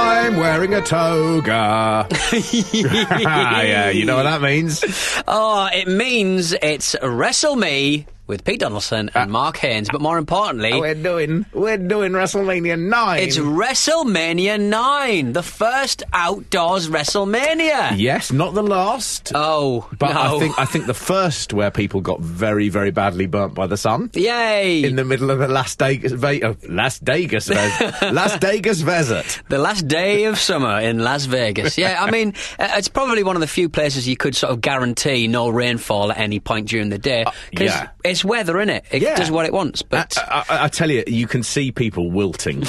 I'm 0.00 0.36
wearing 0.36 0.74
a 0.74 0.80
toga. 0.80 2.08
yeah, 2.72 3.90
you 3.90 4.04
know 4.04 4.16
what 4.16 4.22
that 4.24 4.40
means. 4.40 4.82
Oh, 5.28 5.68
it 5.72 5.88
means 5.88 6.52
it's 6.62 6.96
Wrestle 7.02 7.56
Me 7.56 8.06
with 8.30 8.44
Pete 8.44 8.60
Donaldson 8.60 9.10
and 9.14 9.30
Mark 9.30 9.58
Haynes, 9.58 9.88
but 9.92 10.00
more 10.00 10.16
importantly, 10.16 10.72
We're 10.80 10.94
doing 10.94 11.44
we're 11.52 11.76
doing 11.76 12.12
WrestleMania 12.12 12.78
nine. 12.78 13.22
it's 13.22 13.36
WrestleMania 13.36 14.58
9, 14.60 15.32
the 15.32 15.42
first 15.42 16.02
outdoors 16.12 16.88
WrestleMania. 16.88 17.98
yes, 17.98 18.32
not 18.32 18.54
the 18.54 18.62
last. 18.62 19.32
Oh, 19.34 19.88
but 19.98 20.12
no. 20.14 20.36
I 20.36 20.38
think 20.38 20.58
I 20.58 20.64
think 20.64 20.86
the 20.86 20.94
first 20.94 21.52
where 21.52 21.70
people 21.70 22.00
got 22.00 22.20
very 22.20 22.68
very 22.68 22.90
badly 22.90 23.26
burnt 23.26 23.54
by 23.54 23.66
the 23.66 23.76
sun. 23.76 24.10
Yay! 24.14 24.84
In 24.84 24.96
the 24.96 25.04
middle 25.04 25.30
of 25.30 25.38
the 25.38 25.48
last 25.48 25.78
Vegas, 25.78 26.12
Ve- 26.12 26.42
uh, 26.42 26.54
Las 26.68 26.98
Vegas, 27.00 27.48
Las 28.02 28.36
Vegas 28.38 28.80
desert. 28.82 29.42
The 29.48 29.58
last 29.58 29.88
day 29.88 30.24
of 30.24 30.38
summer 30.38 30.78
in 30.80 30.98
Las 31.00 31.24
Vegas. 31.26 31.76
Yeah, 31.78 32.02
I 32.02 32.10
mean, 32.10 32.34
uh, 32.58 32.68
it's 32.76 32.88
probably 32.88 33.22
one 33.22 33.36
of 33.36 33.40
the 33.40 33.46
few 33.48 33.68
places 33.68 34.06
you 34.08 34.16
could 34.16 34.34
sort 34.36 34.52
of 34.52 34.60
guarantee 34.60 35.26
no 35.26 35.48
rainfall 35.48 36.10
at 36.12 36.18
any 36.18 36.38
point 36.40 36.68
during 36.68 36.90
the 36.90 36.98
day. 36.98 37.24
'cause 37.24 37.32
yeah. 37.66 37.88
it's 38.04 38.19
weather, 38.24 38.54
innit? 38.54 38.82
It 38.90 39.02
Yeah. 39.02 39.16
does 39.16 39.30
what 39.30 39.46
it 39.46 39.52
wants. 39.52 39.82
But 39.82 40.16
I, 40.18 40.44
I, 40.48 40.64
I 40.64 40.68
tell 40.68 40.90
you, 40.90 41.04
you 41.06 41.26
can 41.26 41.42
see 41.42 41.72
people 41.72 42.10
wilting. 42.10 42.64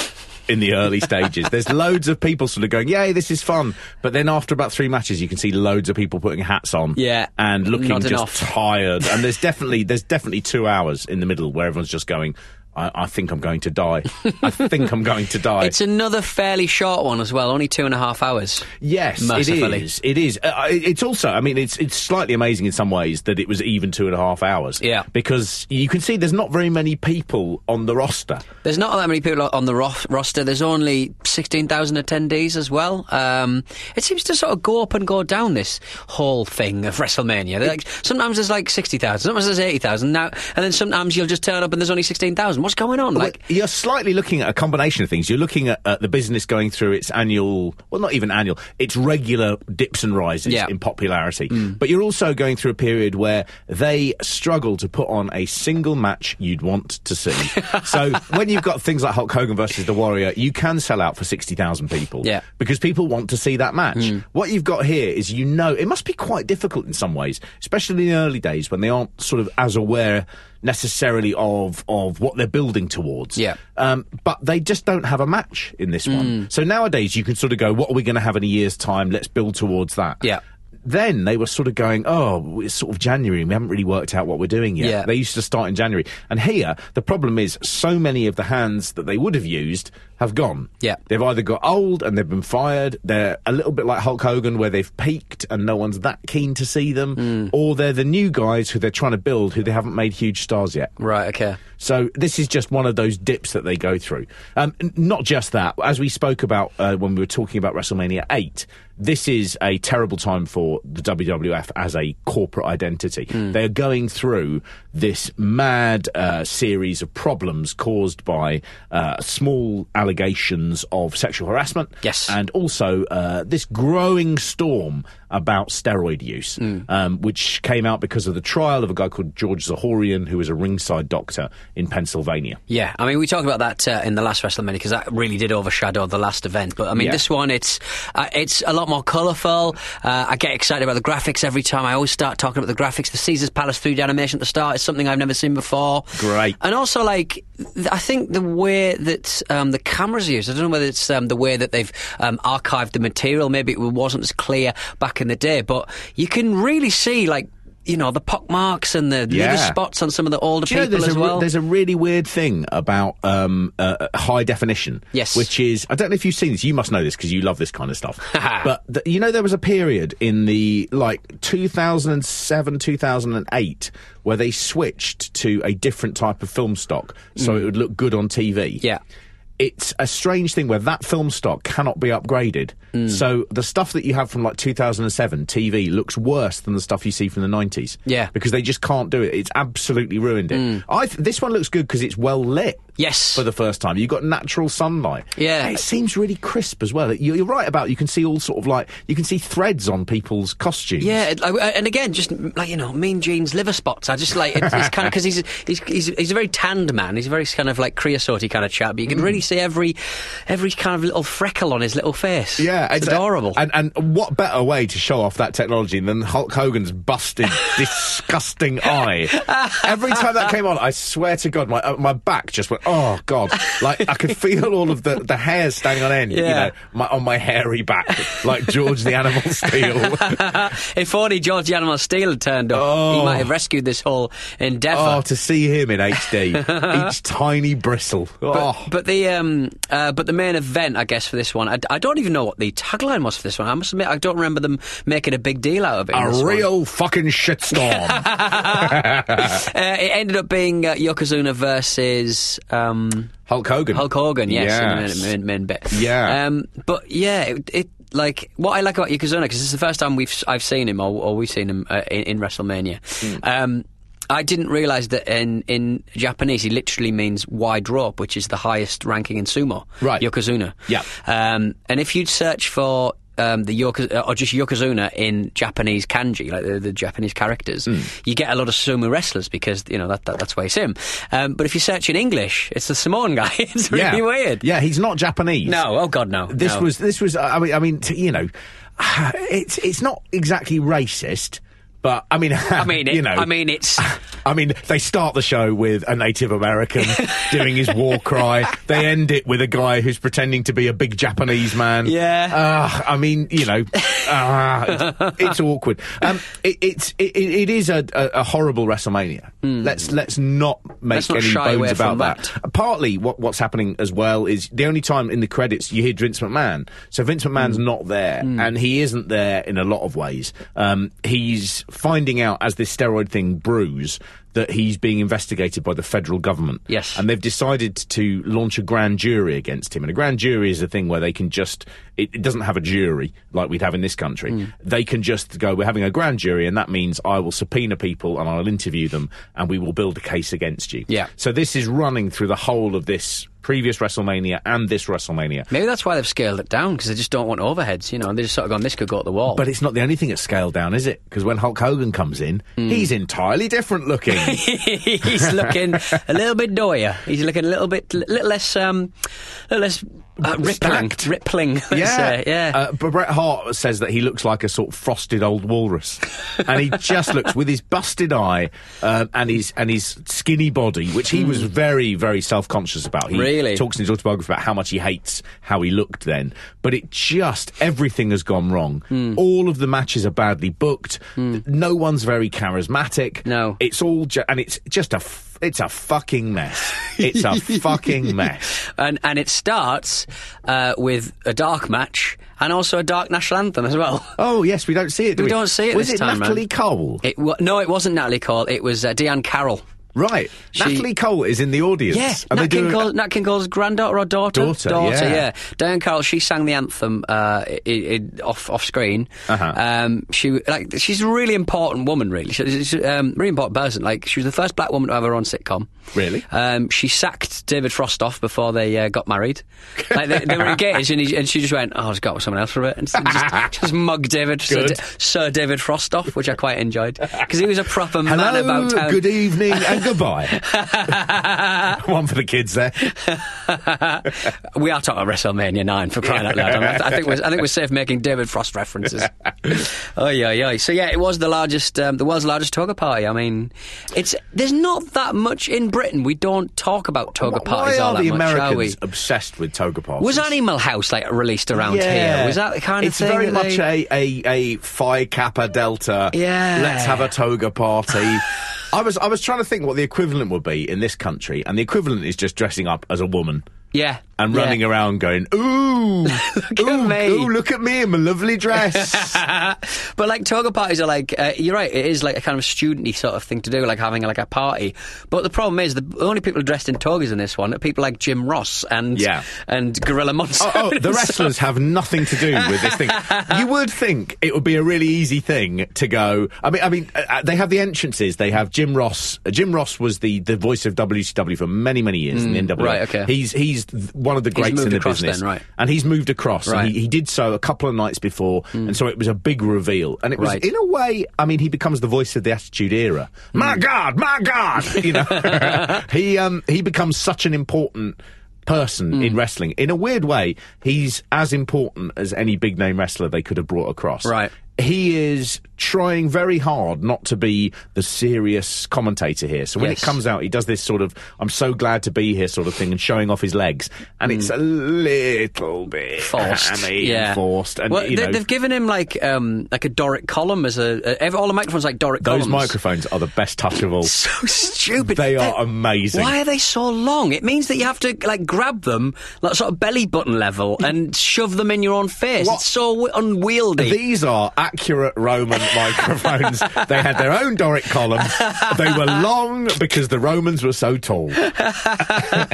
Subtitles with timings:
[0.48, 3.74] In the early stages, there's loads of people sort of going, "Yay, this is fun!"
[4.02, 6.96] But then after about three matches, you can see loads of people putting hats on,
[6.98, 7.28] Yeah.
[7.38, 9.06] and looking just tired.
[9.06, 12.36] And there's definitely there's definitely two hours in the middle where everyone's just going,
[12.76, 14.04] I, I think I'm going to die.
[14.42, 15.66] I think I'm going to die.
[15.66, 18.64] it's another fairly short one as well, only two and a half hours.
[18.80, 19.84] Yes, it Mercifully.
[19.84, 20.00] is.
[20.04, 20.40] It is.
[20.42, 21.30] Uh, it's also.
[21.30, 24.16] I mean, it's it's slightly amazing in some ways that it was even two and
[24.16, 24.80] a half hours.
[24.82, 25.04] Yeah.
[25.12, 28.40] because you can see there's not very many people on the roster.
[28.64, 30.44] There's not that many people on the ro- roster.
[30.44, 33.06] There's only 16,000 attendees as well.
[33.10, 33.64] Um,
[33.96, 37.66] it seems to sort of go up and go down this whole thing of WrestleMania.
[37.68, 41.64] Like, sometimes there's like 60,000, sometimes there's 80,000 now, and then sometimes you'll just turn
[41.64, 42.04] up and there's only
[42.62, 42.64] 16,000.
[42.64, 43.16] What's going on?
[43.16, 45.30] Well, Like, you're slightly looking at a combination of things.
[45.30, 48.96] You're looking at, at the business going through its annual, well, not even annual, its
[48.96, 50.68] regular dips and rises Yeah.
[50.70, 51.50] in popularity.
[51.50, 51.80] Mm.
[51.80, 55.96] But you're also going through a period where they struggle to put on a single
[55.96, 57.32] match you'd want to see.
[57.86, 61.18] so when you've got things like Hulk Hogan versus The Warrior, you can sell out
[61.18, 62.26] for 60,000 people.
[62.26, 62.42] Yeah.
[62.58, 63.98] Because people want to see that match.
[63.98, 64.24] Mm.
[64.32, 67.40] What you've got here is you know, it must be quite difficult in some ways,
[67.60, 70.26] especially in the early days when they aren't sort of as aware
[70.64, 73.38] necessarily of of what they're building towards.
[73.38, 73.56] Yeah.
[73.78, 76.26] Um, but they just don't have a match in this one.
[76.26, 76.52] Mm.
[76.52, 78.48] So nowadays you can sort of go, what are we going to have in a
[78.48, 79.10] year's time?
[79.10, 80.18] Let's build towards that.
[80.22, 80.40] Yeah.
[80.84, 83.84] Then they were sort of going, oh, it's sort of January and we haven't really
[83.84, 84.90] worked out what we're doing yet.
[84.90, 85.06] Yeah.
[85.06, 86.06] They used to start in January.
[86.30, 89.92] And here, the problem is so many of the hands that they would have used
[90.22, 90.70] have gone.
[90.82, 90.96] Yeah.
[91.08, 94.60] They've either got old and they've been fired, they're a little bit like Hulk Hogan
[94.60, 97.50] where they've peaked and no one's that keen to see them, Mm.
[97.52, 100.42] or they're the new guys who they're trying to build who they haven't made huge
[100.44, 100.92] stars yet.
[101.00, 101.56] right, okay.
[101.78, 104.28] So this is just one of those dips that they go through.
[104.56, 108.24] Um, not just that, as we spoke about uh, when we were talking about WrestleMania
[108.30, 108.68] 8,
[109.00, 113.26] this is a terrible time for the WWF as a corporate identity.
[113.26, 114.62] They're going through
[114.94, 118.62] this mad uh, series of problems caused by
[118.92, 120.11] uh, small allegations
[120.92, 121.90] of sexual harassment.
[122.02, 122.30] Yes.
[122.30, 128.36] And also uh, this growing storm about steroid use, um, which came out because of
[128.36, 132.58] the trial of a guy called George Zahorian, who was a ringside doctor in Pennsylvania.
[132.68, 135.38] Yeah, I mean, we talked about that uh, in the last WrestleMania because that really
[135.38, 136.76] did overshadow the last event.
[136.76, 137.12] But I mean, Yeah.
[137.14, 137.80] this one, it's
[138.14, 139.76] uh, it's a lot more colourful.
[140.04, 141.86] Uh, I get excited about the graphics every time.
[141.86, 143.12] I always start talking about the graphics.
[143.12, 146.04] The Caesar's Palace 3D animation at the start is something I've never seen before.
[146.18, 146.58] Great.
[146.62, 150.64] And also, like, th- I think the way that um, the cameras used, I don't
[150.64, 153.50] know whether it's um, the way that they've um, archived the material.
[153.50, 157.50] Maybe it wasn't as clear back in the day, but you can really see, like,
[157.84, 159.56] you know, the pock marks and the Yeah.
[159.56, 161.40] spots on some of the older Do you know people there's as a, well.
[161.40, 165.04] there's a really weird thing about um, uh, high definition.
[165.14, 165.36] Yes.
[165.36, 167.42] Which is, I don't know if you've seen this, you must know this because you
[167.42, 168.20] love this kind of stuff.
[168.64, 173.92] but th- you know, there was a period in the like 2007, 2008
[174.24, 178.14] where they switched to a different type of film stock so it would look good
[178.14, 178.76] on TV.
[178.76, 178.84] Mm.
[178.84, 179.00] Yeah.
[179.62, 182.72] It's a strange thing where that film stock cannot be upgraded.
[182.94, 183.08] Hmm.
[183.08, 187.06] So the stuff that you have from like 2007 TV looks worse than the stuff
[187.06, 187.98] you see from the 90s.
[188.06, 188.32] Yeah.
[188.34, 189.36] Because they just can't do it.
[189.36, 190.84] It's absolutely ruined it.
[190.90, 192.80] I th- this one looks good because it's well lit.
[193.02, 193.36] Yes.
[193.36, 195.26] for the first time, you've got natural sunlight.
[195.38, 195.66] Yeah.
[195.66, 197.14] And it seems really crisp as well.
[197.14, 199.90] You- You're right about you can see all sort of like you can see threads
[199.90, 201.04] on people's costumes.
[201.04, 201.34] Yeah,
[201.76, 204.10] and again, just like you know, Mean Gene's liver spots.
[204.10, 206.94] I just like it's, it's kind of because he's, he's he's he's a very tanned
[206.94, 207.16] man.
[207.16, 208.96] He's a very kind of like creosote kind of chap.
[208.96, 209.96] But you can really see every
[210.48, 212.60] every kind of little freckle on his little face.
[212.60, 213.54] Yeah, it's and- adorable.
[213.58, 218.80] And and what better way to show off that technology than Hulk Hogan's busted, disgusting
[218.84, 219.28] eye?
[219.86, 222.84] Every time that came on, I swear to God, my uh, my back just went.
[222.86, 223.52] Oh Oh god!
[223.82, 226.32] Like I could feel all of the the hairs standing on end.
[226.32, 228.08] You know, my, on my hairy back,
[228.46, 229.98] like George the Animal Steel.
[230.96, 233.26] if only George the Animal Steele had turned up, he Oh.
[233.26, 235.02] might have rescued this whole endeavour.
[235.18, 238.28] oh, to see him in HD, each tiny bristle.
[238.42, 238.86] Oh.
[238.90, 242.00] But the um, uh, but the main event, I guess, for this one, I, I
[242.00, 243.68] don't even know what the tagline was for this one.
[243.68, 246.14] I must admit, I don't remember them making a big deal out of it.
[246.16, 246.44] a one.
[246.46, 248.08] real fucking shitstorm.
[249.12, 253.96] Uh, it ended up being uh, Yokozuna versus um, Hulk Hogan.
[253.96, 255.22] Hulk Hogan, yes, in Yes.
[255.22, 255.92] the main, bit.
[255.94, 256.46] Yeah.
[256.46, 260.00] Um, but yeah, it, it like what I like about Yokozuna because it's the first
[260.00, 263.00] time we've I've seen him or, or we've seen him uh, in, in WrestleMania.
[263.22, 263.40] Hmm.
[263.44, 263.86] Um,
[264.30, 268.56] I didn't realise that in, in Japanese he literally means wide rope, which is the
[268.56, 269.86] highest ranking in sumo.
[270.00, 270.22] Right.
[270.22, 270.74] Yokozuna.
[270.88, 271.04] Yeah.
[271.28, 276.06] Um, and if you'd search for um, the Yoko, uh, or just Yokozuna in Japanese
[276.06, 278.00] kanji, like the, the Japanese characters, Hmm.
[278.26, 280.76] you get a lot of sumo wrestlers because you know that, that that's why it's
[280.76, 280.96] him.
[281.32, 283.52] Um, but if you search in English, it's the Samoan guy.
[283.60, 284.22] it's really yeah.
[284.22, 284.64] weird.
[284.64, 285.68] Yeah, he's not Japanese.
[285.70, 286.48] No, oh god, no.
[286.48, 286.82] This no.
[286.82, 287.36] was this was.
[287.36, 288.48] I mean, I mean, t- you know,
[289.00, 291.60] it's it's not exactly racist,
[292.02, 294.00] but I mean, I mean, it, you know, I mean, it's
[294.46, 297.04] I mean, they start the show with a Native American
[297.52, 298.66] doing his war cry.
[298.88, 302.08] They end it with a guy who's pretending to be a big Japanese man.
[302.08, 302.50] Yeah.
[302.52, 303.84] Uh, I mean, you know,
[304.28, 306.00] uh, it's, it's awkward.
[306.22, 309.52] Um, it, it's it, it is a, a, a horrible WrestleMania.
[309.64, 311.30] Let's let's not make.
[311.30, 312.52] Let's not any bones about that.
[312.74, 316.14] Partly, what what's happening as well is the only time in the credits you hear
[316.14, 316.88] Vince McMahon.
[317.10, 317.86] So Vince McMahon's Hmm.
[317.86, 320.52] not there, and he isn't there in a lot of ways.
[320.76, 324.20] Um, he's finding out as this steroid thing brews
[324.54, 326.82] that he's being investigated by the federal government.
[326.88, 327.18] Yes.
[327.18, 330.04] and they've decided to launch a grand jury against him.
[330.04, 331.86] And a grand jury is a thing where they can just
[332.18, 334.52] it, it doesn't have a jury like we'd have in this country.
[334.52, 334.66] Hmm.
[334.84, 337.96] They can just go, we're having a grand jury, and that means I will subpoena
[337.96, 341.06] people and I'll interview them, and we will build a case against you.
[341.08, 341.28] Yeah.
[341.38, 345.72] So this is running through the whole of this previous WrestleMania and this WrestleMania.
[345.72, 348.12] maybe that's why they've scaled it down because they just don't want overheads.
[348.12, 349.56] You know, And they just sort of gone, this could go at the wall.
[349.56, 351.24] But it's not the only thing that's scaled down, is it?
[351.26, 352.90] Because when Hulk Hogan comes in, Hmm.
[352.90, 354.36] he's entirely different looking.
[354.52, 355.96] he's looking
[356.28, 357.16] a little bit doyer.
[357.26, 359.14] He's looking a little bit, a little less, um,
[359.70, 360.04] a little less
[360.44, 361.76] uh, rippling, rippling.
[361.96, 362.44] yeah, say.
[362.48, 362.72] yeah.
[362.74, 366.20] Uh, but Bret Hart says that he looks like a sort of frosted old walrus,
[366.68, 368.70] and he just looks with his busted eye
[369.04, 373.30] um, and his and his skinny body, which he was very very self conscious about.
[373.30, 373.42] He Hmm.
[373.42, 373.76] Really?
[373.78, 376.54] talks in his autobiography about how much he hates how he looked then.
[376.82, 379.04] But it just everything has gone wrong.
[379.08, 379.34] Hmm.
[379.38, 381.20] All of the matches are badly booked.
[381.38, 383.46] No one's very charismatic.
[383.46, 383.78] No.
[383.80, 385.22] it's all ju- and it's just a.
[385.62, 386.94] It's a fucking mess.
[387.18, 388.90] It's a fucking mess.
[388.98, 390.26] and and it starts
[390.66, 394.26] uh, with a dark match and also a dark national anthem as well.
[394.40, 395.38] Oh yes, we don't see it.
[395.38, 396.70] Do We we, don't see it Was this it time Natalie round.
[396.72, 397.20] Cole?
[397.22, 398.66] It wa- no, it wasn't Natalie Cole.
[398.66, 399.82] It was uh, Diahann Carroll.
[400.14, 402.18] Right, She- Natalie Cole is in the audience.
[402.18, 404.62] Yeah, and Nat King, Cole, Nat King Cole's granddaughter or daughter?
[404.62, 405.30] Daughter, daughter.
[405.30, 405.52] yeah.
[405.78, 409.28] Diahann Carroll, she sang the anthem uh, i i off off screen.
[409.48, 409.74] Uh-huh.
[409.76, 412.52] Um, she like she's a really important woman, really.
[412.52, 414.04] She's she's a um, really important person.
[414.04, 415.88] Like she was the first black woman to have her own sitcom.
[416.16, 416.44] Really?
[416.52, 419.62] Um, she sacked David Frost off before they uh, got married.
[420.10, 422.34] Like they, they were engaged, and, he, and she just went, "Oh, I'll just got
[422.34, 426.14] with someone else for a bit," and just, just mugged David, Sir, Sir David Frost
[426.14, 429.10] off, which I quite enjoyed because he was a proper man Hello, about town.
[429.12, 430.48] good evening, and goodbye.
[432.06, 432.92] One for the kids there.
[434.76, 436.76] We are talking WrestleMania nine for crying out loud.
[436.84, 439.24] I, I, I think we're, I think we're safe making David Frost references.
[440.18, 440.78] oh yeah, yeah.
[440.78, 443.28] So yeah, it was the largest, um, the world's largest toga party.
[443.28, 443.72] I mean,
[444.16, 446.24] it's there's not that much in Britain.
[446.24, 448.86] We don't talk about toga Why parties all that much, are we?
[448.86, 450.26] Americans obsessed with toga parties?
[450.26, 452.38] Was Animal House like released around yeah.
[452.38, 452.48] here?
[452.48, 453.42] Was that the kind it's of thing?
[453.42, 456.32] It's very much they- a, a, a Phi Kappa Delta.
[456.34, 456.80] Yeah.
[456.82, 458.20] Let's have a toga party.
[458.94, 461.66] I was I was trying to think what the equivalent would be in this country,
[461.66, 464.20] and the equivalent is just dressing up as a woman Yeah.
[464.40, 464.62] and yeah.
[464.62, 469.12] running around going, "Ooh, at ooh, me." ooh, look at me in my lovely dress."
[470.16, 471.92] but like toga parties are like uh, you're right.
[471.94, 474.38] It is like a kind of studenty sort of thing to do, like having like
[474.38, 474.96] a party.
[475.30, 478.02] But the problem is the only people dressed in togas in this one are people
[478.02, 479.44] like Jim Ross and Yeah.
[479.68, 480.72] and Gorilla Monsoon.
[480.74, 483.10] Oh, oh, the wrestlers have nothing to do with this thing.
[483.58, 486.48] You would think it would be a really easy thing to go.
[486.64, 488.38] I mean, I mean, uh, uh, they have the entrances.
[488.38, 489.40] They have Jim Ross.
[489.46, 492.60] Uh, Jim Ross was the, the voice of WCW for many many years in the
[492.62, 492.78] NWA.
[492.78, 493.26] Mm, right, okay.
[493.28, 493.81] He's he's
[494.14, 495.62] one of the greats in the across business, then, right.
[495.78, 496.68] And he's moved across.
[496.68, 496.90] Right.
[496.90, 496.94] Mm.
[496.94, 499.62] he, he did so a couple of nights before, and so it was a big
[499.62, 500.18] reveal.
[500.24, 500.64] And it was Right.
[500.64, 501.26] in a way.
[501.40, 503.30] I mean, he becomes the voice of the Attitude Era.
[503.54, 503.82] My Mm.
[503.82, 504.86] God, my God!
[505.04, 508.22] You know, he um he becomes such an important
[508.68, 509.22] person Hmm.
[509.24, 509.72] in wrestling.
[509.72, 513.66] In a weird way, he's as important as any big name wrestler they could have
[513.68, 514.26] brought across.
[514.26, 514.52] Right.
[514.78, 519.66] He is trying very hard not to be the serious commentator here.
[519.66, 520.04] So when Yes.
[520.04, 522.68] it comes out, he does this sort of "I'm so glad to be here" sort
[522.68, 527.36] of thing and showing off his legs, and it's a little bit forced, yeah, and
[527.36, 527.80] forced.
[527.80, 530.78] And well, you they, know, they've given him like um like a Doric column as
[530.78, 532.48] a, a all the microphones like Doric those columns.
[532.50, 534.04] microphones are the best touch of all.
[534.22, 535.18] So stupid.
[535.18, 536.22] They are They're- amazing.
[536.22, 537.34] Why are they so long?
[537.34, 540.78] It means that you have to like grab them like sort of belly button level
[540.84, 542.46] and shove them in your own face.
[542.46, 542.56] What?
[542.56, 543.90] It's so unwieldy.
[543.90, 546.60] These are accurate Roman microphones.
[546.88, 548.22] They had their own Doric column.
[548.78, 551.32] They were long because the Romans were so tall.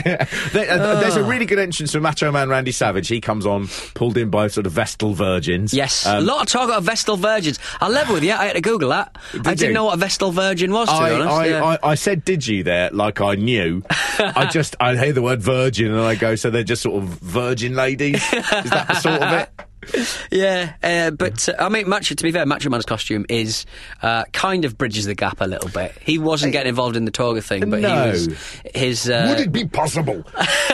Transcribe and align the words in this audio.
Uh, 0.07 0.99
there's 1.01 1.15
a 1.15 1.23
really 1.23 1.45
good 1.45 1.59
entrance 1.59 1.91
from 1.91 2.03
Macho 2.03 2.31
Man 2.31 2.49
Randy 2.49 2.71
Savage. 2.71 3.07
He 3.07 3.21
comes 3.21 3.45
on, 3.45 3.67
pulled 3.93 4.17
in 4.17 4.29
by 4.29 4.47
sort 4.47 4.65
of 4.65 4.73
Vestal 4.73 5.13
virgins. 5.13 5.73
Yes, 5.73 6.05
Um, 6.05 6.17
a 6.17 6.21
lot 6.21 6.41
of 6.41 6.47
talk 6.47 6.65
about 6.65 6.83
Vestal 6.83 7.17
virgins. 7.17 7.59
I'll 7.79 7.89
level 7.89 8.15
with 8.15 8.23
you. 8.23 8.33
I 8.33 8.45
had 8.47 8.55
to 8.55 8.61
Google 8.61 8.89
that. 8.89 9.17
I 9.33 9.37
didn't 9.53 9.61
you? 9.69 9.73
know 9.73 9.85
what 9.85 9.95
a 9.95 9.97
Vestal 9.97 10.31
virgin 10.31 10.71
was. 10.71 10.87
To 10.89 10.93
I, 10.95 11.09
be 11.09 11.15
honest, 11.15 11.31
I, 11.31 11.45
yeah. 11.47 11.63
I, 11.63 11.91
I 11.91 11.95
said, 11.95 12.25
did 12.25 12.45
you 12.47 12.63
there? 12.63 12.89
Like 12.91 13.21
I 13.21 13.35
knew. 13.35 13.83
I 13.89 14.45
just, 14.51 14.75
I 14.79 14.95
hear 14.95 15.13
the 15.13 15.21
word 15.21 15.41
virgin 15.41 15.91
and 15.91 16.01
I 16.01 16.15
go, 16.15 16.35
so 16.35 16.49
they're 16.49 16.63
just 16.63 16.81
sort 16.83 17.01
of 17.03 17.09
virgin 17.09 17.75
ladies? 17.75 18.15
Is 18.15 18.69
that 18.69 18.85
the 18.89 18.95
sort 18.95 19.21
of 19.21 19.31
it? 19.33 19.49
Yeah, 20.31 20.73
uh, 20.83 21.11
but 21.11 21.47
uh, 21.49 21.53
I 21.59 21.69
mean, 21.69 21.87
Macho. 21.89 22.15
To 22.15 22.23
be 22.23 22.31
fair, 22.31 22.45
Macho 22.45 22.69
Man's 22.69 22.85
costume 22.85 23.25
is 23.29 23.65
uh, 24.01 24.23
kind 24.33 24.65
of 24.65 24.77
bridges 24.77 25.05
the 25.05 25.15
gap 25.15 25.39
a 25.41 25.45
little 25.45 25.69
bit. 25.69 25.93
He 26.01 26.17
wasn't 26.17 26.51
getting 26.51 26.69
involved 26.69 26.95
in 26.97 27.05
the 27.05 27.11
toga 27.11 27.41
thing, 27.41 27.69
but 27.69 27.79
No. 27.81 28.05
he 28.05 28.09
was 28.11 28.27
his. 28.75 29.09
Uh, 29.09 29.27
Would 29.29 29.39
it 29.39 29.51
be 29.51 29.65
possible 29.65 30.23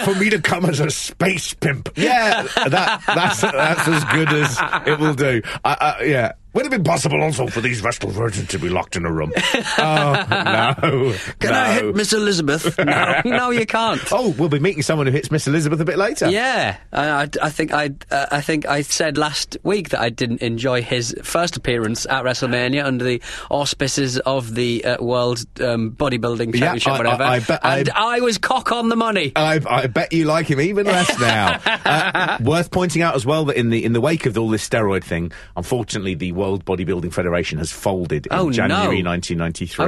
for 0.03 0.15
me 0.15 0.29
to 0.29 0.41
come 0.41 0.65
as 0.65 0.79
a 0.79 0.89
space 0.89 1.53
pimp? 1.53 1.89
Yeah, 1.97 2.43
that, 2.67 3.01
that's 3.07 3.41
that's 3.41 3.87
as 3.87 4.03
good 4.05 4.29
as 4.29 4.57
it 4.87 4.99
will 4.99 5.13
do. 5.13 5.41
I, 5.63 5.95
I, 5.99 6.03
yeah. 6.03 6.31
Would 6.53 6.67
it 6.67 6.71
be 6.71 6.79
possible 6.79 7.21
also 7.21 7.47
for 7.47 7.61
these 7.61 7.81
Vestal 7.81 8.11
virgins 8.11 8.47
to 8.49 8.59
be 8.59 8.69
locked 8.69 8.95
in 8.95 9.05
a 9.05 9.11
room? 9.11 9.31
oh 9.77 10.25
no! 10.29 11.15
Can 11.39 11.51
no. 11.51 11.59
I 11.59 11.73
hit 11.73 11.95
Miss 11.95 12.13
Elizabeth? 12.13 12.77
no, 12.83 13.21
no, 13.25 13.49
you 13.49 13.65
can't. 13.65 13.99
Oh, 14.11 14.29
we'll 14.37 14.49
be 14.49 14.59
meeting 14.59 14.83
someone 14.83 15.07
who 15.07 15.13
hits 15.13 15.31
Miss 15.31 15.47
Elizabeth 15.47 15.79
a 15.79 15.85
bit 15.85 15.97
later. 15.97 16.29
Yeah, 16.29 16.77
I, 16.91 17.23
I, 17.23 17.29
I 17.41 17.49
think 17.49 17.73
I, 17.73 17.91
uh, 18.11 18.27
I 18.31 18.41
think 18.41 18.65
I 18.67 18.81
said 18.83 19.17
last 19.17 19.57
week 19.63 19.89
that 19.89 19.99
I 20.01 20.09
didn't 20.09 20.41
enjoy 20.41 20.81
his 20.83 21.15
first 21.23 21.57
appearance 21.57 22.05
at 22.05 22.23
WrestleMania 22.23 22.83
under 22.85 23.03
the 23.03 23.21
auspices 23.49 24.19
of 24.19 24.53
the 24.55 24.83
uh, 24.85 25.03
World 25.03 25.45
um, 25.61 25.91
Bodybuilding 25.91 26.53
Yeah, 26.53 26.59
Championship, 26.75 26.93
I- 26.93 26.97
whatever. 26.97 27.23
I- 27.23 27.39
bet- 27.39 27.59
and 27.63 27.89
I- 27.89 28.19
was 28.19 28.37
cock 28.37 28.71
on 28.71 28.89
the 28.89 28.95
money. 28.95 29.31
I, 29.35 29.59
I 29.67 29.87
bet 29.87 30.13
you 30.13 30.25
like 30.25 30.47
him 30.47 30.61
even 30.61 30.85
less 30.85 31.19
now. 31.19 31.59
uh, 31.65 32.37
worth 32.41 32.71
pointing 32.71 33.01
out 33.01 33.15
as 33.15 33.25
well 33.25 33.45
that 33.45 33.57
in 33.57 33.69
the 33.69 33.83
in 33.83 33.91
the 33.93 33.99
wake 34.01 34.25
of 34.25 34.37
all 34.37 34.49
this 34.49 34.67
steroid 34.67 35.03
thing, 35.03 35.31
unfortunately, 35.57 36.13
the 36.15 36.31
World 36.43 36.65
Bodybuilding 36.65 37.13
Federation 37.13 37.57
has 37.59 37.71
folded 37.71 38.25
in 38.27 38.33
Oh, 38.33 38.47
no. 38.47 38.51
January 38.51 38.99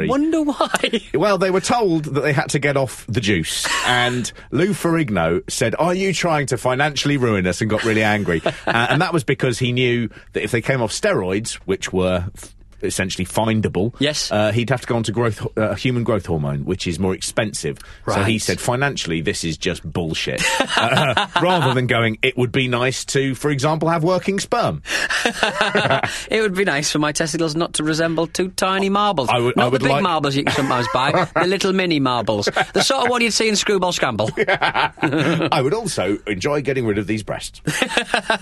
I 0.08 0.10
wonder 0.10 0.42
why. 0.42 1.02
Well, 1.14 1.38
they 1.38 1.52
were 1.52 1.60
told 1.60 2.06
that 2.06 2.22
they 2.22 2.32
had 2.32 2.50
to 2.52 2.60
get 2.60 2.78
off 2.78 3.06
the 3.08 3.20
juice, 3.20 3.68
and 3.86 4.32
Lou 4.52 4.70
Ferrigno 4.70 5.42
said, 5.50 5.76
"Are 5.78 5.94
you 5.94 6.14
trying 6.14 6.46
to 6.48 6.58
financially 6.58 7.18
ruin 7.18 7.46
us?" 7.46 7.60
and 7.60 7.70
got 7.70 7.84
really 7.84 8.04
angry, 8.04 8.42
uh, 8.46 8.52
and 8.66 9.02
that 9.02 9.12
was 9.12 9.26
because 9.26 9.60
he 9.60 9.74
knew 9.74 10.08
that 10.34 10.44
if 10.44 10.52
they 10.52 10.62
came 10.62 10.82
off 10.82 10.92
steroids, 10.92 11.56
which 11.66 11.92
were 11.92 12.26
essentially 12.86 13.26
findable, 13.26 13.94
Yes. 14.00 14.32
uh, 14.32 14.52
he'd 14.52 14.70
have 14.70 14.82
to 14.82 14.88
go 14.88 14.96
on 14.96 15.04
to 15.04 15.12
growth, 15.12 15.46
uh, 15.58 15.76
human 15.76 16.04
growth 16.04 16.26
hormone, 16.26 16.66
which 16.66 16.88
is 16.88 17.00
more 17.00 17.14
expensive. 17.14 17.80
So 18.08 18.24
he 18.24 18.40
said, 18.40 18.60
financially, 18.60 19.22
this 19.22 19.44
is 19.44 19.58
just 19.58 19.84
bullshit. 19.90 20.42
uh, 20.78 21.28
rather 21.42 21.74
than 21.74 21.88
going, 21.88 22.18
it 22.22 22.38
would 22.38 22.52
be 22.52 22.68
nice 22.68 23.04
to, 23.06 23.36
for 23.36 23.50
example, 23.52 23.90
have 23.90 24.04
working 24.04 24.40
sperm. 24.40 24.82
it 26.30 26.42
would 26.42 26.54
be 26.56 26.64
nice 26.66 26.92
for 26.92 27.00
my 27.00 27.12
testicles 27.12 27.56
not 27.56 27.74
to 27.74 27.84
resemble 27.84 28.28
two 28.28 28.50
tiny 28.50 28.90
marbles. 28.90 29.30
I 29.30 29.40
would- 29.40 29.56
not 29.56 29.66
I 29.66 29.68
would 29.70 29.82
the 29.82 29.86
big 29.86 29.92
like- 29.94 30.04
marbles 30.04 30.36
you 30.36 30.44
can 30.44 30.54
sometimes 30.54 30.88
buy, 30.94 31.28
the 31.36 31.48
little 31.48 31.74
mini 31.74 32.00
marbles. 32.00 32.46
The 32.74 32.82
sort 32.82 33.06
of 33.06 33.10
one 33.10 33.22
you'd 33.22 33.34
see 33.34 33.48
in 33.50 33.56
Screwball 33.56 33.92
Scramble. 33.92 34.30
I 34.48 35.62
would 35.64 35.74
also 35.74 36.18
enjoy 36.28 36.62
getting 36.62 36.86
rid 36.86 36.98
of 36.98 37.08
these 37.08 37.24
breasts. 37.24 37.62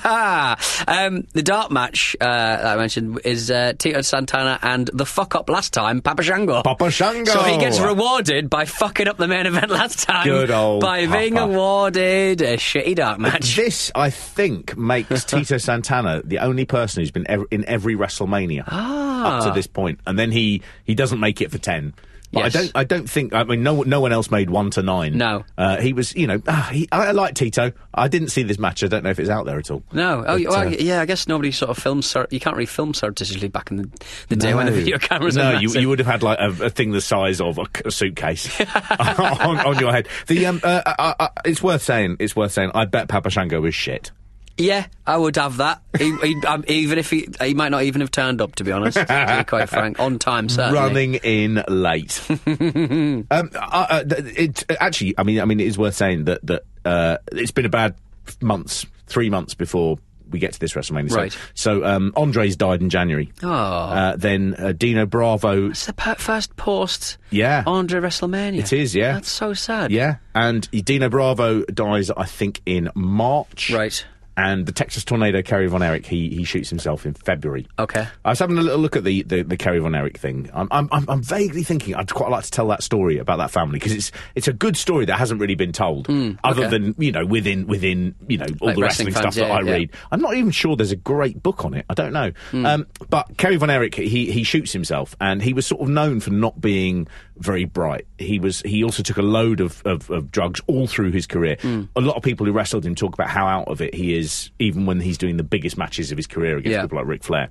um, 0.06 1.28
the 1.34 1.42
dark 1.44 1.72
match 1.72 2.16
uh, 2.20 2.26
that 2.26 2.66
I 2.66 2.76
mentioned 2.76 3.20
is 3.24 3.50
uh, 3.52 3.74
Tito 3.78 4.02
Santana 4.02 4.33
and 4.34 4.90
the 4.94 5.06
fuck 5.06 5.36
up 5.36 5.50
last 5.50 5.74
time, 5.74 6.02
Papa 6.02 6.24
Shango. 6.24 6.64
Papa 6.64 6.90
Shango. 6.92 7.32
So 7.32 7.44
he 7.44 7.58
gets 7.58 7.80
rewarded 7.80 8.50
by 8.50 8.66
fucking 8.66 9.08
up 9.08 9.18
the 9.18 9.28
main 9.28 9.46
event 9.46 9.70
last 9.70 10.00
time. 10.08 10.26
Good 10.26 10.52
old 10.52 10.82
By 10.82 11.06
being 11.08 11.38
awarded 11.38 12.42
a 12.42 12.58
shitty 12.58 12.96
dark 12.96 13.20
match. 13.20 13.56
This, 13.56 13.92
I 13.96 14.10
think, 14.10 14.76
makes 14.78 15.24
Tito 15.26 15.58
Santana 15.58 16.22
the 16.24 16.40
only 16.40 16.66
person 16.66 17.02
who's 17.02 17.12
been 17.12 17.30
ev- 17.30 17.46
in 17.52 17.64
every 17.66 17.96
WrestleMania 17.96 18.64
Ah. 18.68 19.38
up 19.38 19.44
to 19.46 19.52
this 19.52 19.68
point, 19.68 20.00
and 20.06 20.18
then 20.18 20.32
he 20.32 20.62
he 20.84 20.96
doesn't 20.96 21.20
make 21.20 21.42
it 21.42 21.52
for 21.52 21.58
ten. 21.58 21.94
But 22.34 22.46
Yes. 22.46 22.56
I 22.56 22.60
don't. 22.60 22.72
I 22.76 22.84
don't 22.84 23.10
think. 23.10 23.34
I 23.34 23.44
mean, 23.44 23.62
no. 23.64 23.84
No 23.84 24.02
one 24.02 24.12
else 24.12 24.32
made 24.32 24.50
one 24.50 24.72
to 24.72 24.82
nine. 24.82 25.18
No. 25.18 25.46
Uh, 25.58 25.78
he 25.80 25.94
was. 25.94 26.16
You 26.16 26.28
know. 26.28 26.42
ah, 26.48 26.70
he, 26.74 26.90
I, 26.92 27.08
I 27.08 27.12
like 27.12 27.36
Tito. 27.36 27.72
I 27.94 28.08
didn't 28.08 28.30
see 28.30 28.42
this 28.44 28.58
match. 28.58 28.84
I 28.84 28.88
don't 28.88 29.04
know 29.04 29.12
if 29.12 29.20
it's 29.20 29.30
out 29.30 29.46
there 29.46 29.60
at 29.60 29.70
all. 29.70 29.84
No, 29.94 30.24
oh 30.28 30.38
But, 30.38 30.48
well, 30.48 30.68
uh, 30.68 30.70
yeah. 30.72 31.00
I 31.02 31.06
guess 31.06 31.28
nobody 31.28 31.52
sort 31.52 31.70
of 31.70 31.78
films. 31.78 32.08
Sur- 32.08 32.28
you 32.32 32.40
can't 32.40 32.56
really 32.56 32.66
film 32.66 32.94
surreptitiously 32.94 33.50
back 33.50 33.70
in 33.70 33.78
the, 33.78 33.90
the 34.30 34.36
day 34.36 34.54
when 34.56 34.66
the 34.66 34.72
video 34.72 34.98
cameras. 34.98 35.38
No, 35.38 35.60
you, 35.60 35.70
you 35.70 35.88
would 35.88 36.00
have 36.00 36.08
had 36.08 36.24
like 36.24 36.40
a, 36.40 36.66
a 36.66 36.70
thing 36.70 36.92
the 36.92 37.02
size 37.02 37.40
of 37.40 37.60
a 37.60 37.92
suitcase 37.92 38.60
on, 39.00 39.60
on 39.60 39.80
your 39.80 39.92
head. 39.92 40.08
The 40.28 40.48
um, 40.48 40.60
uh, 40.64 40.82
uh, 40.86 41.14
uh, 41.20 41.28
it's 41.46 41.62
worth 41.62 41.84
saying. 41.84 42.18
It's 42.20 42.36
worth 42.36 42.52
saying. 42.52 42.72
I 42.74 42.86
bet 42.86 43.08
Papa 43.10 43.30
Shango 43.30 43.62
was 43.62 43.76
shit. 43.76 44.12
Yeah, 44.58 44.86
I 45.08 45.18
would 45.18 45.36
have 45.38 45.58
that. 45.58 45.82
He, 45.98 46.16
he, 46.18 46.36
um, 46.46 46.64
even 46.68 47.00
if 47.00 47.10
he, 47.10 47.28
he 47.42 47.54
might 47.56 47.70
not 47.70 47.84
even 47.84 48.02
have 48.02 48.12
turned 48.12 48.40
up. 48.40 48.56
To 48.56 48.64
be 48.64 48.72
honest, 48.72 48.98
to 48.98 49.04
be 49.38 49.44
quite 49.50 49.68
frank, 49.68 50.00
on 50.00 50.20
time 50.20 50.48
certainly. 50.48 50.80
running 50.80 51.14
in 51.16 51.64
late. 51.68 52.22
um, 52.30 53.26
uh, 53.32 53.50
uh, 53.56 54.04
it 54.08 54.64
actually, 54.80 55.16
I 55.18 55.24
mean, 55.24 55.40
I 55.40 55.46
mean, 55.46 55.60
it 55.60 55.68
is 55.68 55.78
worth 55.78 55.96
saying 55.96 56.26
that 56.26 56.46
that 56.46 56.64
uh, 56.86 57.18
it's 57.32 57.52
been 57.52 57.66
a 57.66 57.70
bad 57.70 57.96
months, 58.42 58.86
three 59.08 59.30
months 59.30 59.54
before 59.56 59.98
we 60.30 60.40
get 60.40 60.54
to 60.54 60.60
this 60.60 60.74
WrestleMania. 60.74 61.10
So- 61.12 61.16
Right. 61.18 61.38
So, 61.54 61.86
um, 61.86 62.12
Andre's 62.16 62.56
died 62.56 62.82
in 62.82 62.90
January. 62.90 63.32
Oh. 63.44 63.52
Uh, 63.52 64.16
then 64.16 64.56
uh, 64.58 64.72
Dino 64.72 65.06
Bravo. 65.06 65.70
It's 65.70 65.86
the 65.86 65.94
per- 65.94 66.16
first 66.16 66.56
post. 66.56 67.18
Yeah. 67.30 67.64
Andre 67.68 68.00
WrestleMania. 68.02 68.60
It 68.60 68.74
is, 68.74 68.96
yeah. 68.96 69.14
That's 69.14 69.30
so 69.30 69.54
sad. 69.54 69.92
Yeah, 69.92 70.16
and 70.34 70.70
Dino 70.72 71.10
Bravo 71.10 71.64
dies, 71.66 72.10
I 72.10 72.26
think, 72.26 72.62
in 72.66 72.90
March. 72.96 73.70
Right. 73.72 74.06
And 74.36 74.66
the 74.66 74.72
Texas 74.72 75.04
Tornado, 75.04 75.42
Kerry 75.42 75.68
Von 75.68 75.84
Erich, 75.84 76.06
he, 76.06 76.30
he 76.30 76.44
shoots 76.44 76.70
himself 76.70 77.06
in 77.06 77.14
February. 77.14 77.68
Okay. 77.78 78.08
I 78.26 78.30
was 78.30 78.40
having 78.40 78.58
a 78.58 78.62
little 78.62 78.80
look 78.80 78.96
at 78.96 79.04
the, 79.04 79.22
the, 79.24 79.44
the 79.44 79.58
Kerry 79.58 79.80
Von 79.80 79.94
Erich 79.94 80.18
thing. 80.18 80.50
I'm, 80.54 80.68
I'm, 80.72 80.90
I'm 80.92 81.22
vaguely 81.22 81.64
thinking 81.64 81.94
I'd 81.96 82.12
quite 82.12 82.32
like 82.32 82.44
to 82.46 82.52
tell 82.52 82.68
that 82.70 82.82
story 82.84 83.18
about 83.20 83.38
that 83.38 83.52
family 83.52 83.78
because 83.80 83.92
it's 83.94 84.12
it's 84.36 84.48
a 84.48 84.54
good 84.54 84.76
story 84.76 85.06
that 85.06 85.18
hasn't 85.20 85.40
really 85.40 85.56
been 85.56 85.72
told, 85.72 86.08
other 86.10 86.14
Hmm, 86.14 86.36
okay. 86.48 86.68
than 86.70 86.96
you 86.98 87.12
know 87.12 87.26
within 87.26 87.68
within 87.68 88.16
you 88.28 88.38
know 88.40 88.46
all 88.60 88.68
Like 88.70 88.76
the 88.76 88.82
wrestling 88.82 89.08
wrestling, 89.08 89.24
fans, 89.24 89.36
stuff 89.36 89.48
that 89.48 89.52
I 89.52 89.62
yeah. 89.66 89.72
read. 89.72 89.92
I'm 90.12 90.22
not 90.22 90.34
even 90.36 90.52
sure 90.52 90.76
there's 90.76 90.92
a 90.92 90.96
great 90.96 91.44
book 91.44 91.64
on 91.66 91.74
it. 91.76 91.86
I 91.90 91.94
don't 91.94 92.14
know. 92.14 92.32
Hmm. 92.52 92.66
Um, 92.66 92.88
but 93.10 93.38
Kerry 93.38 93.58
Von 93.58 93.70
Erich, 93.70 93.96
he 93.96 94.32
he 94.32 94.44
shoots 94.44 94.72
himself, 94.74 95.16
and 95.22 95.42
he 95.44 95.54
was 95.54 95.68
sort 95.68 95.82
of 95.82 95.90
known 95.90 96.20
for 96.20 96.32
not 96.32 96.60
being 96.60 97.08
very 97.38 97.66
bright. 97.66 98.06
He 98.18 98.40
was. 98.40 98.62
He 98.62 98.84
also 98.84 99.04
took 99.04 99.18
a 99.18 99.22
load 99.22 99.60
of, 99.60 99.82
of, 99.86 100.10
of 100.10 100.32
drugs 100.32 100.62
all 100.68 100.88
through 100.88 101.12
his 101.12 101.26
career. 101.28 101.58
A 101.64 102.02
lot 102.02 102.16
of 102.16 102.24
people 102.24 102.46
who 102.46 102.52
wrestled 102.52 102.86
him 102.86 102.96
talk 102.96 103.14
about 103.14 103.30
how 103.30 103.48
out 103.48 103.68
of 103.68 103.82
it 103.82 103.94
he 103.94 104.16
is, 104.18 104.52
even 104.60 104.86
when 104.86 105.00
he's 105.02 105.18
doing 105.18 105.38
the 105.38 105.44
biggest 105.44 105.78
matches 105.78 106.12
of 106.12 106.18
his 106.18 106.28
career 106.28 106.58
against 106.58 106.74
Yeah. 106.74 106.82
people 106.84 106.98
like 107.00 107.08
Ric 107.08 107.24
Flair. 107.24 107.50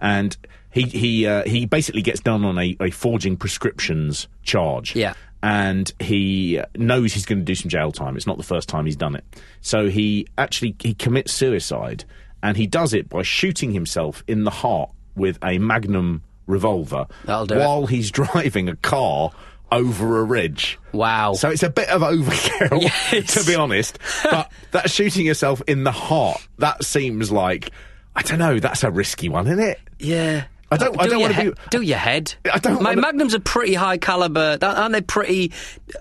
And 0.00 0.36
he 0.70 0.82
he 0.82 1.26
uh, 1.26 1.44
he 1.44 1.66
basically 1.66 2.02
gets 2.02 2.20
done 2.20 2.44
on 2.44 2.58
a, 2.58 2.76
a 2.80 2.90
forging 2.90 3.36
prescriptions 3.36 4.28
charge. 4.42 4.94
Yeah. 4.94 5.14
And 5.42 5.92
he 6.00 6.60
knows 6.74 7.12
he's 7.12 7.26
going 7.26 7.40
to 7.40 7.44
do 7.44 7.54
some 7.54 7.68
jail 7.68 7.92
time. 7.92 8.16
It's 8.16 8.26
not 8.26 8.38
the 8.38 8.42
first 8.44 8.66
time 8.68 8.86
he's 8.86 8.96
done 8.96 9.14
it. 9.14 9.24
So 9.60 9.88
he 9.88 10.26
actually 10.38 10.74
he 10.80 10.94
commits 10.94 11.32
suicide, 11.34 12.04
and 12.42 12.56
he 12.56 12.66
does 12.66 12.94
it 12.94 13.08
by 13.10 13.22
shooting 13.22 13.72
himself 13.72 14.24
in 14.26 14.44
the 14.44 14.50
heart 14.50 14.90
with 15.16 15.38
a 15.44 15.58
Magnum 15.58 16.22
revolver 16.46 17.06
do 17.26 17.32
it. 17.32 17.50
while 17.58 17.86
he's 17.86 18.10
driving 18.12 18.68
a 18.68 18.76
car 18.76 19.30
over 19.72 20.20
a 20.20 20.24
ridge. 20.24 20.78
Wow. 20.92 21.32
So 21.34 21.50
it's 21.50 21.62
a 21.62 21.70
bit 21.70 21.88
of 21.88 22.02
overkill, 22.02 22.82
Yes. 23.12 23.34
to 23.34 23.44
be 23.50 23.56
honest. 23.56 23.98
But 24.22 24.50
that 24.72 24.90
shooting 24.90 25.26
yourself 25.26 25.62
in 25.66 25.84
the 25.84 25.90
heart, 25.92 26.46
that 26.58 26.84
seems 26.84 27.32
like 27.32 27.70
I 28.16 28.22
don't 28.22 28.38
know. 28.38 28.60
That's 28.60 28.84
a 28.84 28.90
risky 28.90 29.28
one, 29.28 29.46
isn't 29.48 29.58
it? 29.58 29.80
Yeah. 29.98 30.44
I 30.70 30.76
don't- 30.76 30.98
I 31.00 31.04
Do 31.04 31.10
don't 31.10 31.20
wanna 31.20 31.34
he- 31.34 31.48
be- 31.50 31.56
Do 31.70 31.80
your 31.82 31.98
head. 31.98 32.34
I 32.52 32.58
don't 32.58 32.80
My 32.82 32.90
wanna- 32.90 33.00
Magnums 33.02 33.34
are 33.34 33.40
pretty 33.40 33.74
high 33.74 33.96
caliber, 33.98 34.58
aren't 34.62 34.92
they? 34.92 35.00
Pretty, 35.00 35.52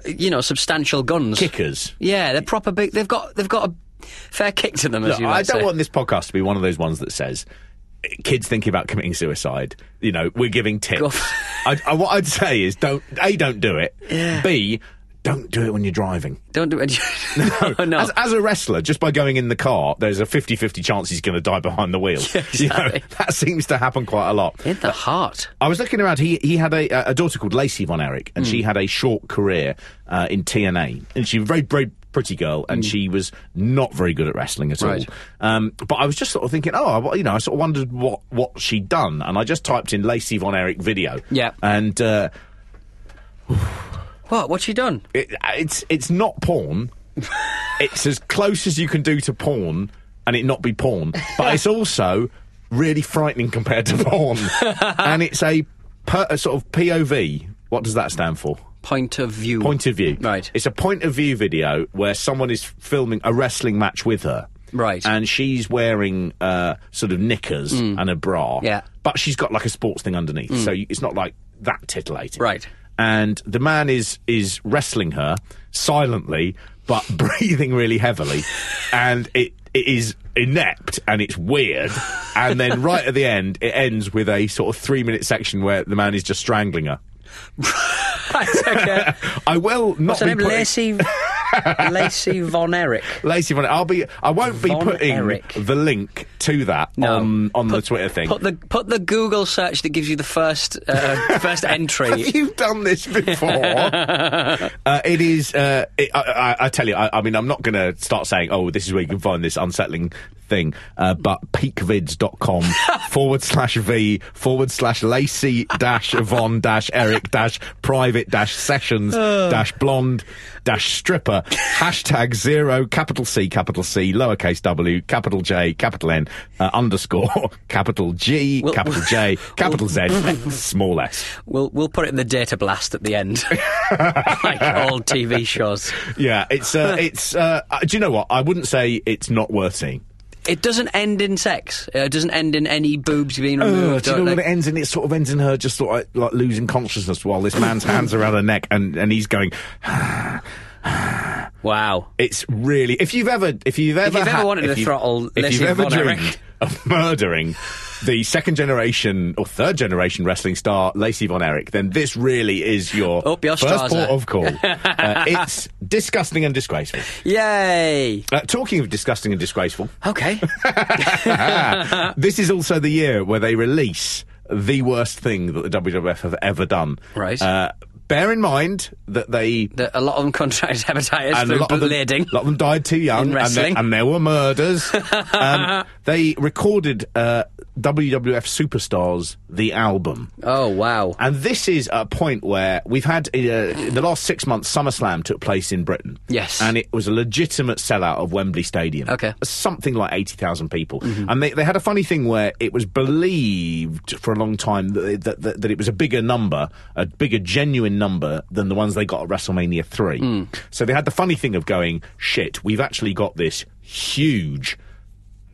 you 0.05 0.29
know, 0.29 0.41
substantial 0.41 1.01
guns. 1.03 1.39
Kickers. 1.39 1.93
Yeah, 1.99 2.33
they're 2.33 2.41
proper 2.41 2.71
big. 2.71 2.91
They've 2.91 3.07
got 3.07 3.35
they've 3.35 3.49
got 3.49 3.69
a 3.69 3.73
fair 4.05 4.51
kick 4.51 4.75
to 4.77 4.89
them, 4.89 5.03
as 5.05 5.19
Look, 5.19 5.27
I 5.29 5.41
don't 5.43 5.59
say. 5.59 5.65
want 5.65 5.77
this 5.77 5.89
podcast 5.89 6.27
to 6.27 6.33
be 6.33 6.41
one 6.41 6.55
of 6.55 6.61
those 6.61 6.77
ones 6.77 6.99
that 6.99 7.11
says 7.11 7.45
kids 8.23 8.47
thinking 8.47 8.69
about 8.69 8.87
committing 8.87 9.13
suicide. 9.13 9.75
You 10.01 10.11
know, 10.11 10.29
we're 10.35 10.49
giving 10.49 10.79
tips. 10.79 11.19
I, 11.65 11.79
I, 11.85 11.93
what 11.95 12.09
I'd 12.09 12.27
say 12.27 12.61
is 12.61 12.75
don't 12.75 13.03
a 13.21 13.35
don't 13.37 13.59
do 13.59 13.77
it. 13.77 13.95
B 14.43 14.79
don't 15.23 15.49
do 15.49 15.61
it 15.65 15.71
when 15.71 15.85
you're 15.85 15.93
driving. 15.93 16.37
Don't 16.51 16.67
do 16.67 16.79
it. 16.81 16.99
no, 17.79 17.85
no. 17.85 17.97
As, 17.99 18.11
as 18.17 18.33
a 18.33 18.41
wrestler, 18.41 18.81
just 18.81 18.99
by 18.99 19.11
going 19.11 19.37
in 19.37 19.47
the 19.47 19.55
car, 19.55 19.95
there's 19.97 20.19
a 20.19 20.25
50-50 20.25 20.83
chance 20.83 21.09
he's 21.09 21.21
going 21.21 21.35
to 21.35 21.39
die 21.41 21.61
behind 21.61 21.93
the 21.93 21.97
wheel. 21.99 22.19
You 22.51 22.67
know, 22.67 22.89
that 23.17 23.33
seems 23.33 23.67
to 23.67 23.77
happen 23.77 24.05
quite 24.05 24.29
a 24.29 24.33
lot. 24.33 24.63
in 24.65 24.77
the 24.81 24.91
heart. 24.91 25.47
I 25.61 25.69
was 25.69 25.79
looking 25.79 26.01
around. 26.01 26.19
He 26.19 26.39
he 26.43 26.57
had 26.57 26.73
a, 26.73 27.09
a 27.09 27.13
daughter 27.13 27.39
called 27.39 27.53
Lacey 27.53 27.85
Von 27.85 28.01
Erich, 28.01 28.31
Hmm. 28.33 28.39
and 28.39 28.47
she 28.47 28.63
had 28.63 28.75
a 28.75 28.85
short 28.85 29.29
career 29.29 29.77
uh, 30.09 30.27
in 30.29 30.43
TNA, 30.43 31.03
and 31.15 31.25
she 31.25 31.37
very 31.37 31.61
very 31.61 31.89
pretty 32.13 32.35
girl, 32.35 32.65
and 32.69 32.85
she 32.85 33.09
was 33.09 33.31
not 33.55 33.93
very 33.93 34.13
good 34.13 34.27
at 34.27 34.35
wrestling 34.35 34.71
at. 34.71 34.81
Right. 34.81 35.07
all. 35.41 35.47
Um, 35.47 35.73
but 35.77 35.95
I 35.95 36.05
was 36.05 36.15
just 36.15 36.31
sort 36.31 36.45
of 36.45 36.51
thinking, 36.51 36.71
oh, 36.75 37.13
you 37.15 37.23
know, 37.23 37.33
I 37.33 37.39
sort 37.39 37.55
of 37.55 37.59
wondered 37.59 37.91
what 37.91 38.21
what 38.29 38.59
she'd 38.59 38.87
done, 38.87 39.21
and 39.21 39.37
I 39.37 39.43
just 39.43 39.65
typed 39.65 39.91
in 39.93 40.03
Lacey 40.03 40.37
Von 40.37 40.55
Erich 40.55 40.81
video, 40.81 41.19
Yeah. 41.31 41.51
and 41.61 41.99
uh, 42.01 42.29
What? 44.29 44.49
What's 44.49 44.63
she 44.63 44.73
done? 44.73 45.01
it, 45.13 45.33
it's 45.55 45.83
it's 45.89 46.09
not 46.09 46.39
porn. 46.41 46.89
it's 47.79 48.05
as 48.07 48.17
close 48.19 48.65
as 48.65 48.79
you 48.79 48.87
can 48.87 49.01
do 49.01 49.19
to 49.21 49.33
porn, 49.33 49.91
and 50.25 50.35
it 50.35 50.45
not 50.45 50.61
be 50.61 50.73
porn. 50.73 51.11
But 51.37 51.53
it's 51.53 51.67
also 51.75 52.29
really 52.71 53.01
frightening 53.01 53.51
compared 53.51 53.85
to 53.87 54.03
porn, 54.03 54.37
and 54.97 55.21
it's 55.21 55.43
a, 55.43 55.63
per, 56.07 56.25
a 56.29 56.37
sort 56.37 56.55
of 56.55 56.71
POV. 56.71 57.47
What 57.69 57.83
does 57.83 57.93
that 57.95 58.11
stand 58.11 58.39
for? 58.39 58.57
Point 58.83 59.17
of 59.17 59.31
view. 59.31 59.61
Point 59.61 59.87
of 59.87 59.95
view. 59.95 60.17
Right. 60.19 60.51
It's 60.53 60.65
a 60.65 60.71
point 60.71 61.03
of 61.03 61.13
view 61.13 61.35
video 61.35 61.87
where 61.93 62.13
someone 62.13 62.51
is 62.51 62.63
filming 62.63 63.21
a 63.23 63.33
wrestling 63.33 63.79
match 63.79 64.05
with 64.05 64.23
her. 64.23 64.47
Right. 64.73 65.05
And 65.05 65.27
she's 65.27 65.69
wearing 65.69 66.33
uh, 66.41 66.75
sort 66.91 67.11
of 67.11 67.19
knickers 67.19 67.73
and 67.73 68.09
a 68.09 68.15
bra. 68.15 68.59
Yeah. 68.61 68.81
But 69.01 69.17
she's 69.17 69.35
got 69.35 69.51
like 69.51 69.65
a 69.65 69.69
sports 69.69 70.03
thing 70.03 70.15
underneath, 70.15 70.55
so 70.57 70.73
it's 70.73 71.01
not 71.01 71.15
like 71.15 71.33
that 71.61 71.87
titillating. 71.87 72.41
Right. 72.41 72.67
And 72.99 73.41
the 73.45 73.59
man 73.59 73.89
is 73.89 74.19
is 74.27 74.63
wrestling 74.63 75.11
her 75.11 75.35
silently, 75.71 76.55
but 76.85 77.07
breathing 77.17 77.73
really 77.73 77.97
heavily, 77.97 78.41
and 78.91 79.29
it 79.33 79.53
it 79.73 79.87
is 79.87 80.15
inept 80.35 80.99
and 81.07 81.21
it's 81.21 81.37
weird. 81.37 81.91
And 82.35 82.59
then 82.59 82.81
right 82.81 83.05
at 83.05 83.13
the 83.13 83.25
end, 83.25 83.57
it 83.61 83.69
ends 83.69 84.13
with 84.13 84.29
a 84.29 84.47
sort 84.47 84.75
of 84.75 84.81
three 84.81 85.03
minute 85.03 85.25
section 85.25 85.63
where 85.63 85.83
the 85.83 85.95
man 85.95 86.13
is 86.15 86.23
just 86.23 86.39
strangling 86.39 86.85
her. 86.85 86.99
Right, 88.33 88.49
okay. 88.67 89.13
I 89.47 89.57
will 89.57 89.89
not 89.99 89.99
What's 89.99 90.19
her 90.21 90.25
be 90.27 90.29
name? 90.35 90.37
putting- 90.37 90.97
Lacey. 90.97 90.97
Lacey 91.91 92.39
Von 92.41 92.73
Erich. 92.73 93.03
Lacey 93.23 93.53
Von. 93.53 93.65
I'll 93.65 93.85
be. 93.85 94.05
I 94.23 94.31
won't 94.31 94.61
be 94.61 94.69
Von 94.69 94.81
putting 94.83 95.11
Erich. 95.15 95.53
the 95.53 95.75
link 95.75 96.27
to 96.39 96.65
that 96.65 96.97
No. 96.97 97.17
on 97.17 97.51
on 97.53 97.67
the 97.67 97.81
Twitter 97.81 98.09
thing. 98.09 98.27
Put 98.27 98.41
the 98.41 98.53
put 98.53 98.87
the 98.87 98.97
Google 98.99 99.45
search 99.45 99.83
that 99.83 99.89
gives 99.89 100.09
you 100.09 100.15
the 100.15 100.23
first 100.23 100.79
uh, 100.87 101.37
first 101.39 101.63
entry. 101.63 102.09
Have 102.09 102.35
you 102.35 102.51
done 102.53 102.83
this 102.83 103.05
before? 103.05 103.49
uh, 103.53 104.69
it 105.05 105.21
is. 105.21 105.53
Uh, 105.53 105.85
it, 105.97 106.09
I, 106.13 106.19
I, 106.21 106.55
I 106.65 106.69
tell 106.69 106.87
you. 106.87 106.95
I, 106.95 107.09
I 107.19 107.21
mean, 107.21 107.35
I'm 107.35 107.47
not 107.47 107.61
going 107.61 107.75
to 107.75 108.01
start 108.03 108.25
saying, 108.27 108.49
"Oh, 108.51 108.71
this 108.71 108.87
is 108.87 108.93
where 108.93 109.01
you 109.01 109.07
can 109.07 109.19
find 109.19 109.43
this 109.43 109.57
unsettling 109.57 110.11
thing." 110.53 110.73
Uh, 110.97 111.13
but 111.15 111.39
peakvids.com 111.51 112.63
forward 113.09 113.41
slash 113.41 113.75
v 113.75 114.19
forward 114.33 114.69
slash 114.71 115.03
Lacey 115.03 115.65
dash 115.77 116.11
Von 116.13 116.59
dash 116.61 116.89
Eric 116.93 117.31
dash 117.31 117.59
private 117.81 118.29
dash 118.29 118.53
sessions 118.55 119.13
dash 119.13 119.71
blonde 119.73 120.23
dash 120.63 120.93
stripper 120.93 121.43
hashtag 121.79 122.33
zero 122.35 122.85
capital 122.85 123.25
C 123.25 123.49
capital 123.49 123.83
C 123.83 124.13
lowercase 124.13 124.61
w 124.61 125.01
capital 125.01 125.41
J 125.41 125.73
capital 125.73 126.11
N 126.11 126.27
uh, 126.59 126.69
underscore 126.73 127.49
capital 127.67 128.13
G 128.13 128.61
Well- 128.63 128.73
capital 128.73 129.01
J 129.09 129.37
capital 129.55 129.87
Z 129.87 130.07
small 130.51 130.99
s. 131.01 131.25
We'll 131.45 131.69
we'll 131.71 131.89
put 131.89 132.05
it 132.05 132.09
in 132.09 132.15
the 132.15 132.23
data 132.23 132.57
blast 132.57 132.93
at 132.95 133.03
the 133.03 133.15
end, 133.15 133.43
like 134.43 134.61
old 134.89 135.05
TV 135.05 135.45
shows. 135.47 135.91
Yeah, 136.17 136.45
it's 136.49 136.75
uh, 136.75 136.95
it's. 136.99 137.35
Uh, 137.35 137.61
uh, 137.69 137.79
do 137.81 137.95
you 137.97 137.99
know 138.01 138.11
what? 138.11 138.27
I 138.29 138.41
wouldn't 138.41 138.67
say 138.67 139.01
it's 139.05 139.29
not 139.29 139.51
worth 139.51 139.75
seeing. 139.75 140.01
It 140.47 140.61
doesn't 140.61 140.89
end 140.89 141.21
in 141.21 141.37
sex. 141.37 141.87
It 141.93 142.11
doesn't 142.11 142.31
end 142.31 142.55
in 142.55 142.67
any 142.67 142.97
boobs 142.97 143.37
being 143.39 143.61
Uh, 143.61 143.65
removed. 143.65 144.05
do 144.05 144.11
you 144.17 144.23
know 144.23 144.31
it 144.33 144.39
ends 144.39 144.67
in? 144.67 144.75
It 144.77 144.87
sort 144.87 145.05
of 145.05 145.13
ends 145.13 145.29
in 145.31 145.39
her 145.39 145.55
just 145.57 145.77
sort 145.77 146.01
of 146.01 146.15
like, 146.15 146.33
losing 146.33 146.67
consciousness 146.67 147.23
while 147.23 147.41
this 147.41 147.57
man's 147.59 147.83
hands 147.83 148.13
are 148.13 148.21
around 148.21 148.33
her 148.33 148.41
neck 148.43 148.67
and, 148.71 148.95
and 148.97 149.11
he's 149.11 149.27
going. 149.27 149.51
wow. 151.63 152.07
It's 152.17 152.45
really 152.49 152.95
if 152.95 153.13
you've 153.13 153.27
ever 153.27 153.53
if 153.65 153.79
you've 153.79 153.97
ever 153.97 154.07
if 154.07 154.13
you've 154.15 154.27
ever 154.27 154.37
had- 154.37 154.45
wanted 154.45 154.67
to 154.75 154.75
throttle 154.83 155.29
if 155.35 155.53
you've 155.53 155.61
ever 155.63 155.85
dreamed 155.85 156.37
of 156.61 156.85
murdering 156.85 157.55
the 158.05 158.23
second 158.23 158.55
generation 158.55 159.33
or 159.37 159.45
third 159.45 159.77
generation 159.77 160.25
wrestling 160.25 160.55
star 160.55 160.91
Lacey 160.95 161.27
Von 161.27 161.41
Erich, 161.41 161.71
then 161.71 161.89
this 161.89 162.15
really 162.15 162.63
is 162.63 162.93
your 162.93 163.27
Up 163.27 163.43
your 163.43 163.57
first 163.57 163.87
port 163.93 164.09
of 164.09 164.25
call. 164.25 164.47
uh, 164.63 165.25
it's 165.27 165.67
disgusting 165.87 166.45
and 166.45 166.53
disgraceful. 166.53 166.99
Yay. 167.23 168.23
Uh, 168.31 168.39
talking 168.41 168.79
of 168.79 168.89
disgusting 168.89 169.31
and 169.31 169.39
disgraceful, 169.39 169.89
Okay. 170.05 170.39
this 172.17 172.39
is 172.39 172.51
also 172.51 172.79
the 172.79 172.89
year 172.89 173.23
where 173.23 173.39
they 173.39 173.55
release 173.55 174.25
the 174.51 174.81
worst 174.81 175.19
thing 175.19 175.53
that 175.53 175.71
the 175.71 175.81
WWF 175.81 176.19
have 176.21 176.35
ever 176.41 176.65
done. 176.65 176.99
Right. 177.15 177.41
Uh, 177.41 177.71
bear 178.07 178.31
in 178.31 178.41
mind 178.41 178.95
that 179.07 179.31
they. 179.31 179.67
The- 179.67 179.97
a 179.97 180.01
lot 180.01 180.17
of 180.17 180.23
them 180.23 180.31
contracted 180.31 180.83
hepatitis 180.83 181.33
And 181.35 181.51
a 181.51 181.55
lot, 181.55 181.71
of 181.71 181.79
them, 181.79 181.91
a 181.91 182.05
lot 182.35 182.41
of 182.41 182.45
them 182.45 182.57
died 182.57 182.85
too 182.85 182.97
young, 182.99 183.19
In 183.19 183.27
and, 183.27 183.31
there, 183.33 183.43
wrestling. 183.43 183.77
and 183.77 183.93
there 183.93 184.05
were 184.05 184.19
murders. 184.19 184.93
um, 185.33 185.85
they 186.03 186.35
recorded 186.37 187.05
uh, 187.15 187.45
WWF 187.79 188.45
Superstars, 188.45 189.35
the 189.49 189.73
album. 189.73 190.31
Oh 190.43 190.67
wow. 190.67 191.15
And 191.19 191.35
this 191.37 191.67
is 191.67 191.89
a 191.91 192.05
point 192.05 192.43
where 192.43 192.81
we've 192.85 193.05
had, 193.05 193.29
uh, 193.33 193.39
in 193.39 193.93
the 193.93 194.01
last 194.01 194.23
six 194.23 194.45
months, 194.45 194.73
SummerSlam 194.73 195.23
took 195.23 195.41
place 195.41 195.71
in 195.71 195.83
Britain. 195.83 196.19
Yes. 196.27 196.61
And 196.61 196.77
it 196.77 196.91
was 196.93 197.07
a 197.07 197.11
legitimate 197.11 197.79
sellout 197.79 198.17
of 198.17 198.31
Wembley 198.31 198.63
Stadium. 198.63 199.09
Okay. 199.09 199.29
Mm-hmm. 199.29 199.43
Something 199.43 199.95
like 199.95 200.13
80,000 200.13 200.69
people. 200.69 201.01
And 201.03 201.41
they, 201.41 201.51
they 201.51 201.63
had 201.63 201.75
a 201.75 201.79
funny 201.79 202.03
thing 202.03 202.27
where 202.27 202.53
it 202.59 202.73
was 202.73 202.85
believed 202.85 204.19
for 204.19 204.33
a 204.33 204.35
long 204.35 204.57
time 204.57 204.89
that, 204.89 205.21
that, 205.23 205.41
that, 205.41 205.61
that 205.61 205.71
it 205.71 205.77
was 205.77 205.87
a 205.87 205.93
bigger 205.93 206.21
number, 206.21 206.69
a 206.95 207.05
bigger 207.05 207.39
genuine 207.39 207.97
number 207.97 208.43
than 208.51 208.69
the 208.69 208.75
ones 208.75 208.93
they 208.95 209.05
got 209.05 209.23
at 209.23 209.29
WrestleMania 209.29 209.85
3. 209.85 210.19
Mm. 210.19 210.47
So 210.71 210.85
they 210.85 210.93
had 210.93 211.05
the 211.05 211.11
funny 211.11 211.35
thing 211.35 211.55
of 211.55 211.65
going, 211.65 212.03
shit, 212.17 212.63
we've 212.63 212.79
actually 212.79 213.13
got 213.13 213.35
this 213.35 213.65
huge 213.81 214.77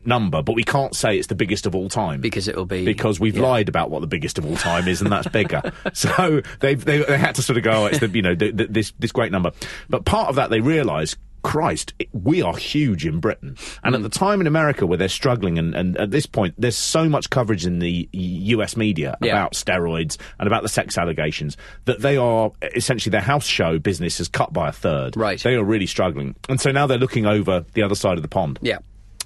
number, 0.10 0.42
but 0.44 0.54
we 0.56 0.64
can't 0.66 0.94
say 0.94 1.18
it's 1.18 1.28
the 1.28 1.36
biggest 1.36 1.66
of 1.66 1.74
all 1.74 1.88
time 1.88 2.20
Because 2.20 2.50
it'll 2.50 2.66
be- 2.66 2.84
because 2.84 3.18
we've 3.22 3.38
yeah. 3.38 3.44
lied 3.44 3.70
about 3.70 3.90
what 3.90 4.02
the 4.02 4.08
biggest 4.08 4.38
of 4.38 4.46
all 4.46 4.58
time 4.58 4.90
is, 4.90 5.02
and 5.02 5.10
that's 5.10 5.28
bigger. 5.30 5.62
so 5.94 6.42
they 6.60 6.76
they 6.76 6.98
they 6.98 7.18
had 7.18 7.36
to 7.36 7.42
sort 7.42 7.58
of 7.58 7.64
go, 7.64 7.72
oh, 7.72 7.86
it's 7.86 8.00
the 8.00 8.10
you 8.10 8.22
know 8.22 8.36
the, 8.36 8.52
the, 8.52 8.68
this 8.68 8.92
this 9.00 9.14
great 9.14 9.32
number. 9.32 9.52
But 9.90 10.04
part 10.04 10.28
of 10.28 10.36
that 10.36 10.50
they 10.50 10.60
realised. 10.60 11.16
Christ, 11.42 11.94
we 12.12 12.42
are 12.42 12.54
huge 12.58 13.06
in 13.06 13.22
Britain. 13.22 13.56
And 13.82 13.96
Mm. 13.96 14.00
at 14.00 14.04
the 14.04 14.10
time 14.10 14.42
in 14.42 14.46
America 14.48 14.86
where 14.86 14.98
they're 14.98 15.08
struggling, 15.08 15.58
and, 15.58 15.74
and 15.74 15.96
at 15.98 16.12
this 16.12 16.26
point, 16.26 16.54
there's 16.58 16.76
so 16.76 17.08
much 17.08 17.30
coverage 17.30 17.66
in 17.66 17.80
the 17.80 18.10
US 18.12 18.76
media 18.76 19.16
Yeah. 19.22 19.32
about 19.32 19.54
steroids 19.54 20.18
and 20.38 20.48
about 20.48 20.64
the 20.64 20.68
sex 20.70 20.98
allegations 20.98 21.56
that 21.86 22.02
they 22.02 22.18
are 22.18 22.52
essentially 22.76 23.12
their 23.12 23.22
house 23.22 23.46
show 23.46 23.80
business 23.80 24.20
is 24.20 24.28
cut 24.28 24.52
by 24.52 24.68
a 24.68 24.74
third. 24.74 25.16
Right. 25.16 25.40
They 25.42 25.56
are 25.56 25.64
really 25.64 25.86
struggling. 25.86 26.36
And 26.50 26.60
so 26.60 26.74
now 26.74 26.88
they're 26.88 26.98
looking 26.98 27.26
over 27.26 27.64
the 27.74 27.84
other 27.84 27.96
side 27.96 28.18
of 28.18 28.22
the 28.22 28.28
pond. 28.28 28.60
Yeah. 28.62 28.80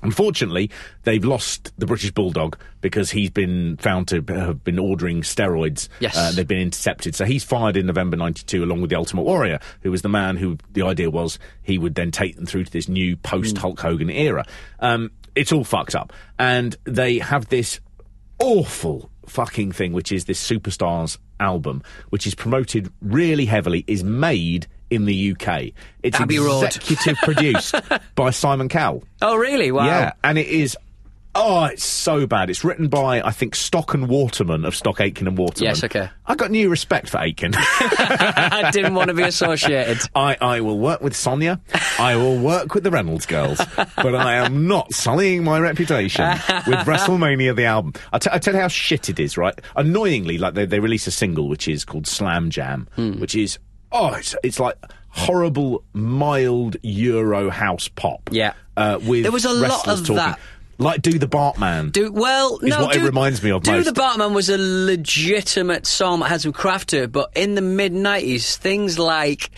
Unfortunately, 0.03 0.69
they've 1.03 1.23
lost 1.23 1.71
the 1.77 1.85
British 1.85 2.11
Bulldog 2.11 2.57
because 2.81 3.11
he's 3.11 3.29
been 3.29 3.77
found 3.77 4.07
to 4.09 4.21
have 4.27 4.63
been 4.63 4.77
ordering 4.77 5.21
steroids. 5.21 5.87
Yes. 5.99 6.17
Uh, 6.17 6.31
they've 6.31 6.47
been 6.47 6.59
intercepted. 6.61 7.15
So 7.15 7.25
he's 7.25 7.43
fired 7.43 7.77
in 7.77 7.85
November 7.85 8.17
92 8.17 8.63
along 8.63 8.81
with 8.81 8.89
the 8.89 8.97
Ultimate 8.97 9.23
Warrior, 9.23 9.59
who 9.81 9.91
was 9.91 10.01
the 10.01 10.09
man 10.09 10.37
who 10.37 10.57
the 10.71 10.83
idea 10.83 11.09
was 11.09 11.39
he 11.61 11.77
would 11.77 11.95
then 11.95 12.11
take 12.11 12.35
them 12.35 12.45
through 12.45 12.65
to 12.65 12.71
this 12.71 12.87
new 12.87 13.15
post 13.15 13.57
Hulk 13.57 13.79
Hogan 13.79 14.09
era. 14.09 14.45
Um, 14.79 15.11
it's 15.35 15.51
all 15.51 15.63
fucked 15.63 15.95
up. 15.95 16.13
And 16.37 16.75
they 16.83 17.19
have 17.19 17.49
this 17.49 17.79
awful 18.39 19.09
fucking 19.25 19.71
thing, 19.71 19.93
which 19.93 20.11
is 20.11 20.25
this 20.25 20.45
Superstars 20.45 21.17
album, 21.39 21.81
which 22.09 22.27
is 22.27 22.35
promoted 22.35 22.91
really 23.01 23.45
heavily, 23.45 23.83
is 23.87 24.03
made 24.03 24.67
in 24.93 25.05
the 25.05 25.31
UK. 25.33 25.71
It's 26.01 26.19
Abbey 26.19 26.37
executive 26.37 27.17
produced 27.23 27.75
by 28.15 28.29
Simon 28.29 28.69
Cowell. 28.69 29.03
Oh, 29.21 29.35
really? 29.35 29.71
Wow. 29.71 29.85
Yeah, 29.85 30.13
and 30.23 30.37
it 30.37 30.47
is. 30.47 30.77
Oh, 31.35 31.65
it's 31.65 31.83
so 31.83 32.27
bad. 32.27 32.51
It's 32.51 32.63
written 32.63 32.89
by 32.89 33.19
I 33.19 33.31
think 33.31 33.55
Stock 33.55 33.95
and 33.95 34.07
Waterman 34.07 34.65
of 34.65 34.75
Stock 34.75 35.01
Aitken 35.01 35.27
and 35.27 35.35
Waterman. 35.35 35.65
Yes, 35.69 35.83
okay. 35.83 36.07
I 36.27 36.35
got 36.35 36.51
new 36.51 36.69
respect 36.69 37.09
for 37.09 37.17
Aitken. 37.17 37.53
I 37.57 38.69
didn't 38.71 38.93
want 38.93 39.07
to 39.07 39.15
be 39.15 39.23
associated. 39.23 39.97
I, 40.13 40.37
I 40.39 40.61
will 40.61 40.77
work 40.77 41.01
with 41.01 41.15
Sonia. 41.15 41.59
I 41.97 42.15
will 42.17 42.37
work 42.37 42.75
with 42.75 42.83
the 42.83 42.91
Reynolds 42.91 43.25
girls, 43.25 43.59
but 43.75 44.13
I 44.13 44.35
am 44.35 44.67
not 44.67 44.93
sullying 44.93 45.43
my 45.43 45.59
reputation 45.59 46.23
with 46.67 46.79
WrestleMania 46.85 47.55
the 47.55 47.65
album. 47.65 47.93
I 48.11 48.19
t- 48.19 48.29
I 48.31 48.37
tell 48.37 48.53
you 48.53 48.59
how 48.61 48.67
shit 48.67 49.09
it 49.09 49.19
is. 49.19 49.35
Right, 49.35 49.59
annoyingly, 49.75 50.37
like 50.37 50.53
they 50.53 50.67
they 50.67 50.79
release 50.79 51.07
a 51.07 51.11
single 51.11 51.49
which 51.49 51.67
is 51.67 51.83
called 51.83 52.05
Slam 52.05 52.51
Jam, 52.51 52.87
Hmm. 52.95 53.19
which 53.19 53.33
is 53.33 53.57
oh, 53.93 54.13
it's 54.15 54.35
it's 54.43 54.59
like 54.59 54.75
horrible 55.09 55.83
mild 55.93 56.75
Euro 56.81 57.49
house 57.49 57.87
pop. 57.87 58.29
Yeah. 58.31 58.53
uh, 58.75 58.99
with 59.05 59.23
There 59.23 59.31
was 59.31 59.45
a 59.45 59.53
lot 59.53 59.87
of 59.87 59.99
talking. 59.99 60.15
that. 60.15 60.39
Like 60.79 61.03
do 61.03 61.19
the 61.19 61.27
Bartman. 61.27 61.91
Do 61.91 62.11
well. 62.11 62.57
Is 62.57 62.69
no, 62.71 62.81
what 62.85 62.95
it 62.95 62.99
do, 62.99 63.05
reminds 63.05 63.43
me 63.43 63.51
of 63.51 63.61
Do 63.61 63.71
most. 63.73 63.85
the 63.85 63.91
Bartman 64.01 64.33
was 64.33 64.49
a 64.49 64.57
legitimate 64.57 65.85
song 65.85 66.19
that 66.21 66.29
had 66.29 66.41
some 66.41 66.51
craft 66.51 66.89
to 66.89 67.03
it, 67.03 67.11
but 67.11 67.29
in 67.35 67.53
the 67.53 67.61
mid 67.61 67.93
'90s, 67.93 68.55
things 68.57 68.97
like 68.97 69.51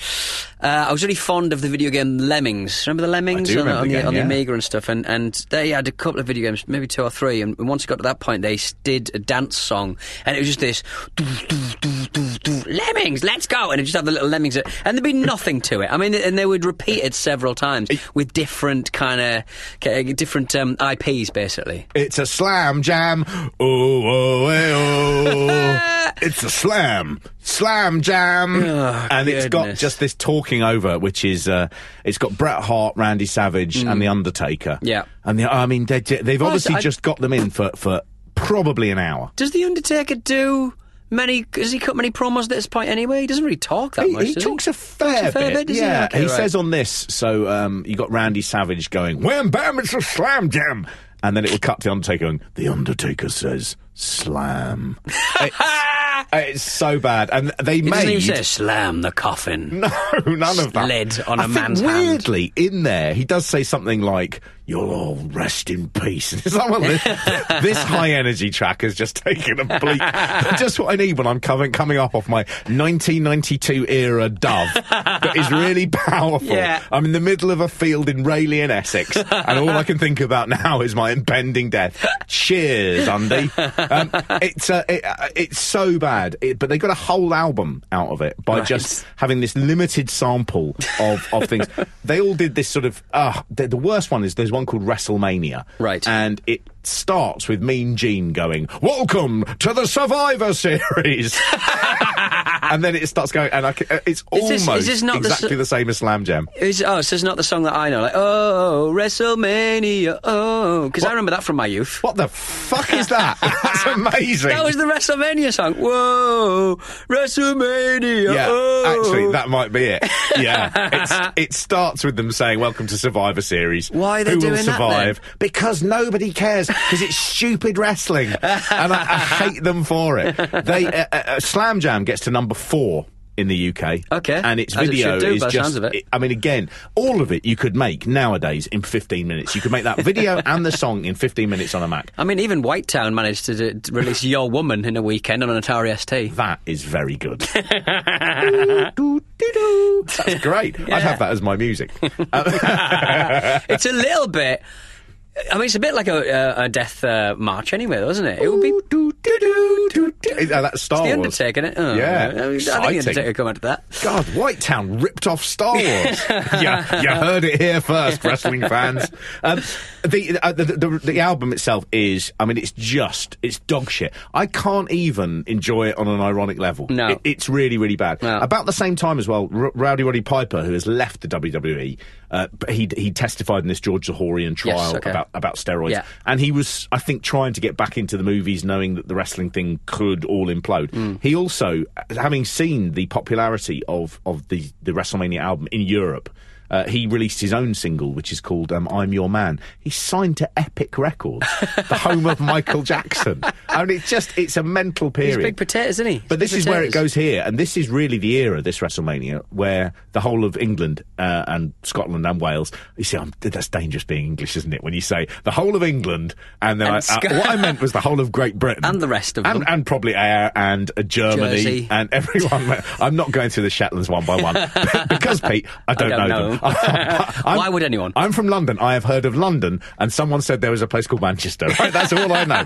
uh, 0.62 0.86
I 0.88 0.92
was 0.92 1.04
really 1.04 1.16
fond 1.16 1.54
of 1.54 1.62
the 1.62 1.68
video 1.70 1.90
game 1.90 2.18
Lemmings. 2.18 2.88
Remember 2.88 3.02
the 3.02 3.08
Lemmings 3.12 3.50
I 3.50 3.54
do 3.54 3.60
on, 3.60 3.66
the- 3.66 3.72
remember 3.72 3.82
on, 3.82 3.88
the 3.88 3.94
the, 3.94 4.00
game, 4.00 4.08
on 4.08 4.14
the. 4.14 4.22
Amiga 4.22 4.54
and 4.54 4.64
stuff? 4.64 4.90
And 4.90 5.06
and 5.06 5.34
they 5.50 5.70
had 5.70 5.88
a 5.88 5.92
couple 5.92 6.20
of 6.20 6.28
video 6.28 6.44
games, 6.50 6.68
maybe 6.68 6.88
two 6.88 7.04
or 7.04 7.10
three. 7.10 7.42
And 7.42 7.58
once 7.58 7.84
it 7.84 7.88
got 7.88 7.98
to 7.98 8.04
that 8.04 8.20
point, 8.20 8.42
they 8.42 8.58
did 8.84 9.12
a 9.14 9.20
dance 9.20 9.58
song, 9.58 9.98
and 10.26 10.36
it 10.36 10.40
was 10.40 10.48
just 10.48 10.60
this 10.60 10.84
doo, 11.16 11.26
doo, 11.48 11.58
doo, 11.82 12.06
doo, 12.14 12.38
doo, 12.40 12.72
Lemmings, 12.72 13.24
let's 13.24 13.48
go, 13.48 13.72
and 13.72 13.80
it 13.80 13.84
just 13.84 13.96
had 13.96 14.06
the 14.06 14.12
little 14.12 14.30
Lemmings, 14.30 14.56
and 14.58 14.66
there'd 14.86 15.04
be 15.04 15.14
nothing 15.14 15.62
to 15.62 15.82
it. 15.82 15.92
I 15.92 15.98
mean, 15.98 16.16
and 16.16 16.38
they 16.38 16.46
would 16.46 16.66
repeat 16.66 17.04
it 17.04 17.14
several 17.14 17.56
times 17.56 17.90
with 18.14 18.34
different 18.34 18.92
kind 18.92 19.22
of 19.22 20.16
different 20.16 20.56
um, 20.56 20.78
IPs, 20.80 21.30
basically. 21.30 21.88
It's 21.94 22.18
a 22.18 22.26
slam 22.26 22.82
jam. 22.82 23.26
Oh, 23.28 23.56
oh, 23.60 24.48
eh, 24.48 24.72
oh. 24.74 26.12
it's 26.22 26.44
a 26.44 26.50
slam. 26.50 27.20
Slam 27.48 28.02
jam. 28.02 28.64
and 28.64 29.30
it's 29.30 29.48
got 29.50 29.76
just 29.76 30.00
this 30.00 30.16
talking 30.16 30.64
over, 30.64 30.98
which 30.98 31.24
is, 31.24 31.48
uh, 31.48 31.68
it's 32.04 32.18
got 32.18 32.36
Bret 32.38 32.64
Hart, 32.64 32.96
Randy 32.98 33.28
Savage, 33.28 33.78
and 33.84 34.02
The 34.02 34.08
Undertaker. 34.08 34.80
Yeah. 34.82 35.06
And 35.24 35.38
the, 35.38 35.52
I 35.54 35.68
mean, 35.68 35.86
they, 35.86 36.00
they've 36.02 36.42
Well, 36.42 36.48
obviously 36.50 36.76
I- 36.76 36.82
just 36.82 37.02
got 37.04 37.20
them 37.20 37.34
in 37.34 37.52
for, 37.52 37.70
for 37.76 38.02
probably 38.34 38.90
an 38.90 38.98
hour. 38.98 39.32
Does 39.36 39.52
the 39.52 39.64
Undertaker 39.64 40.16
do 40.16 40.74
many? 41.12 41.46
Has 41.56 41.72
he 41.72 41.78
cut 41.78 41.96
many 41.96 42.10
promos 42.10 42.44
at 42.44 42.50
this 42.50 42.66
point 42.66 42.90
anyway? 42.90 43.22
He 43.22 43.28
doesn't 43.28 43.44
really 43.44 43.56
talk 43.58 43.96
that 43.96 44.08
He, 44.08 44.12
much. 44.14 44.26
he 44.26 44.34
talks 44.36 44.66
a 44.68 44.74
fair, 44.74 45.30
a 45.30 45.32
fair 45.32 45.52
bit, 45.54 45.68
does 45.68 45.78
he? 45.78 45.84
yeah, 45.84 46.06
Okay, 46.06 46.22
he 46.22 46.26
right. 46.26 46.36
says 46.36 46.56
on 46.56 46.72
this. 46.72 47.06
So 47.10 47.48
um, 47.48 47.84
you 47.88 47.96
got 47.96 48.10
Randy 48.12 48.42
Savage 48.42 48.90
going, 48.90 49.22
"Wham 49.22 49.50
bam, 49.52 49.78
it's 49.80 49.94
a 49.94 50.02
slam 50.02 50.50
jam," 50.50 50.88
and 51.22 51.38
then 51.38 51.46
it 51.46 51.52
will 51.52 51.60
cut 51.60 51.80
to 51.82 51.90
the 51.90 51.92
Undertaker 51.92 52.26
going, 52.26 52.42
"The 52.56 52.70
Undertaker 52.70 53.30
says 53.30 53.78
slam." 53.94 54.98
it's, 56.34 56.56
it's 56.56 56.64
so 56.64 57.00
bad, 57.00 57.30
and 57.32 57.54
they 57.64 57.76
He 57.76 57.82
doesn't 57.82 58.08
made 58.08 58.24
say 58.24 58.42
slam 58.44 59.02
the 59.02 59.12
coffin. 59.12 59.80
no, 59.82 59.90
none 60.26 60.60
of 60.60 60.74
that. 60.74 60.88
Lead 60.88 61.20
on 61.28 61.40
I 61.40 61.44
a 61.44 61.48
think 61.48 61.56
man's 61.60 61.82
hand. 61.82 62.08
weirdly, 62.08 62.54
in 62.56 62.84
there, 62.84 63.14
he 63.14 63.26
does 63.26 63.46
say 63.46 63.64
something 63.64 64.02
like, 64.02 64.42
"You'll 64.66 64.92
all 64.92 65.16
rest 65.32 65.70
in 65.70 65.90
peace." 65.90 66.34
It's 66.46 66.56
like, 66.56 66.70
well, 66.70 66.82
this, 66.82 67.04
this 67.62 67.78
high 67.84 68.12
energy 68.12 68.50
track 68.50 68.82
has 68.82 68.96
just 68.96 69.16
taken 69.18 69.60
a 69.60 69.66
bleak. 69.80 70.00
just 70.60 70.80
what 70.80 70.92
I 70.94 70.96
need 70.96 71.18
when 71.18 71.28
I'm 71.28 71.40
coming 71.40 71.72
coming 71.72 71.98
up 71.98 72.16
off 72.16 72.28
my 72.30 72.44
1992 72.68 73.86
era 73.88 74.30
dove 74.30 74.74
that 74.90 75.36
is 75.36 75.50
really 75.52 75.88
powerful. 75.92 76.48
Yeah. 76.56 76.82
I'm 76.92 77.06
in 77.06 77.12
the 77.12 77.20
middle 77.20 77.52
of 77.52 77.60
a 77.62 77.68
field 77.68 78.10
in 78.10 78.24
Rayleigh 78.24 78.64
in 78.64 78.72
Essex, 78.72 79.16
and 79.18 79.60
all 79.60 79.70
I 79.70 79.84
can 79.84 79.98
think 79.98 80.20
about 80.22 80.50
now 80.50 80.82
is 80.82 80.96
my 80.96 81.12
impending 81.12 81.70
death. 81.70 82.06
Cheers, 82.28 83.08
Andy. 83.08 83.50
Um, 83.58 84.10
it's 84.42 84.70
uh, 84.70 84.84
it, 84.90 85.04
uh, 85.06 85.28
it's 85.36 85.60
so 85.60 85.98
bad, 86.00 86.36
it, 86.42 86.60
but 86.60 86.70
they 86.70 86.78
got 86.78 86.90
a 86.90 86.96
whole 86.96 87.34
album 87.34 87.84
out 87.92 88.10
of 88.10 88.22
it 88.22 88.36
by 88.44 88.60
Right. 88.60 88.68
just 88.68 89.06
having 89.18 89.42
this 89.42 89.56
limited 89.56 90.10
sample 90.10 90.76
of, 91.00 91.28
of 91.34 91.44
things. 91.50 91.68
They 92.06 92.22
all 92.22 92.34
did 92.36 92.56
this 92.56 92.70
sort 92.70 92.86
of. 92.86 93.04
Uh, 93.14 93.42
the, 93.50 93.68
the 93.68 93.78
worst 93.78 94.12
one 94.12 94.24
is 94.24 94.36
there's 94.36 94.52
one 94.56 94.66
called 94.66 94.84
WrestleMania, 94.86 95.66
Right. 95.80 96.08
And 96.08 96.42
it 96.48 96.62
starts 96.84 97.48
with 97.48 97.62
Mean 97.64 97.96
Gene 97.96 98.32
going, 98.32 98.68
"Welcome 98.82 99.44
to 99.60 99.74
the 99.74 99.86
Survivor 99.88 100.54
Series," 100.54 101.40
and 102.62 102.84
then 102.84 102.96
it 102.96 103.08
starts 103.10 103.32
going, 103.32 103.50
and 103.52 103.66
I, 103.66 103.70
uh, 103.70 104.00
it's 104.06 104.24
Is 104.32 104.50
this- 104.50 104.62
is 104.62 104.68
almost 104.68 104.88
this 104.88 105.02
not 105.02 105.22
the 105.22 105.30
exactly 105.30 105.56
the 105.56 105.66
same 105.66 105.90
as 105.90 105.98
Slam 105.98 106.26
Jam. 106.26 106.48
Is, 106.58 106.84
oh, 106.86 107.02
so 107.02 107.16
it's 107.16 107.24
not 107.24 107.38
the 107.38 107.44
song 107.44 107.64
that 107.64 107.76
I 107.76 107.90
know. 107.90 108.02
Like, 108.02 108.12
oh, 108.16 108.94
WrestleMania, 108.96 110.20
oh. 110.24 110.86
Because 110.88 111.04
I 111.06 111.10
remember 111.10 111.32
that 111.32 111.44
from 111.44 111.56
my 111.56 111.66
youth. 111.66 112.02
What 112.04 112.16
the 112.18 112.28
fuck 112.28 112.94
is 112.94 113.08
that? 113.08 113.38
That's 113.42 113.86
amazing. 113.88 114.50
That 114.50 114.64
was 114.64 114.76
the 114.78 114.84
WrestleMania 114.86 115.54
song. 115.54 115.74
Whoa, 115.76 116.78
WrestleMania. 117.10 118.34
yeah, 118.34 118.48
oh. 118.50 119.00
actually, 119.00 119.32
that 119.32 119.50
might 119.50 119.72
be 119.72 119.86
it. 119.86 120.04
Yeah, 120.38 121.32
it 121.36 121.54
starts 121.54 122.04
with 122.04 122.16
them 122.16 122.32
saying, 122.32 122.60
"Welcome 122.60 122.88
to 122.88 122.98
Survivor 122.98 123.42
Series." 123.42 123.90
Why 123.90 124.22
are 124.22 124.24
they 124.24 124.32
Who 124.32 124.40
will 124.50 124.58
that, 124.58 124.64
survive? 124.64 125.22
Because 125.40 125.84
nobody 125.84 126.32
cares. 126.32 126.68
Because 126.68 127.02
it's 127.02 127.16
stupid 127.36 127.78
wrestling, 127.78 128.30
and 128.42 128.94
I, 128.94 129.02
I 129.02 129.18
hate 129.18 129.64
them 129.64 129.84
for 129.84 130.18
it. 130.20 130.36
They 130.66 130.86
uh, 130.88 131.06
uh, 131.12 131.16
uh, 131.16 131.40
Slam 131.40 131.80
Jam 131.80 132.04
gets 132.04 132.24
to 132.24 132.32
number 132.32 132.56
four. 132.56 133.06
In 133.38 133.50
the 133.50 133.68
UK, 133.70 134.00
Okay. 134.14 134.40
and 134.42 134.62
its 134.62 134.78
As 134.78 134.84
it 134.84 134.92
video 134.92 135.20
should 135.20 135.26
do, 135.26 135.34
is 135.46 135.52
just. 135.52 135.76
it. 135.78 136.08
I 136.14 136.20
mean, 136.20 136.32
again, 136.32 136.70
all 136.96 137.22
of 137.22 137.34
it 137.34 137.44
you 137.46 137.58
could 137.58 137.76
make 137.76 138.08
nowadays 138.08 138.66
in 138.68 138.82
15 138.82 139.28
minutes. 139.28 139.54
You 139.56 139.60
could 139.62 139.74
make 139.74 139.84
that 139.84 140.00
video 140.02 140.38
and 140.46 140.66
the 140.66 140.72
song 140.72 141.04
in 141.04 141.16
15 141.16 141.50
minutes 141.50 141.76
on 141.76 141.84
a 141.84 141.88
Mac. 141.90 142.14
I 142.18 142.24
mean, 142.24 142.40
even 142.40 142.62
White 142.62 142.88
Town 142.88 143.14
managed 143.14 143.44
to, 143.48 143.56
do, 143.56 143.74
to 143.78 143.92
release 143.92 144.24
Your 144.24 144.50
Woman 144.50 144.86
in 144.86 144.96
a 144.96 145.02
weekend 145.02 145.44
on 145.44 145.50
an 145.50 145.62
Atari 145.62 145.98
ST. 146.00 146.34
That 146.38 146.62
is 146.66 146.86
very 146.86 147.18
good. 147.18 147.42
That's 150.16 150.40
great. 150.42 150.80
I'd 150.90 151.02
have 151.04 151.20
that 151.20 151.32
as 151.32 151.42
my 151.42 151.58
music. 151.58 151.92
it's 152.02 153.86
a 153.86 153.92
little 153.92 154.28
bit. 154.28 154.62
I 155.52 155.56
mean, 155.56 155.66
it's 155.66 155.76
a 155.76 155.80
bit 155.82 155.94
like 155.94 156.08
a, 156.08 156.18
a, 156.58 156.64
a 156.64 156.70
death 156.70 157.04
uh, 157.04 157.36
march 157.38 157.74
anyway, 157.74 157.98
though, 157.98 158.10
isn't 158.10 158.26
it? 158.26 158.40
It 158.42 158.48
would 158.50 158.62
be 158.62 158.72
doo, 158.90 159.12
doo, 159.22 159.90
doo. 159.92 160.14
Uh, 160.54 160.62
that's 160.62 160.82
Star 160.82 161.00
the 161.00 161.04
Wars. 161.04 161.14
Undertaker, 161.14 161.66
it? 161.66 161.74
Oh, 161.76 161.94
Yeah, 161.94 162.30
I, 162.30 162.34
mean, 162.34 162.42
I 162.44 162.48
think 162.48 162.62
the. 162.62 162.76
Undertaker 163.00 163.34
come 163.34 163.48
out 163.48 163.56
of 163.58 163.62
that. 163.64 163.84
God, 164.02 164.26
White 164.36 164.62
Town 164.62 165.00
ripped 165.00 165.28
off 165.28 165.44
Star 165.44 165.74
Wars. 165.74 165.84
yeah, 166.30 167.02
you 167.02 167.10
heard 167.10 167.44
it 167.44 167.60
here 167.62 167.82
first, 167.82 168.24
wrestling 168.24 168.62
fans. 168.62 169.12
Um, 169.44 169.62
the, 170.04 170.40
uh, 170.42 170.54
the, 170.54 170.64
the 170.66 170.90
the 171.04 171.20
album 171.20 171.52
itself 171.52 171.86
is, 171.92 172.32
I 172.40 172.46
mean, 172.46 172.58
it's 172.58 172.72
just 172.72 173.38
it's 173.42 173.60
dog 173.60 173.90
shit. 173.92 174.14
I 174.34 174.46
can't 174.46 174.90
even 174.90 175.44
enjoy 175.48 175.90
it 175.90 175.98
on 175.98 176.08
an 176.08 176.22
ironic 176.22 176.60
level. 176.60 176.88
No. 176.90 177.10
It- 177.10 177.22
it's 177.26 177.50
really 177.50 177.78
really 177.78 177.96
bad. 177.98 178.22
No. 178.22 178.40
About 178.40 178.66
the 178.66 178.74
same 178.74 178.96
time 178.96 179.20
as 179.20 179.28
well, 179.28 179.50
R- 179.54 179.72
Rowdy 179.76 180.04
Roddy 180.04 180.22
Piper, 180.22 180.64
who 180.64 180.72
has 180.74 180.86
left 180.88 181.22
the 181.22 181.28
WWE, 181.28 181.98
uh, 182.32 182.48
he 182.70 182.88
he 182.96 183.12
testified 183.12 183.64
in 183.64 183.68
this 183.68 183.80
George 183.80 184.08
Zahorian 184.08 184.56
trial 184.56 184.96
okay. 184.96 185.10
about 185.10 185.25
about 185.34 185.56
steroids, 185.56 185.92
Yeah. 185.92 186.04
and 186.26 186.40
he 186.40 186.52
was, 186.52 186.88
I 186.92 187.00
think, 187.00 187.24
trying 187.24 187.54
to 187.54 187.62
get 187.62 187.76
back 187.78 187.98
into 187.98 188.18
the 188.18 188.24
movies, 188.24 188.64
knowing 188.64 188.96
that 188.96 189.08
the 189.08 189.16
wrestling 189.16 189.50
thing 189.50 189.80
could 189.86 190.24
all 190.26 190.48
implode. 190.48 190.92
Mm. 190.92 191.22
He 191.22 191.36
also, 191.36 191.84
having 192.10 192.46
seen 192.46 192.92
the 192.92 193.06
popularity 193.08 193.82
of 193.88 194.20
of 194.26 194.48
the 194.50 194.64
the 194.84 194.92
WrestleMania 194.92 195.40
album 195.40 195.68
in 195.72 195.82
Europe. 195.82 196.30
Uh, 196.70 196.86
he 196.88 197.08
released 197.08 197.42
his 197.42 197.54
own 197.54 197.74
single, 197.74 198.14
which 198.14 198.32
is 198.32 198.42
called 198.42 198.72
um, 198.72 198.88
"I'm 198.90 199.14
Your 199.14 199.30
Man." 199.30 199.60
He's 199.80 199.96
signed 199.96 200.38
to 200.38 200.50
Epic 200.60 200.98
Records, 200.98 201.48
the 201.90 201.98
home 201.98 202.26
of 202.26 202.40
Michael 202.40 202.82
Jackson. 202.84 203.42
I 203.70 203.86
mean, 203.86 203.98
it's 203.98 204.10
just—it's 204.10 204.58
a 204.58 204.64
mental 204.64 205.08
He's 205.10 205.14
period. 205.36 205.42
big 205.42 205.58
potatoes, 205.58 206.00
isn't 206.00 206.08
he? 206.08 206.24
But 206.28 206.40
this 206.40 206.54
is 206.54 206.66
where 206.66 206.84
it 206.84 206.92
goes 206.94 207.14
here, 207.14 207.44
and 207.46 207.58
this 207.58 207.78
is 207.78 207.90
really 207.90 208.18
the 208.18 208.36
era, 208.38 208.62
this 208.62 208.80
WrestleMania, 208.80 209.44
where 209.50 209.94
the 210.14 210.22
whole 210.22 210.44
of 210.46 210.58
England 210.58 211.04
uh, 211.20 211.44
and 211.48 211.74
Scotland 211.84 212.26
and 212.26 212.42
Wales. 212.42 212.72
You 212.98 213.04
see, 213.04 213.18
I'm, 213.18 213.32
that's 213.42 213.70
dangerous 213.70 214.04
being 214.04 214.26
English, 214.26 214.58
isn't 214.58 214.74
it? 214.74 214.84
When 214.84 214.94
you 214.94 215.02
say 215.02 215.28
the 215.44 215.52
whole 215.52 215.76
of 215.76 215.84
England, 215.84 216.34
and 216.62 216.80
then 216.82 216.88
And 216.88 216.96
I, 216.98 217.00
Sc- 217.02 217.26
uh, 217.26 217.36
what 217.36 217.50
I 217.50 217.56
meant 217.58 217.82
was 217.82 217.92
the 217.92 218.02
whole 218.02 218.20
of 218.20 218.32
Great 218.32 218.58
Britain 218.58 218.84
And 218.86 219.02
the 219.02 219.08
rest 219.08 219.38
of 219.38 219.46
and, 219.46 219.62
them. 219.62 219.66
and 219.68 219.86
probably 219.86 220.16
Air 220.16 220.52
and 220.56 220.90
uh, 220.98 221.04
Germany 221.04 221.64
Jersey. 221.64 221.88
and 221.92 222.10
everyone. 222.12 222.84
I'm 223.00 223.16
not 223.16 223.32
going 223.32 223.50
through 223.50 223.64
the 223.64 223.70
Shetlands 223.70 224.10
one 224.10 224.26
by 224.26 224.42
one 224.42 224.56
because 225.10 225.42
Pete, 225.42 225.66
I 225.88 225.94
don't, 225.94 226.10
don't 226.10 226.30
know, 226.30 226.40
know 226.40 226.50
wrong. 226.50 226.55
Why 227.44 227.70
would 227.70 227.84
anyone? 227.84 228.14
I'm 228.16 228.32
from 228.32 228.48
London. 228.48 228.78
I 228.80 228.94
have 228.94 229.04
heard 229.04 229.26
of 229.26 229.36
London, 229.36 229.82
and 229.98 230.12
someone 230.12 230.42
said 230.42 230.62
there 230.62 230.72
was 230.72 230.82
a 230.82 230.88
place 230.88 231.08
called 231.08 231.22
Manchester. 231.22 231.68
Right? 231.80 231.92
That's 231.92 232.14
all 232.14 232.32
I 232.32 232.46
know. 232.46 232.66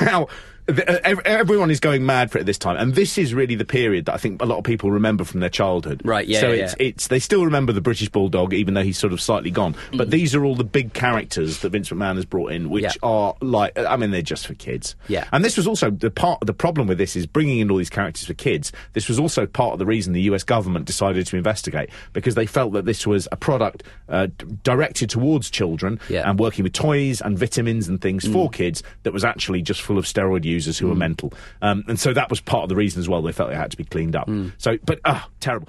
now, 0.04 0.28
everyone 0.68 1.70
is 1.70 1.80
going 1.80 2.06
mad 2.06 2.30
for 2.30 2.38
it 2.38 2.46
this 2.46 2.58
time, 2.58 2.76
and 2.76 2.94
this 2.94 3.18
is 3.18 3.34
really 3.34 3.54
the 3.54 3.64
period 3.64 4.06
that 4.06 4.14
I 4.14 4.16
think 4.16 4.40
a 4.42 4.46
lot 4.46 4.58
of 4.58 4.64
people 4.64 4.90
remember 4.90 5.24
from 5.24 5.40
their 5.40 5.50
childhood. 5.50 6.00
Right, 6.04 6.26
yeah, 6.26 6.40
So 6.40 6.48
yeah, 6.52 6.64
it's 6.64 6.76
yeah. 6.80 6.86
it's 6.86 7.06
they 7.08 7.18
still 7.18 7.44
remember 7.44 7.72
the 7.72 7.80
British 7.80 8.08
Bulldog, 8.08 8.54
even 8.54 8.74
though 8.74 8.82
he's 8.82 8.98
sort 8.98 9.12
of 9.12 9.20
slightly 9.20 9.50
gone. 9.50 9.74
Mm. 9.92 9.98
But 9.98 10.10
these 10.10 10.34
are 10.34 10.44
all 10.44 10.54
the 10.54 10.64
big 10.64 10.92
characters 10.94 11.58
that 11.60 11.70
Vince 11.70 11.90
McMahon 11.90 12.16
has 12.16 12.24
brought 12.24 12.52
in, 12.52 12.70
which 12.70 12.84
Yeah. 12.84 12.90
are 13.02 13.34
like, 13.40 13.78
I 13.78 13.96
mean, 13.96 14.10
they're 14.10 14.22
just 14.22 14.46
for 14.46 14.54
kids. 14.54 14.96
Yeah. 15.08 15.26
And 15.32 15.44
this 15.44 15.56
was 15.56 15.66
also 15.66 15.90
the 15.90 16.10
part. 16.10 16.40
The 16.44 16.54
problem 16.54 16.86
with 16.86 16.98
this 16.98 17.16
is 17.16 17.26
bringing 17.26 17.58
in 17.58 17.70
all 17.70 17.76
these 17.76 17.90
characters 17.90 18.26
for 18.26 18.34
kids. 18.34 18.72
This 18.94 19.08
was 19.08 19.18
also 19.18 19.46
part 19.46 19.72
of 19.74 19.78
the 19.78 19.86
reason 19.86 20.12
the 20.12 20.22
U.S. 20.22 20.44
government 20.44 20.86
decided 20.86 21.26
to 21.26 21.36
investigate 21.36 21.90
because 22.12 22.34
they 22.34 22.46
felt 22.46 22.72
that 22.72 22.84
this 22.86 23.06
was 23.06 23.28
a 23.32 23.36
product 23.36 23.82
uh, 24.08 24.28
directed 24.62 25.10
towards 25.10 25.50
children. 25.50 25.98
Mm. 26.08 26.24
and 26.24 26.38
working 26.38 26.62
with 26.62 26.72
toys 26.72 27.20
and 27.20 27.38
vitamins 27.38 27.88
and 27.88 28.00
things 28.00 28.26
for 28.26 28.48
kids 28.48 28.82
that 29.02 29.12
was 29.12 29.24
actually 29.24 29.60
just 29.62 29.82
full 29.82 29.98
of 29.98 30.04
steroid 30.04 30.44
users 30.54 30.78
who 30.78 30.88
were 30.88 30.94
mental. 30.94 31.32
Um, 31.60 31.84
and 31.88 31.98
so 31.98 32.12
that 32.12 32.30
was 32.30 32.40
part 32.40 32.62
of 32.62 32.68
the 32.68 32.76
reason 32.76 33.00
as 33.00 33.08
well. 33.08 33.20
They 33.22 33.32
felt 33.32 33.50
it 33.50 33.56
had 33.56 33.70
to 33.72 33.76
be 33.76 33.84
cleaned 33.84 34.16
up. 34.16 34.28
Mm. 34.28 34.52
So, 34.58 34.78
but 34.84 35.00
ah, 35.04 35.28
terrible. 35.40 35.68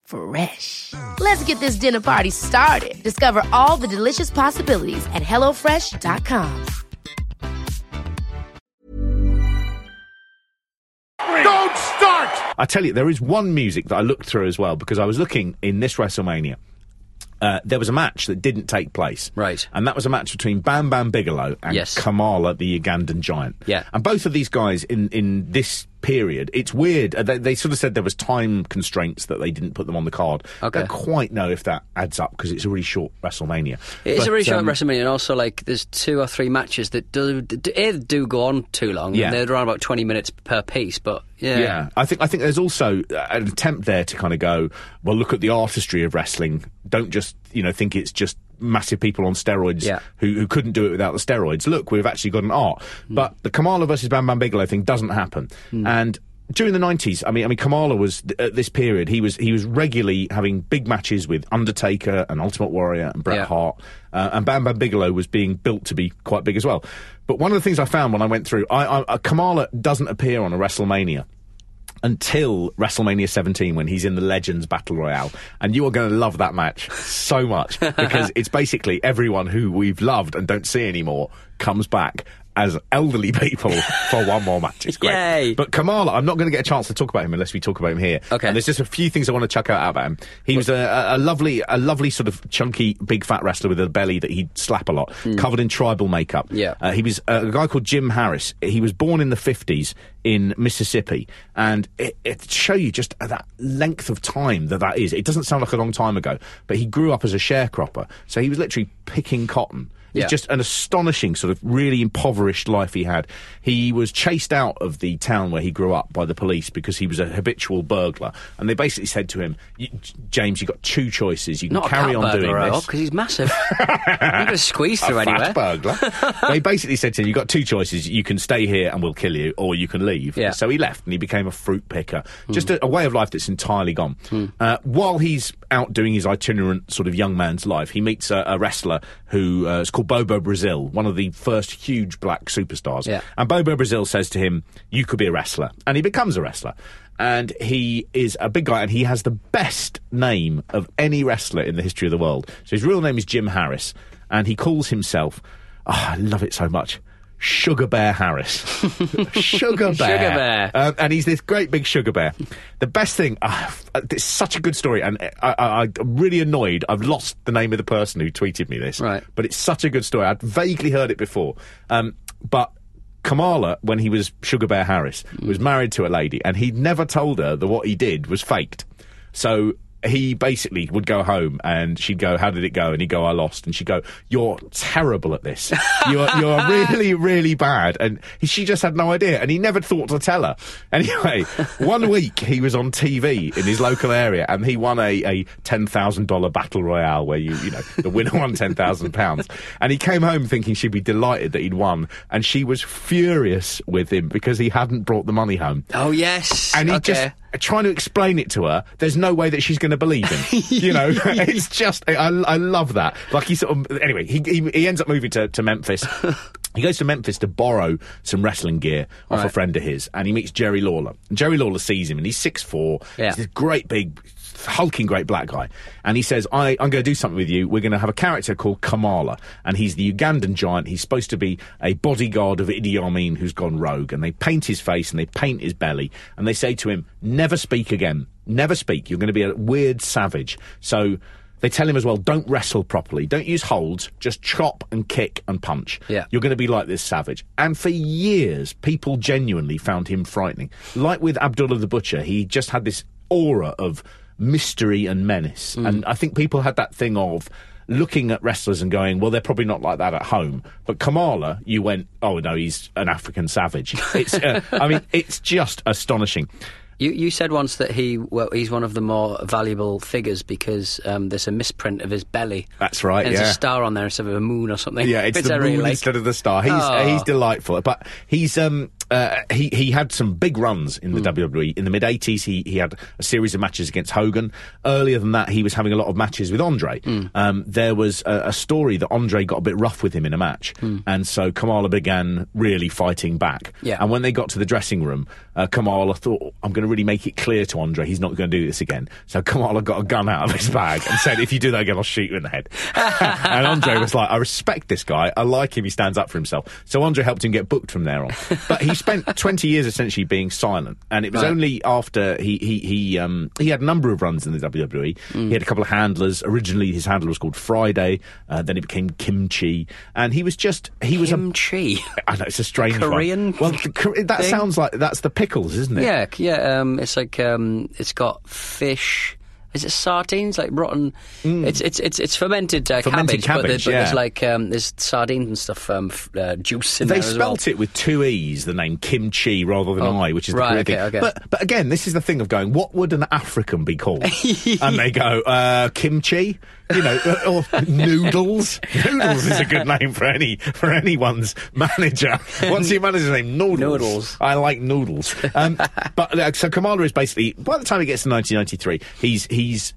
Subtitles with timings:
[0.11, 0.93] Fresh.
[1.19, 3.01] Let's get this dinner party started.
[3.01, 6.65] Discover all the delicious possibilities at hellofresh.com.
[11.43, 12.29] Don't start!
[12.57, 15.05] I tell you, there is one music that I looked through as well because I
[15.05, 16.55] was looking in this WrestleMania.
[17.41, 19.31] Uh, there was a match that didn't take place.
[19.35, 19.67] Right.
[19.73, 21.95] And that was a match between Bam Bam Bigelow and Yes.
[21.97, 23.55] Kamala, the Ugandan giant.
[23.65, 23.83] Yeah.
[23.93, 27.15] And both of these guys in, in this period, it's weird.
[27.15, 29.95] uh, They, they sort of said there was time constraints that they didn't put them
[29.95, 30.45] on the card.
[30.61, 30.79] Okay.
[30.79, 33.79] Don't quite know if that adds up because it's a really short WrestleMania.
[34.05, 36.49] It is But, a really short um, WrestleMania, and also like there's two or three
[36.49, 39.15] matches that do, do, either do go on too long.
[39.15, 39.27] Yeah.
[39.27, 40.97] and they're around about twenty minutes per piece.
[40.99, 44.33] But yeah, Yeah, I think I think there's also uh, an attempt there to kind
[44.33, 44.69] of go,
[45.03, 46.65] well, look at the artistry of wrestling.
[46.91, 49.99] Don't just you know think it's just massive people on steroids Yeah.
[50.17, 51.65] who, who couldn't do it without the steroids.
[51.65, 52.83] Look, we've actually got an art.
[53.09, 56.19] But the Kamala versus Bam Bam Bigelow thing doesn't happen, and.
[56.53, 59.07] During the nineties, I mean, I mean, Kamala was at this period.
[59.07, 63.37] He was he was regularly having big matches with Undertaker and Ultimate Warrior and Bret
[63.37, 63.45] Yeah.
[63.45, 63.79] Hart,
[64.11, 66.83] uh, and Bam Bam Bigelow was being built to be quite big as well.
[67.25, 69.69] But one of the things I found when I went through, I, I, uh, Kamala
[69.79, 71.23] doesn't appear on a WrestleMania
[72.03, 75.31] until WrestleMania 17 when he's in the Legends Battle Royale.
[75.59, 79.71] And you are going to love that match so much because it's basically everyone who
[79.71, 83.71] we've loved and don't see anymore comes back as elderly people
[84.09, 84.85] for one more match.
[84.85, 85.11] It's great.
[85.11, 85.53] Yay.
[85.53, 87.59] But Kamala, I'm not going to get a chance to talk about him unless we
[87.59, 88.19] talk about him here.
[88.31, 88.47] Okay.
[88.47, 90.17] And there's just a few things I want to chuck out about him.
[90.45, 93.87] He was a, a, lovely, a lovely sort of chunky, big fat wrestler with a
[93.87, 96.47] belly that he'd slap a lot, covered in tribal makeup.
[96.51, 96.75] Yeah.
[96.81, 98.53] Uh, he was a guy called Jim Harris.
[98.61, 103.45] He was born in the 50s in Mississippi, and it, it show you just that
[103.59, 105.13] length of time that that is.
[105.13, 108.07] It doesn't sound like a long time ago, but he grew up as a sharecropper,
[108.27, 109.91] so he was literally picking cotton.
[110.13, 110.27] It's Yeah.
[110.27, 113.27] just an astonishing sort of really impoverished life he had.
[113.61, 116.97] He was chased out of the town where he grew up by the police because
[116.97, 119.89] he was a habitual burglar, and they basically said to him, "Y-
[120.29, 121.63] "James, you've got two choices.
[121.63, 123.49] You can Not carry on doing this." because he's massive.
[123.79, 125.53] You're going to squeeze through a anywhere.
[125.53, 125.97] fat burglar.
[126.49, 128.09] they basically said to him, "You've got two choices.
[128.09, 130.51] You can stay here and we'll kill you, or you can leave." Yeah.
[130.51, 132.23] So he left and he became a fruit picker.
[132.51, 134.15] Just a, a way of life that's entirely gone.
[134.59, 138.43] Uh, while he's out doing his itinerant sort of young man's life, he meets a,
[138.45, 143.07] a wrestler who uh, is called Bobo Brazil, one of the first huge black superstars.
[143.07, 143.21] Yeah.
[143.37, 146.41] And Bobo Brazil says to him, "You could be a wrestler," and he becomes a
[146.41, 146.73] wrestler.
[147.19, 151.61] And he is a big guy, and he has the best name of any wrestler
[151.61, 152.49] in the history of the world.
[152.63, 153.93] So his real name is Jim Harris,
[154.31, 155.39] and he calls himself,
[155.85, 156.99] oh, I love it so much,
[157.41, 158.59] Sugar Bear Harris.
[159.33, 159.95] Sugar Bear.
[159.95, 160.71] Sugar Bear.
[160.75, 162.33] Um, and he's this great big sugar bear.
[162.77, 166.85] The best thing, uh, it's such a good story, and I, I, I'm really annoyed.
[166.87, 168.99] I've lost the name of the person who tweeted me this.
[168.99, 169.23] Right.
[169.33, 170.27] But it's such a good story.
[170.27, 171.55] I'd vaguely heard it before.
[171.89, 172.13] Um,
[172.47, 172.71] but
[173.23, 177.05] Kamala, when he was Sugar Bear Harris, was married to a lady, and he'd never
[177.05, 178.85] told her that what he did was faked.
[179.33, 179.73] So
[180.05, 182.91] he basically would go home and she'd go, How did it go?
[182.91, 183.65] And he'd go, I lost.
[183.65, 185.71] And she'd go, You're terrible at this.
[186.09, 187.97] You're, you're really, really bad.
[187.99, 189.39] And he, she just had no idea.
[189.39, 190.55] And he never thought to tell her.
[190.91, 191.43] Anyway,
[191.79, 195.43] one week he was on TV in his local area and he won a, a
[195.63, 199.51] $10,000 battle royale where you, you know, the winner won £10,000.
[199.79, 202.09] And he came home thinking she'd be delighted that he'd won.
[202.29, 205.85] And she was furious with him because he hadn't brought the money home.
[205.93, 206.73] Oh, yes.
[206.75, 207.13] And he okay.
[207.13, 208.83] just trying to explain it to her.
[208.97, 210.63] There's no way that she's going to believe him.
[210.69, 213.15] you know, it's just I, I love that.
[213.31, 216.05] Like he sort of anyway, he he, he ends up moving to, to Memphis.
[216.73, 220.25] He goes to Memphis to borrow some wrestling gear off a friend of his, and
[220.25, 221.15] he meets Jerry Lawler.
[221.27, 223.01] And Jerry Lawler sees him, and he's six four.
[223.17, 223.25] Yeah.
[223.25, 224.21] He's this great big,
[224.65, 225.69] hulking great black guy,
[226.03, 227.67] and he says, I, "I'm going to do something with you.
[227.67, 230.87] We're going to have a character called Kamala, and he's the Ugandan giant.
[230.87, 234.65] He's supposed to be a bodyguard of Idi Amin who's gone rogue, and they paint
[234.65, 238.27] his face and they paint his belly, and they say to him, never speak again,
[238.45, 239.09] never speak.
[239.09, 240.57] You're going to be a weird savage.
[240.79, 241.17] So."
[241.61, 245.43] They tell him as well, don't wrestle properly, don't use holds, just chop and kick
[245.47, 245.99] and punch.
[246.07, 246.25] Yeah.
[246.31, 247.45] You're going to be like this savage.
[247.57, 250.71] And for years, people genuinely found him frightening.
[250.95, 254.03] Like with Abdullah the Butcher, he just had this aura of
[254.41, 255.75] mystery and menace.
[255.75, 257.47] And I think people had that thing of
[257.87, 260.63] looking at wrestlers and going, well, they're probably not like that at home.
[260.85, 263.95] But Kamala, you went, oh no, he's an African savage.
[264.15, 266.49] It's, uh, I mean, it's just astonishing.
[266.99, 270.99] You, you said once that he well, he's one of the more valuable figures because
[271.03, 272.67] um, there's a misprint of his belly.
[272.79, 273.49] That's right, And There's yeah.
[273.49, 275.07] a star on there instead of a moon or something.
[275.09, 275.91] Yeah, it's Which the moon like.
[275.91, 276.61] instead of the star.
[276.61, 277.07] He's Oh.
[277.07, 281.77] he's delightful, but he's um uh, he he had some big runs in the WWE
[281.77, 282.43] in the mid '80s.
[282.43, 284.53] He he had a series of matches against Hogan.
[284.85, 287.01] Earlier than that, he was having a lot of matches with Andre.
[287.35, 290.33] Um, there was a, a story that Andre got a bit rough with him in
[290.33, 290.73] a match,
[291.05, 293.73] and so Kamala began really fighting back.
[293.81, 293.97] Yeah.
[293.99, 297.03] And when they got to the dressing room, uh, Kamala thought, "I'm going to really
[297.03, 299.99] make it clear to Andre he's not going to do this again." So Kamala got
[299.99, 302.31] a gun out of his bag and said, "If you do that again, I'll shoot
[302.31, 305.33] you in the head." and Andre was like, "I respect this guy.
[305.35, 305.83] I like him.
[305.83, 308.31] He stands up for himself." So Andre helped him get booked from there on.
[308.69, 311.49] But he spent 20 years essentially being silent, and it was Right.
[311.51, 315.17] only after he he he um he had a number of runs in the WWE.
[315.33, 316.41] He had a couple of handlers.
[316.43, 318.19] Originally, his handler was called Friday.
[318.49, 321.99] Uh, then it became Kimchi, and he was just he was a Kimchi.
[322.27, 323.59] I know it's a strange Korean one.
[323.59, 324.49] Well, the, that thing?
[324.49, 326.03] sounds like that's the pickles, isn't it?
[326.03, 326.79] Yeah, yeah.
[326.79, 329.37] Um, it's like um, it's got fish.
[329.73, 330.57] Is it sardines?
[330.57, 331.13] Like rotten?
[331.43, 333.03] It's it's it's it's fermented, uh, Mm.
[333.03, 334.15] Fermented cabbage, but, cabbage, there- but there's yeah.
[334.15, 337.55] like um, there's sardines and stuff, um, f- uh, juice in They there well.
[337.55, 340.59] spelt it with two e's, the name kimchi rather than Oh, I, which is the
[340.59, 341.01] right, Korean okay, thing.
[341.01, 341.19] okay.
[341.21, 344.23] But but again, this is the thing of going, what would an African be called?
[344.81, 346.59] and they go, uh, kimchi,
[346.95, 348.79] you know, uh, or noodles.
[349.05, 352.37] Noodles is a good name for any for anyone's manager.
[352.63, 353.57] What's your manager's name?
[353.57, 353.79] Noodles.
[353.79, 354.37] Noodles.
[354.39, 355.35] I like noodles.
[355.55, 355.75] Um,
[356.15, 359.93] but uh, so Kamala is basically by the time he gets to 1993, he's he's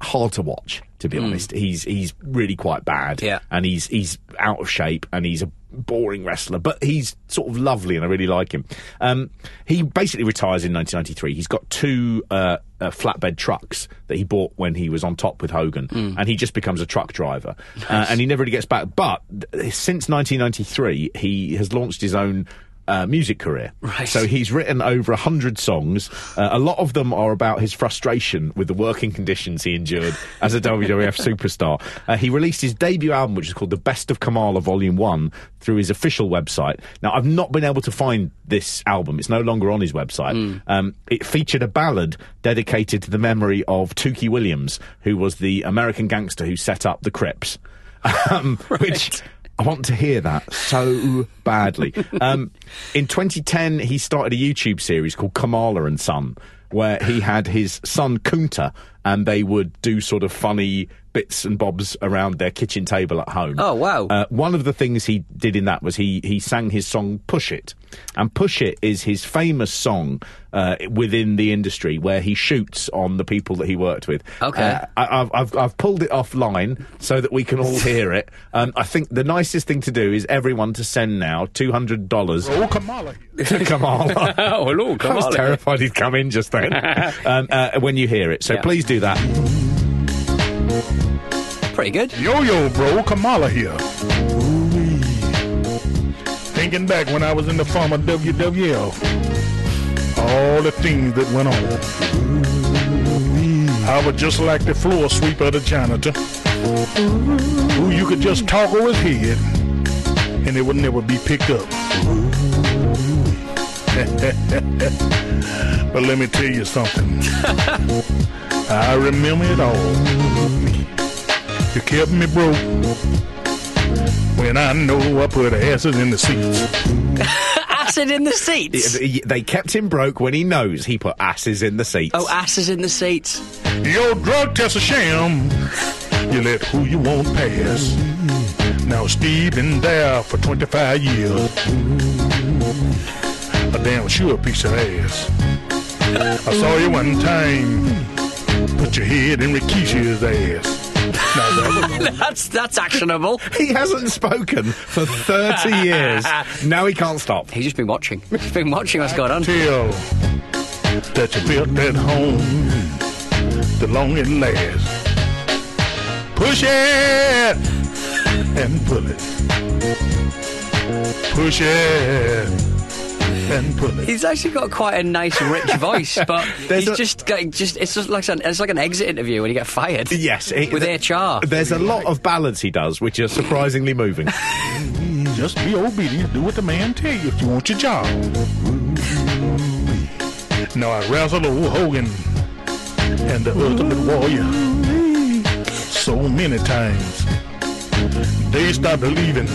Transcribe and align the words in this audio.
hard 0.00 0.32
to 0.32 0.42
watch. 0.42 0.82
To 1.00 1.08
be 1.08 1.18
honest, 1.18 1.52
he's 1.52 1.84
he's 1.84 2.12
really 2.24 2.56
quite 2.56 2.84
bad. 2.84 3.22
Yeah. 3.22 3.38
and 3.52 3.64
he's 3.64 3.86
he's 3.86 4.18
out 4.38 4.60
of 4.60 4.68
shape, 4.68 5.06
and 5.12 5.24
he's 5.24 5.42
a 5.42 5.50
boring 5.70 6.24
wrestler, 6.24 6.58
but 6.58 6.82
he's 6.82 7.16
sort 7.28 7.48
of 7.48 7.56
lovely 7.58 7.96
and 7.96 8.04
I 8.04 8.08
really 8.08 8.26
like 8.26 8.52
him. 8.52 8.64
Um, 9.00 9.30
he 9.64 9.82
basically 9.82 10.24
retires 10.24 10.64
in 10.64 10.72
1993. 10.72 11.34
He's 11.34 11.46
got 11.46 11.68
two 11.70 12.22
uh, 12.30 12.58
uh, 12.80 12.90
flatbed 12.90 13.36
trucks 13.36 13.88
that 14.06 14.16
he 14.16 14.24
bought 14.24 14.52
when 14.56 14.74
he 14.74 14.88
was 14.88 15.04
on 15.04 15.16
top 15.16 15.42
with 15.42 15.50
Hogan, 15.50 15.88
and 15.90 16.28
he 16.28 16.36
just 16.36 16.54
becomes 16.54 16.80
a 16.80 16.86
truck 16.86 17.12
driver. 17.12 17.54
Uh, 17.88 18.06
and 18.08 18.20
he 18.20 18.26
never 18.26 18.42
really 18.42 18.52
gets 18.52 18.66
back. 18.66 18.88
But 18.96 19.22
th- 19.52 19.74
since 19.74 20.08
1993, 20.08 21.10
he 21.14 21.56
has 21.56 21.72
launched 21.72 22.00
his 22.00 22.14
own 22.14 22.46
uh, 22.88 23.06
music 23.06 23.38
career. 23.38 23.72
Right. 23.80 24.08
So 24.08 24.26
he's 24.26 24.50
written 24.50 24.82
over 24.82 25.12
a 25.12 25.16
hundred 25.16 25.58
songs. 25.58 26.10
Uh, 26.36 26.48
a 26.50 26.58
lot 26.58 26.78
of 26.78 26.94
them 26.94 27.12
are 27.12 27.30
about 27.32 27.60
his 27.60 27.72
frustration 27.72 28.52
with 28.56 28.66
the 28.66 28.74
working 28.74 29.12
conditions 29.12 29.62
he 29.62 29.74
endured 29.74 30.16
as 30.40 30.54
a 30.54 30.60
WWF 30.60 31.16
superstar. 31.36 31.80
Uh, 32.08 32.16
he 32.16 32.30
released 32.30 32.60
his 32.60 32.74
debut 32.74 33.12
album, 33.12 33.34
which 33.36 33.46
is 33.46 33.52
called 33.52 33.70
The 33.70 33.76
Best 33.76 34.10
of 34.10 34.20
Kamala 34.20 34.60
Volume 34.60 34.96
One, 34.96 35.32
through 35.60 35.76
his 35.76 35.90
official 35.90 36.30
website. 36.30 36.80
Now 37.02 37.12
I've 37.12 37.26
not 37.26 37.52
been 37.52 37.64
able 37.64 37.82
to 37.82 37.92
find 37.92 38.30
this 38.46 38.82
album. 38.86 39.18
It's 39.18 39.28
no 39.28 39.40
longer 39.40 39.70
on 39.70 39.80
his 39.80 39.92
website. 39.92 40.62
Um, 40.66 40.94
it 41.10 41.24
featured 41.24 41.62
a 41.62 41.68
ballad 41.68 42.16
dedicated 42.42 43.02
to 43.02 43.10
the 43.10 43.18
memory 43.18 43.62
of 43.68 43.94
Tookie 43.94 44.28
Williams, 44.28 44.80
who 45.02 45.16
was 45.16 45.36
the 45.36 45.62
American 45.62 46.08
gangster 46.08 46.46
who 46.46 46.56
set 46.56 46.86
up 46.86 47.02
the 47.02 47.10
Crips. 47.10 47.58
Um, 48.30 48.56
Which 48.78 49.22
I 49.58 49.64
want 49.64 49.84
to 49.86 49.94
hear 49.94 50.20
that 50.20 50.52
so 50.52 51.26
badly. 51.44 51.94
Um, 52.20 52.50
in 52.94 53.06
2010, 53.06 53.78
he 53.78 53.96
started 53.96 54.32
a 54.32 54.36
YouTube 54.36 54.80
series 54.80 55.14
called 55.14 55.34
Kamala 55.34 55.84
and 55.84 56.00
Son, 56.00 56.36
where 56.70 56.98
he 57.02 57.20
had 57.20 57.46
his 57.46 57.80
son 57.84 58.18
Kunta, 58.18 58.72
and 59.04 59.24
they 59.24 59.42
would 59.42 59.80
do 59.82 60.00
sort 60.00 60.22
of 60.24 60.32
funny 60.32 60.88
bits 61.18 61.44
and 61.44 61.58
bobs 61.58 61.96
around 62.00 62.38
their 62.38 62.50
kitchen 62.52 62.84
table 62.84 63.20
at 63.20 63.28
home. 63.28 63.56
Oh, 63.58 63.74
wow. 63.74 64.06
Uh, 64.06 64.26
one 64.28 64.54
of 64.54 64.62
the 64.62 64.72
things 64.72 65.04
he 65.06 65.24
did 65.36 65.56
in 65.56 65.64
that 65.64 65.82
was 65.82 65.96
he 65.96 66.20
he 66.22 66.38
sang 66.38 66.70
his 66.70 66.86
song 66.86 67.18
"Push 67.26 67.50
It," 67.50 67.74
and 68.16 68.32
"Push 68.32 68.62
It" 68.62 68.78
is 68.82 69.02
his 69.02 69.24
famous 69.24 69.72
song 69.72 70.22
uh, 70.52 70.76
within 70.90 71.34
the 71.36 71.52
industry 71.52 71.98
where 71.98 72.20
he 72.20 72.34
shoots 72.34 72.88
on 72.90 73.16
the 73.16 73.24
people 73.24 73.56
that 73.56 73.66
he 73.68 73.74
worked 73.74 74.06
with. 74.06 74.22
Okay. 74.40 74.62
Uh, 74.62 74.86
I, 74.96 75.20
I've, 75.20 75.30
I've 75.34 75.56
I've 75.56 75.76
pulled 75.76 76.02
it 76.04 76.10
offline 76.10 76.84
so 77.00 77.20
that 77.20 77.32
we 77.32 77.42
can 77.42 77.58
all 77.58 77.78
hear 77.90 78.12
it. 78.12 78.28
Um, 78.54 78.72
I 78.76 78.84
think 78.84 79.08
the 79.08 79.24
nicest 79.24 79.66
thing 79.66 79.80
to 79.82 79.90
do 79.90 80.12
is 80.12 80.24
everyone 80.28 80.72
to 80.74 80.84
send 80.84 81.18
now 81.18 81.46
two 81.52 81.72
hundred 81.72 82.08
dollars 82.08 82.48
Oh, 82.48 82.68
Kamala. 82.68 83.14
to 83.44 83.64
Kamala. 83.64 84.34
Oh, 84.38 84.64
hello, 84.66 84.86
I 84.90 84.92
was 84.92 84.98
Kamala. 85.00 85.36
terrified 85.36 85.80
he'd 85.80 85.94
come 85.94 86.14
in 86.14 86.30
just 86.30 86.52
then. 86.52 86.72
um, 87.26 87.48
uh, 87.50 87.80
when 87.80 87.96
you 87.96 88.06
hear 88.06 88.30
it, 88.30 88.44
so 88.44 88.54
Yeah. 88.54 88.60
please 88.62 88.84
do 88.84 89.00
that. 89.00 89.18
Pretty 91.74 91.90
good. 91.90 92.12
Yo, 92.18 92.42
yo, 92.42 92.68
bro, 92.70 93.02
Kamala 93.02 93.48
here. 93.48 93.76
Ooh-wee. 94.32 95.00
Thinking 96.54 96.86
back 96.86 97.06
when 97.08 97.22
I 97.22 97.32
was 97.32 97.48
in 97.48 97.56
the 97.56 97.64
former 97.64 97.98
WWL, 97.98 98.92
all 100.18 100.62
the 100.62 100.72
things 100.72 101.14
that 101.14 101.30
went 101.32 101.48
on. 101.48 101.54
Ooh-wee. 102.18 103.68
I 103.86 104.04
was 104.04 104.16
just 104.20 104.40
like 104.40 104.64
the 104.64 104.74
floor 104.74 105.08
sweeper 105.08 105.50
the 105.50 105.60
janitor, 105.60 106.12
who 107.72 107.90
you 107.90 108.06
could 108.06 108.20
just 108.20 108.46
talk 108.46 108.70
over 108.74 108.92
his 108.92 108.98
head, 108.98 109.38
and 110.46 110.56
it 110.56 110.62
would 110.62 110.76
never 110.76 111.00
be 111.00 111.16
picked 111.24 111.48
up. 111.50 111.66
but 115.92 116.02
let 116.04 116.18
me 116.18 116.28
tell 116.28 116.44
you 116.44 116.64
something. 116.64 117.18
I 118.70 118.94
remember 118.94 119.44
it 119.44 119.58
all. 119.58 119.74
You 121.74 121.80
kept 121.80 122.12
me 122.12 122.26
broke 122.26 122.54
when 124.38 124.56
I 124.56 124.72
know 124.72 125.20
I 125.20 125.26
put 125.26 125.52
asses 125.52 125.96
in 125.96 126.10
the 126.10 126.18
seats. 126.18 126.62
Acid 127.68 128.12
in 128.12 128.22
the 128.22 128.30
seats. 128.32 128.96
They 129.26 129.42
kept 129.42 129.74
him 129.74 129.88
broke 129.88 130.20
when 130.20 130.32
he 130.32 130.44
knows 130.44 130.84
he 130.84 130.96
put 130.96 131.16
asses 131.18 131.64
in 131.64 131.76
the 131.76 131.84
seats. 131.84 132.12
Oh, 132.14 132.28
asses 132.30 132.68
in 132.68 132.82
the 132.82 132.88
seats. 132.88 133.40
Your 133.82 134.14
drug 134.14 134.54
test 134.54 134.76
a 134.76 134.80
sham. 134.80 135.50
You 136.32 136.42
let 136.42 136.62
who 136.66 136.84
you 136.84 137.00
want 137.00 137.26
pass. 137.34 137.96
Now 138.84 139.08
Steve 139.08 139.56
been 139.56 139.80
there 139.80 140.22
for 140.22 140.38
25 140.38 141.02
years. 141.02 141.50
A 143.78 143.84
damn 143.84 144.08
sure 144.08 144.36
piece 144.38 144.64
of 144.64 144.72
ass. 144.74 145.30
I 146.46 146.52
saw 146.54 146.76
you 146.78 146.90
one 146.90 147.18
time. 147.20 147.84
Put 148.78 148.96
your 148.96 149.06
head 149.06 149.42
in 149.42 149.52
Rikishi's 149.52 150.22
ass. 150.22 150.88
Was 151.36 152.18
That's 152.18 152.48
that's 152.48 152.78
actionable. 152.78 153.38
He 153.56 153.68
hasn't 153.68 154.10
spoken 154.10 154.64
for 154.64 155.06
30 155.06 155.70
years. 155.84 156.24
Now 156.64 156.86
he 156.86 156.94
can't 156.94 157.20
stop. 157.20 157.50
He's 157.50 157.64
just 157.64 157.76
been 157.76 157.86
watching. 157.86 158.20
He's 158.30 158.52
been 158.52 158.70
watching 158.70 159.00
what's 159.00 159.14
going 159.14 159.30
on. 159.30 159.42
tell 159.42 159.88
that 161.14 161.34
you 161.34 161.48
built 161.48 161.74
that 161.74 161.94
home 161.94 162.38
the 163.78 163.86
long 163.88 164.16
it 164.18 164.26
lasts. 164.26 165.04
Push 166.34 166.62
it 166.64 167.56
and 168.56 168.86
pull 168.86 169.06
it. 169.06 169.18
Push 171.34 171.60
it 171.62 172.77
and 173.50 173.76
pull. 173.78 173.88
He's 173.90 174.24
actually 174.24 174.52
got 174.54 174.70
quite 174.70 174.94
a 174.98 175.02
nice, 175.02 175.40
rich 175.40 175.72
voice, 175.78 176.18
but 176.26 176.46
There's 176.68 176.84
he's 176.84 176.92
a- 176.92 176.96
just 176.96 177.28
like, 177.28 177.50
just 177.50 177.76
it's 177.76 177.94
just 177.94 178.08
like 178.08 178.28
an 178.28 178.40
it's 178.44 178.60
like 178.60 178.70
an 178.70 178.78
exit 178.78 179.08
interview 179.08 179.42
when 179.42 179.50
you 179.50 179.54
get 179.54 179.66
fired. 179.66 180.10
Yes. 180.12 180.52
it- 180.52 180.72
with 180.72 180.82
th- 180.82 181.10
HR. 181.10 181.40
There's 181.46 181.72
a 181.72 181.78
lot 181.78 182.04
of 182.06 182.22
ballads 182.22 182.60
he 182.60 182.70
does, 182.70 183.00
which 183.00 183.18
are 183.20 183.28
surprisingly 183.28 183.94
moving. 183.94 184.28
Just 185.36 185.56
be 185.58 185.74
obedient. 185.76 186.32
Do 186.32 186.42
what 186.42 186.56
the 186.56 186.62
man 186.62 186.94
tell 186.94 187.12
you 187.14 187.28
if 187.28 187.40
you 187.40 187.48
want 187.48 187.68
your 187.68 187.78
job. 187.78 188.04
Now 190.74 190.90
I 190.90 191.06
wrestled 191.08 191.46
old 191.46 191.66
Hogan 191.76 192.06
and 193.30 193.44
the 193.44 193.52
Ultimate 193.56 193.98
Warrior 194.06 194.44
so 195.74 196.28
many 196.28 196.58
times. 196.58 197.24
They 198.50 198.72
stopped 198.72 199.00
believing 199.00 199.46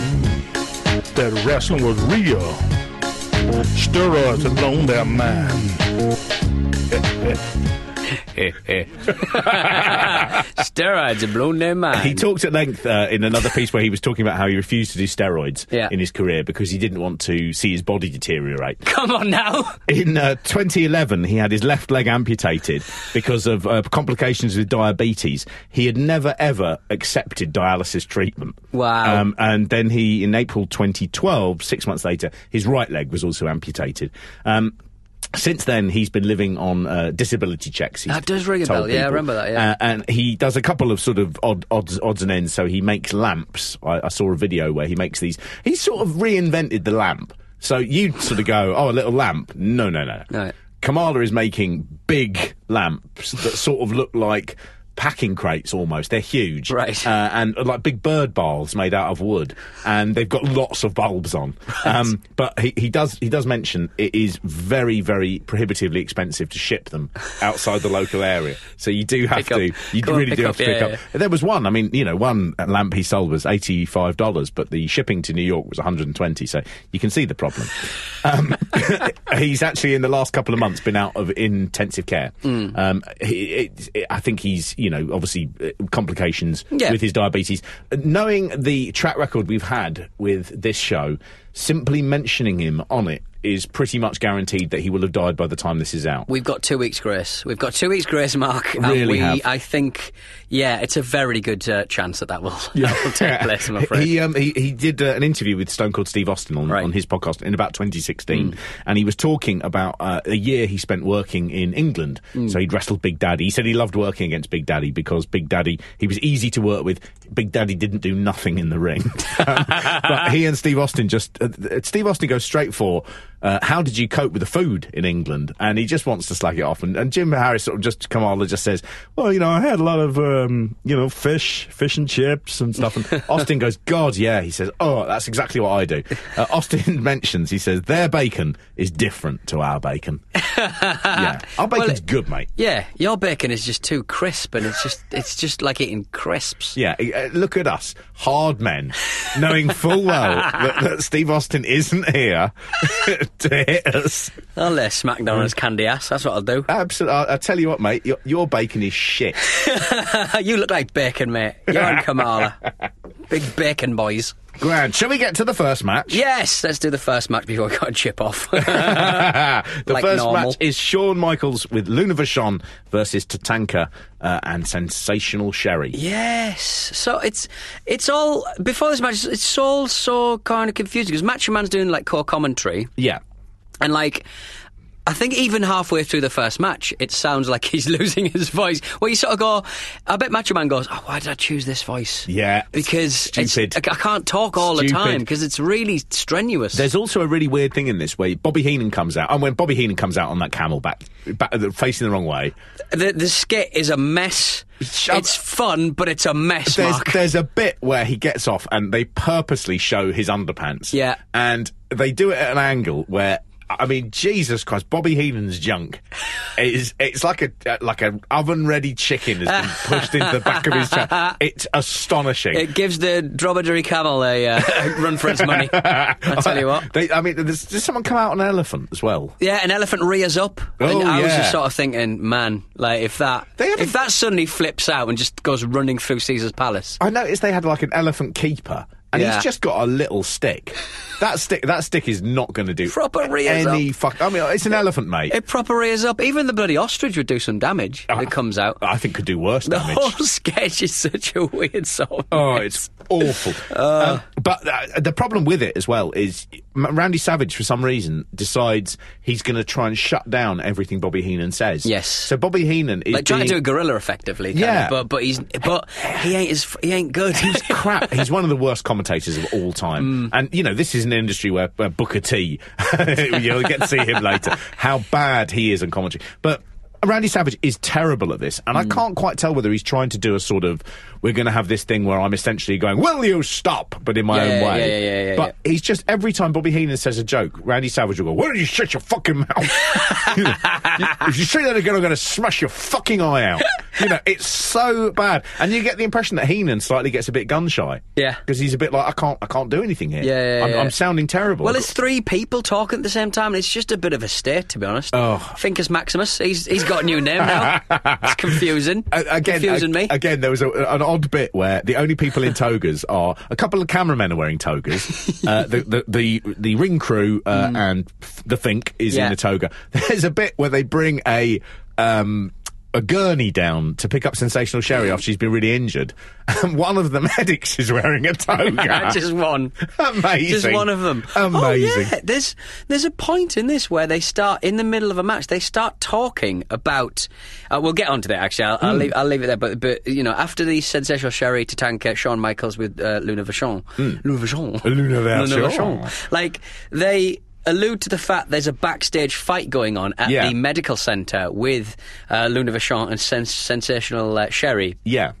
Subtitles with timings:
[1.14, 2.40] that wrestling was real.
[3.76, 5.70] Steroids had blown their mind.
[10.64, 12.00] Steroids have blown their mind.
[12.00, 14.56] He talked at length uh, in another piece where he was talking about how he
[14.56, 15.88] refused to do steroids Yeah.
[15.90, 18.80] in his career because he didn't want to see his body deteriorate.
[18.80, 19.72] Come on now.
[19.88, 22.82] In uh, 2011, he had his left leg amputated
[23.12, 25.46] because of uh, complications with diabetes.
[25.68, 28.56] He had never ever accepted dialysis treatment.
[28.72, 29.20] Wow.
[29.20, 33.46] Um, and then he, in April 2012, six months later, his right leg was also
[33.48, 34.10] amputated.
[34.44, 34.74] Um,
[35.36, 38.02] since then, he's been living on uh, disability checks.
[38.02, 38.88] he's That does ring a bell.
[38.88, 39.70] Yeah, I remember that, yeah.
[39.70, 42.52] Uh, and he does a couple of sort of odd odds, odds and ends.
[42.52, 43.78] So he makes lamps.
[43.82, 45.38] I, I saw a video where he makes these.
[45.64, 47.32] He sort of reinvented the lamp.
[47.58, 49.54] So you sort of go, oh, a little lamp.
[49.54, 50.22] No, no, no.
[50.30, 50.52] No.
[50.82, 54.56] Kamala is making big lamps that sort of look like
[54.96, 56.10] packing crates almost.
[56.10, 56.70] They're huge.
[56.70, 57.06] Right.
[57.06, 59.54] Uh, and like big bird baths made out of wood.
[59.84, 61.54] And they've got lots of bulbs on.
[61.84, 66.58] Um, but he, he does he does mention it is very, very prohibitively expensive to
[66.58, 67.10] ship them
[67.42, 68.56] outside the local area.
[68.76, 69.58] So you do have Pick up.
[69.58, 70.86] to, you Go really pick do up, have to pick yeah.
[70.94, 71.00] up.
[71.12, 74.86] There was one, I mean, you know, one lamp he sold was $85, but the
[74.86, 76.60] shipping to New York was 120 so
[76.92, 77.66] you can see the problem.
[78.24, 78.56] Um,
[79.38, 82.32] he's actually, in the last couple of months, been out of intensive care.
[82.42, 82.68] Hmm.
[82.74, 86.92] Um, he, it, it- I think he's, you know, obviously uh, complications Yeah.
[86.92, 87.62] with his diabetes.
[88.04, 91.16] Knowing the track record we've had with this show,
[91.54, 95.46] simply mentioning him on it is pretty much guaranteed that he will have died by
[95.46, 96.26] the time this is out.
[96.30, 97.44] We've got two weeks grace.
[97.44, 98.74] We've got two weeks grace, Mark.
[98.74, 99.40] and Really we, have.
[99.44, 100.12] I think,
[100.48, 103.68] yeah, it's a very good uh, chance that that will, that will take place.
[103.68, 104.04] I'm afraid.
[104.04, 106.84] He, um, he he did uh, an interview with Stone Cold Steve Austin on, Right.
[106.84, 110.78] On his podcast in about 2016, and he was talking about uh, a year he
[110.78, 112.22] spent working in England.
[112.32, 112.48] Hmm.
[112.48, 113.44] So he'd wrestled Big Daddy.
[113.44, 116.62] He said he loved working against Big Daddy because Big Daddy he was easy to
[116.62, 116.98] work with.
[117.32, 119.02] Big Daddy didn't do nothing in the ring,
[119.46, 123.04] Um, but he and Steve Austin just Uh, Steve Austin goes straight for.
[123.42, 125.52] Uh, how did you cope with the food in England?
[125.60, 126.82] And he just wants to slag it off.
[126.82, 128.82] And, and Jim Harris sort of just Kamala just says,
[129.16, 132.60] "Well, you know, I had a lot of um, you know fish, fish and chips
[132.60, 136.02] and stuff." And Austin goes, "God, yeah." He says, "Oh, that's exactly what I do."
[136.36, 140.20] Uh, Austin mentions, he says, "Their bacon is different to our bacon."
[140.56, 142.48] yeah, our bacon's it- good, mate.
[142.56, 146.76] yeah, your bacon is just too crisp, and it's just it's just like eating crisps.
[146.76, 148.92] Yeah, uh, look at us, hard men,
[149.38, 152.50] knowing full well that, that Steve Austin isn't here
[153.40, 154.30] to hit us.
[154.56, 156.08] I'll lay SmackDown his candy ass.
[156.08, 156.64] That's what I'll do.
[156.68, 157.16] Absolutely.
[157.16, 159.36] I, I tell you what, mate, your, your bacon is shit.
[160.42, 161.54] you look like bacon, mate.
[161.68, 162.56] You and Kamala,
[163.28, 164.34] big bacon boys.
[164.60, 164.94] Grand.
[164.94, 166.14] Shall we get to the first match?
[166.14, 168.50] Yes, let's do the first match before I got a chip off.
[168.50, 168.62] the
[169.86, 170.32] Like first normal.
[170.50, 173.88] match is Shawn Michaels with Luna Vachon versus Tatanka
[174.20, 175.90] uh, and Sensational Sherri.
[175.94, 176.62] Yes.
[176.62, 177.48] So it's
[177.86, 179.24] it's all before this match.
[179.24, 183.18] It's all so kind of confusing because Macho Man's doing like core commentary Yeah.
[183.80, 184.24] and like.
[185.06, 188.80] I think even halfway through the first match, it sounds like he's losing his voice.
[189.00, 189.62] Well, you sort of go,
[190.06, 192.26] I bet Macho Man goes, oh, why did I choose this voice?
[192.26, 193.76] Yeah, Because it's- stupid.
[193.88, 196.72] I, can't talk all the time because it's really strenuous.
[196.74, 199.52] There's also a really weird thing in this where Bobby Heenan comes out, and when
[199.54, 202.54] Bobby Heenan comes out on that camel back, back uh, facing the wrong way,
[202.90, 204.64] the, the skit is a mess.
[204.80, 208.66] Shut- it's fun, but it's a mess, there's there's a bit where he gets off
[208.72, 210.92] and they purposely show his underpants.
[210.92, 211.16] Yeah.
[211.34, 213.40] and they do it at an angle where.
[213.78, 214.88] I mean, Jesus Christ!
[214.90, 216.00] Bobby Heenan's junk
[216.58, 217.50] is it's like a
[217.80, 221.12] like an oven ready chicken has been pushed into the back of his chest.
[221.40, 222.54] It's astonishing.
[222.54, 224.60] It gives the dromedary camel a, uh,
[224.98, 225.68] run for its money.
[225.72, 226.92] I tell you what.
[226.92, 229.34] They, I mean, there's, there's someone come out on an elephant as well.
[229.40, 230.60] Yeah, an elephant rears up.
[230.80, 234.46] Oh, and I was just sort of thinking, man, like if that if that suddenly
[234.46, 236.98] flips out and just goes running through Caesar's palace.
[237.00, 239.34] I noticed they had like an elephant keeper, and Yeah.
[239.34, 240.74] he's just got a little stick.
[241.20, 243.94] That stick, that stick is not going to do Proper rears any up.
[243.96, 244.20] fuck.
[244.20, 245.32] I mean, it's an elephant, mate.
[245.32, 246.20] It proper rears up.
[246.20, 248.20] Even the bloody ostrich would do some damage if Ah.
[248.20, 248.78] it comes out.
[248.82, 249.96] I think could do worse The damage.
[249.98, 252.64] whole sketch is such a weird sort of Oh, mess.
[252.64, 253.52] it's awful.
[253.74, 258.24] Um, but uh, the problem with it as well is Randy Savage, for some reason,
[258.34, 261.84] decides he's going to try and shut down everything Bobby Heenan says.
[261.84, 262.06] Yes.
[262.06, 264.52] So Bobby Heenan is like trying to do a gorilla effectively.
[264.52, 264.84] Yeah.
[264.84, 265.88] of, but but he's but
[266.22, 267.36] he ain't as he ain't good.
[267.36, 268.12] He's crap.
[268.12, 269.76] He's one of the worst commentators of all Mm.
[269.76, 270.30] time.
[270.32, 272.60] And, you know, this is an industry where, where Booker T,
[273.40, 276.24] you'll get to see him later, how bad he is on commentary.
[276.42, 276.62] But
[277.06, 278.60] Randy Savage is terrible at this.
[278.60, 278.62] Mm.
[278.68, 280.82] And I can't quite tell whether he's trying to do a sort of,
[281.22, 283.94] we're going to have this thing where I'm essentially going, will you stop?
[284.02, 285.26] But in my Yeah, own yeah, way.
[285.30, 288.32] yeah, but he's just, every time Bobby Heenan says a joke, Randy Savage will go,
[288.32, 289.70] why don't you shut your fucking mouth?
[291.26, 293.62] If you say that again, I'm going to smash your fucking eye out.
[294.00, 295.44] You know, it's so bad.
[295.58, 298.00] And you get the impression that Heenan slightly gets a bit gun shy.
[298.16, 298.36] Yeah.
[298.40, 300.22] Because he's a bit like, I can't, I can't do anything here.
[300.22, 300.80] Yeah, yeah, I'm, yeah.
[300.80, 301.64] I'm sounding terrible.
[301.64, 303.46] Well, it's three people talking at the same time.
[303.54, 305.14] and It's just a bit of a state, to be honest.
[305.14, 305.38] Oh.
[305.56, 306.38] Finkus Maximus.
[306.38, 307.80] He's he's got a new name now.
[307.90, 309.04] it's confusing.
[309.12, 310.06] A- again, confusing a- me.
[310.10, 313.56] Again, there was a, an odd bit where the only people in togas are a
[313.56, 315.44] couple of cameramen are wearing togas.
[315.46, 318.10] uh, the, the the the ring crew uh, and
[318.46, 319.18] the Fink is Mm.
[319.18, 319.26] Yeah.
[319.26, 319.70] in a toga.
[319.92, 321.60] There's a bit where they bring a.
[321.96, 322.52] Um,
[322.94, 326.14] a gurney down to pick up sensational Sherri after she's been really injured,
[326.62, 329.10] and one of the medics is wearing a toga.
[329.12, 329.72] just one.
[329.98, 330.48] Amazing.
[330.48, 331.24] Just one of them.
[331.36, 332.06] Oh, Amazing.
[332.10, 332.20] yeah.
[332.22, 332.56] There's
[332.88, 335.48] there's a point in this where they start in the middle of a match.
[335.48, 337.28] They start talking about.
[337.70, 338.38] Uh, we'll get onto that.
[338.38, 338.84] Actually, I'll, Hmm.
[338.86, 339.56] I'll leave I'll leave it there.
[339.56, 343.20] But but you know, after the sensational Sherri to tank uh, Shawn Michaels with uh,
[343.22, 344.88] Luna Vachon, Luna Vachon, Hmm.
[344.88, 345.20] Luna.
[345.68, 346.30] Vachon.
[346.32, 347.40] like they.
[347.66, 350.48] Allude to the fact there's a backstage fight going on at Yeah.
[350.48, 351.96] the medical centre with
[352.30, 354.96] uh, Luna Vachon and sens- sensational uh, Sherri.
[355.04, 355.32] Yeah.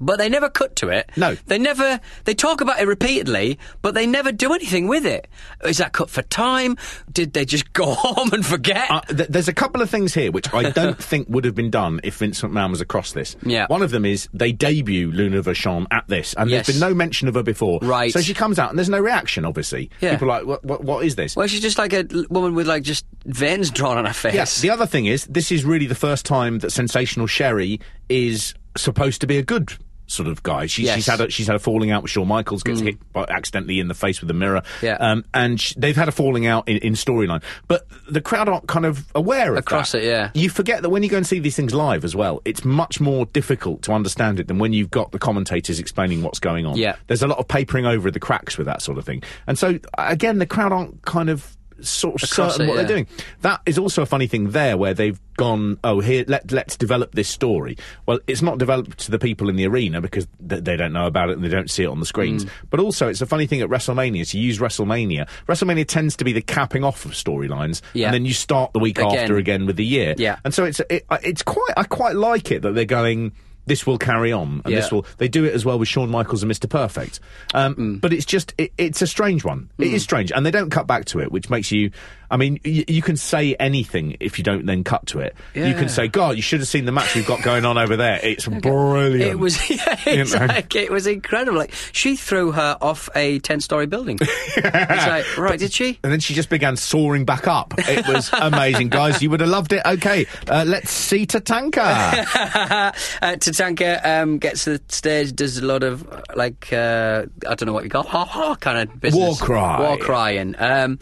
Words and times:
But 0.00 0.18
they 0.18 0.28
never 0.28 0.48
cut 0.48 0.76
to 0.76 0.88
it. 0.88 1.10
No. 1.16 1.34
They 1.46 1.58
never, 1.58 2.00
they 2.24 2.34
talk 2.34 2.60
about 2.60 2.80
it 2.80 2.86
repeatedly, 2.88 3.58
but 3.82 3.94
they 3.94 4.06
never 4.06 4.32
do 4.32 4.52
anything 4.54 4.88
with 4.88 5.04
it. 5.04 5.28
Is 5.64 5.78
that 5.78 5.92
cut 5.92 6.08
for 6.08 6.22
time? 6.22 6.76
Did 7.12 7.32
they 7.34 7.44
just 7.44 7.72
go 7.74 7.94
home 7.94 8.30
and 8.32 8.44
forget? 8.44 8.90
Uh, 8.90 9.00
th- 9.02 9.28
there's 9.28 9.48
a 9.48 9.52
couple 9.52 9.82
of 9.82 9.90
things 9.90 10.14
here 10.14 10.32
which 10.32 10.52
I 10.54 10.70
don't 10.70 10.96
think 11.02 11.28
would 11.28 11.44
have 11.44 11.54
been 11.54 11.70
done 11.70 12.00
if 12.02 12.16
Vince 12.16 12.40
McMahon 12.40 12.70
was 12.70 12.80
across 12.80 13.12
this. 13.12 13.36
Yeah. 13.42 13.66
One 13.68 13.82
of 13.82 13.90
them 13.90 14.04
is 14.04 14.28
they 14.32 14.52
debut 14.52 15.10
Luna 15.12 15.42
Vachon 15.42 15.86
at 15.90 16.08
this, 16.08 16.34
and 16.34 16.48
Yes. 16.50 16.66
there's 16.66 16.78
been 16.80 16.88
no 16.88 16.94
mention 16.94 17.28
of 17.28 17.34
her 17.34 17.42
before. 17.42 17.78
Right. 17.82 18.12
So 18.12 18.20
she 18.20 18.32
comes 18.34 18.58
out, 18.58 18.70
and 18.70 18.78
there's 18.78 18.88
no 18.88 19.00
reaction. 19.00 19.44
Obviously, 19.44 19.90
Yeah. 20.00 20.12
people 20.12 20.30
are 20.30 20.38
like, 20.38 20.46
what, 20.46 20.64
what, 20.64 20.84
what 20.84 21.04
is 21.04 21.16
this? 21.16 21.36
well, 21.36 21.46
she's 21.46 21.60
just 21.60 21.78
like 21.78 21.92
a 21.92 22.06
woman 22.30 22.54
with 22.54 22.66
like 22.66 22.82
just 22.82 23.04
veins 23.26 23.70
drawn 23.70 23.98
on 23.98 24.06
her 24.06 24.12
face. 24.12 24.34
Yes. 24.34 24.60
The 24.60 24.70
other 24.70 24.86
thing 24.86 25.06
is, 25.06 25.26
this 25.26 25.52
is 25.52 25.64
really 25.64 25.86
the 25.86 25.94
first 25.94 26.24
time 26.24 26.60
that 26.60 26.70
Sensational 26.70 27.26
Sherri 27.26 27.80
is 28.08 28.54
supposed 28.76 29.20
to 29.20 29.26
be 29.26 29.36
a 29.36 29.42
good 29.42 29.72
sort 30.10 30.28
of 30.28 30.42
guy. 30.42 30.66
She, 30.66 30.84
Yes. 30.84 30.96
She's 30.96 31.06
had 31.06 31.20
a, 31.20 31.30
she's 31.30 31.46
had 31.46 31.56
a 31.56 31.60
falling 31.60 31.90
out 31.90 32.02
with 32.02 32.10
Shawn 32.10 32.26
Michaels, 32.28 32.62
gets 32.62 32.80
hit 32.80 33.12
by, 33.12 33.24
accidentally 33.28 33.78
in 33.80 33.88
the 33.88 33.94
face 33.94 34.20
with 34.20 34.30
a 34.30 34.34
mirror. 34.34 34.62
Yeah. 34.82 34.94
Um, 34.94 35.24
and 35.32 35.60
sh- 35.60 35.74
they've 35.76 35.96
had 35.96 36.08
a 36.08 36.12
falling 36.12 36.46
out 36.46 36.68
in, 36.68 36.78
in 36.78 36.92
storyline, 36.94 37.42
but 37.68 37.86
the 38.08 38.20
crowd 38.20 38.48
aren't 38.48 38.66
kind 38.66 38.86
of 38.86 39.06
aware 39.14 39.52
of 39.52 39.56
it. 39.56 39.60
Across 39.60 39.92
that. 39.92 40.02
it, 40.02 40.06
yeah. 40.06 40.30
You 40.34 40.50
forget 40.50 40.82
that 40.82 40.90
when 40.90 41.02
you 41.02 41.08
go 41.08 41.16
and 41.16 41.26
see 41.26 41.38
these 41.38 41.54
things 41.56 41.74
live 41.74 42.04
as 42.04 42.16
well, 42.16 42.42
it's 42.44 42.64
much 42.64 43.00
more 43.00 43.26
difficult 43.26 43.82
to 43.82 43.92
understand 43.92 44.40
it 44.40 44.48
than 44.48 44.58
when 44.58 44.72
you've 44.72 44.90
got 44.90 45.12
the 45.12 45.18
commentators 45.18 45.78
explaining 45.78 46.22
what's 46.22 46.40
going 46.40 46.66
on. 46.66 46.76
Yeah. 46.76 46.96
There's 47.06 47.22
a 47.22 47.28
lot 47.28 47.38
of 47.38 47.46
papering 47.48 47.86
over 47.86 48.10
the 48.10 48.20
cracks 48.20 48.58
with 48.58 48.66
that 48.66 48.82
sort 48.82 48.98
of 48.98 49.04
thing. 49.04 49.22
And 49.46 49.58
so, 49.58 49.78
again, 49.96 50.38
the 50.38 50.46
crowd 50.46 50.72
aren't 50.72 51.02
kind 51.02 51.30
of 51.30 51.56
sort 51.82 52.22
of 52.22 52.30
Across 52.30 52.54
certain 52.54 52.66
it, 52.66 52.68
what 52.68 52.74
yeah. 52.76 52.82
they're 52.82 52.96
doing. 52.96 53.06
That 53.42 53.60
is 53.66 53.78
also 53.78 54.02
a 54.02 54.06
funny 54.06 54.26
thing 54.26 54.50
there 54.50 54.76
where 54.76 54.94
they've 54.94 55.20
gone, 55.36 55.78
oh, 55.84 56.00
here, 56.00 56.24
let, 56.28 56.52
let's 56.52 56.76
develop 56.76 57.14
this 57.14 57.28
story. 57.28 57.76
Well, 58.06 58.18
it's 58.26 58.42
not 58.42 58.58
developed 58.58 58.98
to 58.98 59.10
the 59.10 59.18
people 59.18 59.48
in 59.48 59.56
the 59.56 59.66
arena 59.66 60.00
because 60.00 60.26
th- 60.46 60.64
they 60.64 60.76
don't 60.76 60.92
know 60.92 61.06
about 61.06 61.30
it 61.30 61.36
and 61.36 61.44
they 61.44 61.48
don't 61.48 61.70
see 61.70 61.82
it 61.82 61.88
on 61.88 62.00
the 62.00 62.06
screens. 62.06 62.44
Mm. 62.44 62.50
But 62.68 62.80
also, 62.80 63.08
it's 63.08 63.20
a 63.20 63.26
funny 63.26 63.46
thing 63.46 63.60
at 63.60 63.68
WrestleMania 63.68 64.28
to 64.30 64.38
use 64.38 64.58
WrestleMania. 64.58 65.28
WrestleMania 65.48 65.86
tends 65.86 66.16
to 66.16 66.24
be 66.24 66.32
the 66.32 66.42
capping 66.42 66.84
off 66.84 67.04
of 67.04 67.12
storylines. 67.12 67.80
Yeah. 67.94 68.08
And 68.08 68.14
then 68.14 68.24
you 68.26 68.34
start 68.34 68.72
the 68.72 68.80
week 68.80 68.98
Again. 68.98 69.18
after 69.18 69.36
again 69.36 69.66
with 69.66 69.76
the 69.76 69.86
year. 69.86 70.14
Yeah. 70.18 70.38
And 70.44 70.52
so 70.52 70.64
it's, 70.64 70.80
it, 70.90 71.06
it's 71.22 71.42
quite, 71.42 71.72
I 71.76 71.84
quite 71.84 72.16
like 72.16 72.50
it 72.50 72.62
that 72.62 72.74
they're 72.74 72.84
going, 72.84 73.32
this 73.70 73.86
will 73.86 73.98
carry 73.98 74.32
on, 74.32 74.60
and 74.64 74.74
this 74.74 74.84
Yeah. 74.84 74.88
Mm. 74.88 74.92
will. 74.92 75.06
They 75.18 75.28
do 75.28 75.44
it 75.44 75.54
as 75.54 75.64
well 75.64 75.78
with 75.78 75.88
Shawn 75.88 76.10
Michaels 76.10 76.42
and 76.42 76.50
Mr. 76.52 76.68
Perfect, 76.68 77.20
um, 77.54 77.98
but 78.02 78.12
it's 78.12 78.26
just 78.26 78.52
it, 78.58 78.72
it's 78.76 79.00
a 79.00 79.06
strange 79.06 79.44
one. 79.44 79.70
It 79.78 79.94
is 79.94 80.02
strange, 80.02 80.32
and 80.32 80.44
they 80.44 80.50
don't 80.50 80.70
cut 80.70 80.86
back 80.86 81.04
to 81.06 81.20
it, 81.20 81.30
which 81.32 81.48
makes 81.48 81.70
you. 81.72 81.90
I 82.30 82.36
mean, 82.36 82.60
y- 82.64 82.84
you 82.86 83.02
can 83.02 83.16
say 83.16 83.54
anything 83.58 84.16
if 84.20 84.38
you 84.38 84.44
don't 84.44 84.66
then 84.66 84.84
cut 84.84 85.06
to 85.08 85.20
it. 85.20 85.34
You 85.54 85.74
can 85.74 85.88
say, 85.88 86.08
"God, 86.08 86.36
you 86.36 86.42
should 86.42 86.60
have 86.60 86.68
seen 86.68 86.84
the 86.84 86.92
match 86.92 87.14
we've 87.14 87.26
got 87.26 87.42
going 87.42 87.64
on 87.64 87.76
over 87.78 87.96
there. 87.96 88.20
It's 88.22 88.46
brilliant." 88.46 89.22
It 89.22 89.38
was, 89.38 89.68
yeah, 89.70 89.98
You 90.06 90.24
know? 90.24 90.46
like, 90.46 90.74
it 90.74 90.90
was 90.90 91.06
incredible. 91.06 91.58
Like 91.58 91.72
she 91.92 92.16
threw 92.16 92.52
her 92.52 92.76
off 92.80 93.08
a 93.14 93.38
ten-story 93.40 93.86
building. 93.86 94.18
it's 94.20 95.06
like, 95.06 95.38
right? 95.38 95.58
Did 95.58 95.72
she? 95.72 95.98
And 96.02 96.12
then 96.12 96.20
she 96.20 96.34
just 96.34 96.48
began 96.50 96.76
soaring 96.76 97.24
back 97.24 97.46
up. 97.48 97.74
It 97.78 98.06
was 98.06 98.30
amazing, 98.32 98.88
guys. 98.88 99.22
You 99.22 99.30
would 99.30 99.40
have 99.40 99.48
loved 99.50 99.72
it. 99.72 99.82
Okay, 99.84 100.26
uh, 100.48 100.64
let's 100.66 100.90
see 100.90 101.26
Tatanka. 101.26 101.80
uh, 101.80 102.92
Tatanka 103.36 104.04
um, 104.04 104.38
gets 104.38 104.64
to 104.64 104.78
the 104.78 104.82
stage, 104.88 105.34
does 105.34 105.58
a 105.58 105.64
lot 105.64 105.82
of 105.82 106.06
uh, 106.12 106.20
like 106.34 106.72
uh, 106.72 107.26
I 107.48 107.54
don't 107.54 107.66
know 107.66 107.72
what 107.72 107.84
you 107.84 107.90
call 107.90 108.02
ha 108.04 108.24
ha 108.24 108.54
kind 108.56 108.88
of 108.88 109.00
business. 109.00 109.20
War 109.20 109.34
cry. 109.36 109.80
war 109.80 109.96
crying. 109.98 110.54
Um, 110.58 110.98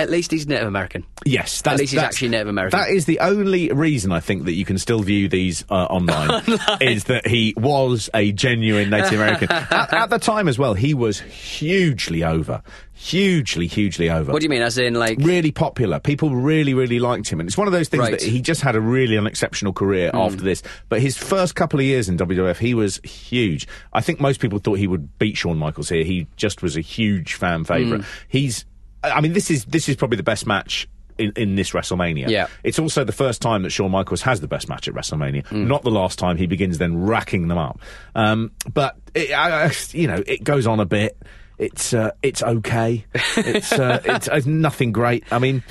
at 0.00 0.10
least 0.10 0.30
he's 0.30 0.46
Native 0.46 0.66
American. 0.68 1.04
Yes, 1.24 1.62
that's, 1.62 1.78
least 1.78 1.92
he's 1.92 1.96
that's- 1.98 2.14
actually 2.14 2.28
Native 2.28 2.48
American. 2.48 2.78
That 2.78 2.90
is 2.90 3.04
the 3.04 3.20
only 3.20 3.70
reason 3.72 4.12
I 4.12 4.20
think 4.20 4.44
that 4.46 4.52
you 4.54 4.64
can 4.64 4.78
still 4.78 5.00
view 5.00 5.28
these 5.28 5.64
uh, 5.70 5.74
online, 5.74 6.42
is 6.80 7.04
that 7.04 7.26
he 7.26 7.54
was 7.56 8.10
a 8.14 8.32
genuine 8.32 8.90
Native 8.90 9.14
American. 9.20 9.48
at, 9.50 9.92
at 9.92 10.10
the 10.10 10.18
time 10.18 10.48
as 10.48 10.58
well, 10.58 10.74
he 10.74 10.94
was 10.94 11.20
hugely 11.20 12.24
over, 12.24 12.62
hugely, 12.94 13.66
hugely 13.66 14.10
over. 14.10 14.32
What 14.32 14.40
do 14.40 14.44
you 14.44 14.50
mean? 14.50 14.62
As 14.62 14.78
in 14.78 14.94
like 14.94 15.18
Really 15.20 15.50
popular. 15.52 15.98
People 16.00 16.30
really, 16.34 16.74
really 16.74 16.98
liked 16.98 17.28
him. 17.28 17.40
And 17.40 17.48
it's 17.48 17.56
one 17.58 17.66
of 17.66 17.72
those 17.72 17.88
things 17.88 18.00
Right. 18.02 18.12
that 18.12 18.22
he 18.22 18.40
just 18.40 18.60
had 18.62 18.76
a 18.76 18.80
really 18.80 19.16
unexceptional 19.18 19.72
career 19.72 20.10
after 20.14 20.42
this. 20.42 20.62
But 20.88 21.00
his 21.00 21.16
first 21.16 21.54
couple 21.54 21.80
of 21.80 21.86
years 21.86 22.08
in 22.08 22.16
WWF, 22.16 22.56
he 22.58 22.74
was 22.74 22.96
huge. 23.04 23.66
I 23.92 24.00
think 24.00 24.20
most 24.20 24.40
people 24.40 24.58
thought 24.58 24.78
he 24.78 24.86
would 24.86 25.18
beat 25.18 25.36
Shawn 25.36 25.58
Michaels 25.58 25.88
here. 25.88 26.04
He 26.04 26.26
just 26.36 26.62
was 26.62 26.76
a 26.76 26.80
huge 26.80 27.34
fan 27.34 27.64
favourite. 27.64 28.04
He's, 28.28 28.64
I 29.02 29.20
mean, 29.20 29.32
this 29.32 29.50
is, 29.50 29.64
this 29.66 29.88
is 29.88 29.96
probably 29.96 30.16
the 30.16 30.22
best 30.22 30.46
match 30.46 30.88
in, 31.18 31.32
in 31.36 31.54
this 31.54 31.70
WrestleMania. 31.70 32.28
Yeah. 32.28 32.48
It's 32.64 32.78
also 32.78 33.04
the 33.04 33.12
first 33.12 33.42
time 33.42 33.62
that 33.62 33.70
Shawn 33.70 33.90
Michaels 33.90 34.22
has 34.22 34.40
the 34.40 34.48
best 34.48 34.68
match 34.68 34.88
at 34.88 34.94
WrestleMania. 34.94 35.46
Mm. 35.48 35.66
Not 35.66 35.82
the 35.82 35.90
last 35.90 36.18
time 36.18 36.36
he 36.36 36.46
begins 36.46 36.78
then 36.78 37.02
racking 37.04 37.48
them 37.48 37.58
up. 37.58 37.80
Um, 38.14 38.52
but, 38.72 38.96
it, 39.14 39.32
I, 39.32 39.70
you 39.92 40.06
know, 40.06 40.22
it 40.26 40.44
goes 40.44 40.66
on 40.66 40.80
a 40.80 40.86
bit. 40.86 41.16
It's, 41.58 41.92
uh, 41.92 42.12
it's 42.22 42.42
okay. 42.42 43.04
It's, 43.36 43.72
uh, 43.72 44.00
it's, 44.04 44.28
it's 44.28 44.46
nothing 44.46 44.92
great. 44.92 45.24
I 45.30 45.38
mean, 45.38 45.62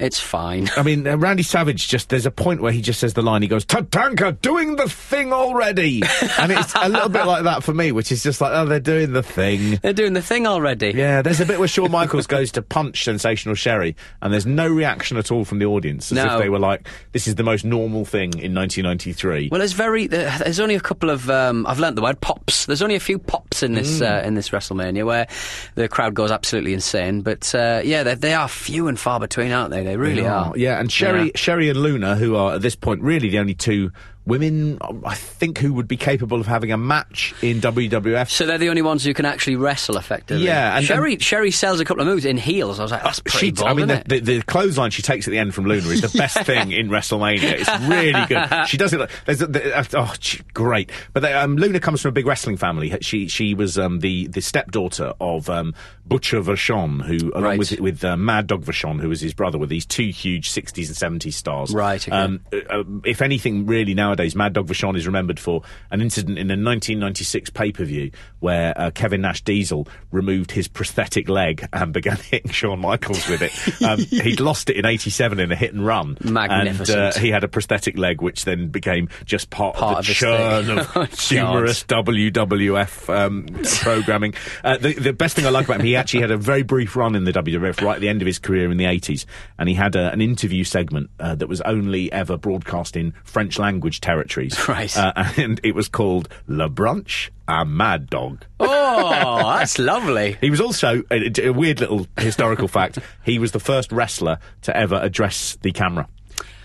it's 0.00 0.20
fine. 0.20 0.68
I 0.76 0.82
mean, 0.82 1.06
uh, 1.06 1.16
Randy 1.16 1.42
Savage 1.42 1.88
just, 1.88 2.08
there's 2.08 2.26
a 2.26 2.30
point 2.30 2.60
where 2.60 2.72
he 2.72 2.80
just 2.82 3.00
says 3.00 3.14
the 3.14 3.22
line, 3.22 3.42
he 3.42 3.48
goes, 3.48 3.64
Tatanka, 3.64 4.40
doing 4.40 4.76
the 4.76 4.88
thing 4.88 5.32
already. 5.32 6.02
and 6.38 6.52
it's 6.52 6.74
a 6.74 6.88
little 6.88 7.08
bit 7.08 7.26
like 7.26 7.44
that 7.44 7.62
for 7.62 7.72
me, 7.74 7.92
which 7.92 8.12
is 8.12 8.22
just 8.22 8.40
like, 8.40 8.52
oh, 8.52 8.66
they're 8.66 8.80
doing 8.80 9.12
the 9.12 9.22
thing. 9.22 9.78
They're 9.82 9.92
doing 9.92 10.12
the 10.12 10.22
thing 10.22 10.46
already. 10.46 10.92
Yeah, 10.94 11.22
there's 11.22 11.40
a 11.40 11.46
bit 11.46 11.58
where 11.58 11.68
Shawn 11.68 11.90
Michaels 11.90 12.26
goes 12.26 12.52
to 12.52 12.62
punch 12.62 13.04
Sensational 13.04 13.54
Sherri, 13.54 13.96
and 14.22 14.32
there's 14.32 14.46
no 14.46 14.68
reaction 14.68 15.16
at 15.16 15.30
all 15.30 15.44
from 15.44 15.58
the 15.58 15.66
audience, 15.66 16.10
as 16.12 16.16
No. 16.16 16.36
if 16.36 16.42
they 16.42 16.48
were 16.48 16.58
like, 16.58 16.86
"This 17.12 17.26
is 17.26 17.34
the 17.36 17.42
most 17.42 17.64
normal 17.64 18.04
thing 18.04 18.38
in 18.38 18.54
1993." 18.54 19.48
Well, 19.50 19.58
there's 19.58 19.72
very 19.72 20.06
there- 20.06 20.32
there's 20.38 20.60
only 20.60 20.74
a 20.74 20.80
couple 20.80 21.10
of 21.10 21.28
um, 21.30 21.66
I've 21.66 21.78
learnt 21.78 21.96
the 21.96 22.02
word 22.02 22.20
pops. 22.20 22.66
There's 22.66 22.82
only 22.82 22.94
a 22.96 23.00
few 23.00 23.18
pops 23.18 23.62
in 23.62 23.72
this 23.74 24.00
Mm. 24.00 24.22
uh, 24.22 24.26
in 24.26 24.34
this 24.34 24.50
WrestleMania 24.50 25.04
where 25.04 25.26
the 25.74 25.88
crowd 25.88 26.14
goes 26.14 26.30
absolutely 26.30 26.74
insane. 26.74 27.20
But 27.22 27.54
uh, 27.54 27.80
yeah, 27.84 28.02
they, 28.02 28.14
they 28.14 28.34
are 28.34 28.48
few 28.48 28.88
and 28.88 28.98
far 28.98 29.20
between, 29.20 29.50
aren't 29.54 29.70
they? 29.70 29.82
They 29.82 29.96
really 29.96 30.26
are. 30.26 30.52
Yeah, 30.56 30.78
and 30.80 30.90
Sherri, 30.92 31.26
Yeah. 31.26 31.30
Sherri 31.36 31.68
and 31.70 31.80
Luna, 31.80 32.16
who 32.16 32.36
are 32.36 32.54
at 32.56 32.62
this 32.62 32.76
point 32.76 33.00
really 33.02 33.30
the 33.30 33.38
only 33.38 33.54
two 33.54 33.90
women, 34.26 34.78
I 35.04 35.14
think, 35.14 35.58
who 35.58 35.74
would 35.74 35.86
be 35.86 35.98
capable 35.98 36.40
of 36.40 36.46
having 36.46 36.72
a 36.72 36.78
match 36.78 37.34
in 37.42 37.60
WWF. 37.60 38.30
So 38.30 38.46
they're 38.46 38.56
the 38.56 38.70
only 38.70 38.80
ones 38.80 39.04
who 39.04 39.12
can 39.12 39.26
actually 39.26 39.56
wrestle 39.56 39.98
effectively. 39.98 40.46
Yeah, 40.46 40.78
and- 40.78 40.86
Sherri 40.86 41.18
Sherri 41.18 41.50
sells 41.50 41.78
a 41.78 41.84
couple 41.84 42.00
of 42.00 42.06
moves 42.06 42.24
in 42.24 42.38
heels. 42.38 42.80
I 42.80 42.84
was 42.84 42.90
like, 42.92 43.02
that's 43.02 43.20
pretty 43.20 43.38
She, 43.48 43.52
bold, 43.52 43.68
I 43.68 43.74
mean, 43.74 43.88
the, 43.88 44.02
the, 44.06 44.20
the 44.20 44.42
clothesline 44.44 44.92
she 44.92 45.02
takes 45.02 45.28
at 45.28 45.30
the 45.30 45.38
end 45.38 45.54
from 45.54 45.66
Luna 45.66 45.86
is 45.88 46.00
the 46.00 46.16
best 46.18 46.38
thing 46.46 46.72
in 46.72 46.88
WrestleMania. 46.88 47.42
It's 47.42 47.86
really 47.86 48.24
good. 48.26 48.66
She 48.66 48.78
does 48.78 48.94
it. 48.94 49.00
Like, 49.00 49.10
there's 49.26 49.42
a, 49.42 49.46
the, 49.46 49.76
uh, 49.78 49.84
oh, 49.92 50.14
gee, 50.18 50.40
great. 50.54 50.90
But 51.12 51.20
they, 51.20 51.32
um, 51.34 51.56
Luna 51.56 51.78
comes 51.80 52.00
from 52.00 52.08
a 52.08 52.12
big 52.12 52.26
wrestling 52.26 52.56
family. 52.56 52.96
She 53.02 53.28
she 53.28 53.52
was 53.54 53.78
um, 53.78 54.00
the 54.00 54.26
the 54.28 54.40
stepdaughter 54.40 55.12
of 55.20 55.50
um, 55.50 55.74
Butcher 56.06 56.40
Vachon, 56.42 57.02
who 57.02 57.30
along 57.32 57.42
Right. 57.42 57.58
with 57.58 57.80
with 57.80 58.04
uh, 58.04 58.16
Mad 58.16 58.46
Dog 58.46 58.62
Vachon, 58.64 59.00
who 59.00 59.08
was 59.08 59.20
his 59.20 59.32
brother, 59.34 59.58
were 59.58 59.66
these 59.66 59.86
two 59.86 60.08
huge 60.08 60.50
60s 60.50 61.02
and 61.02 61.20
70s 61.20 61.32
stars. 61.34 61.72
Right, 61.72 62.06
okay. 62.06 62.14
Um, 62.16 62.40
uh, 62.52 62.56
uh, 62.70 62.84
if 63.04 63.22
anything, 63.22 63.66
really 63.66 63.94
nowadays, 63.94 64.34
Mad 64.36 64.52
Dog 64.52 64.66
Vachon 64.68 64.96
is 64.96 65.06
remembered 65.06 65.40
for 65.40 65.62
an 65.90 66.00
incident 66.02 66.38
in 66.38 66.50
a 66.50 66.54
1996 66.54 67.50
pay 67.50 67.72
per 67.72 67.84
view 67.84 68.10
where 68.40 68.78
uh, 68.78 68.90
Kevin 68.90 69.22
Nash 69.22 69.40
Diesel 69.42 69.88
removed 70.10 70.50
his 70.50 70.68
prosthetic 70.68 71.28
leg 71.28 71.66
and 71.72 71.92
began 71.92 72.16
hitting 72.30 72.50
Shawn 72.50 72.80
Michaels 72.80 73.26
with 73.28 73.40
it. 73.42 73.82
Um, 73.82 73.98
he'd 74.24 74.40
lost 74.40 74.68
it 74.70 74.76
in 74.76 74.84
87 74.84 75.40
in 75.40 75.50
a 75.52 75.56
hit 75.56 75.72
and 75.72 75.84
run. 75.86 76.18
Magnificent. 76.22 76.98
And 76.98 77.14
uh, 77.14 77.18
he 77.18 77.30
had 77.30 77.44
a 77.44 77.48
prosthetic 77.48 77.96
leg, 77.96 78.20
which 78.20 78.44
then 78.44 78.68
became 78.68 79.08
just 79.24 79.48
part, 79.50 79.76
Part 79.76 79.92
of 79.92 79.98
of 80.00 80.04
the 80.04 80.08
his 80.12 80.18
churn 80.18 80.78
of 80.78 80.90
Oh, 80.96 81.04
humorous 81.04 81.82
WWF 81.84 83.08
um, 83.14 83.46
programming. 83.80 84.34
Uh, 84.62 84.76
the, 84.76 84.92
the 84.94 85.12
best 85.12 85.36
thing 85.36 85.46
I 85.46 85.50
like 85.50 85.64
about 85.66 85.80
him, 85.80 85.86
he 85.94 85.98
actually 85.98 86.22
had 86.22 86.32
a 86.32 86.36
very 86.36 86.64
brief 86.64 86.96
run 86.96 87.14
in 87.14 87.22
the 87.22 87.32
WWF 87.32 87.80
right 87.80 87.94
at 87.94 88.00
the 88.00 88.08
end 88.08 88.20
of 88.20 88.26
his 88.26 88.40
career 88.40 88.68
in 88.68 88.78
the 88.78 88.84
80s, 88.84 89.26
and 89.58 89.68
he 89.68 89.76
had 89.76 89.94
a, 89.94 90.10
an 90.12 90.20
interview 90.20 90.64
segment 90.64 91.08
uh, 91.20 91.36
that 91.36 91.48
was 91.48 91.60
only 91.60 92.10
ever 92.12 92.36
broadcast 92.36 92.96
in 92.96 93.14
French 93.22 93.58
language 93.58 94.00
territories. 94.00 94.58
Right. 94.74 94.96
Uh, 94.96 95.12
and 95.36 95.60
it 95.62 95.74
was 95.74 95.88
called 95.88 96.28
Le 96.48 96.68
Brunch 96.68 97.30
à 97.46 97.68
Mad 97.68 98.08
Dog. 98.10 98.44
oh, 98.58 99.56
that's 99.58 99.78
lovely. 99.78 100.36
He 100.40 100.50
was 100.50 100.60
also 100.60 101.02
a, 101.12 101.30
a 101.46 101.50
weird 101.50 101.78
little 101.78 102.08
historical 102.18 102.66
fact. 102.66 102.98
He 103.24 103.38
was 103.38 103.52
the 103.52 103.60
first 103.60 103.92
wrestler 103.92 104.38
to 104.62 104.76
ever 104.76 104.96
address 104.96 105.56
the 105.62 105.70
camera. 105.70 106.08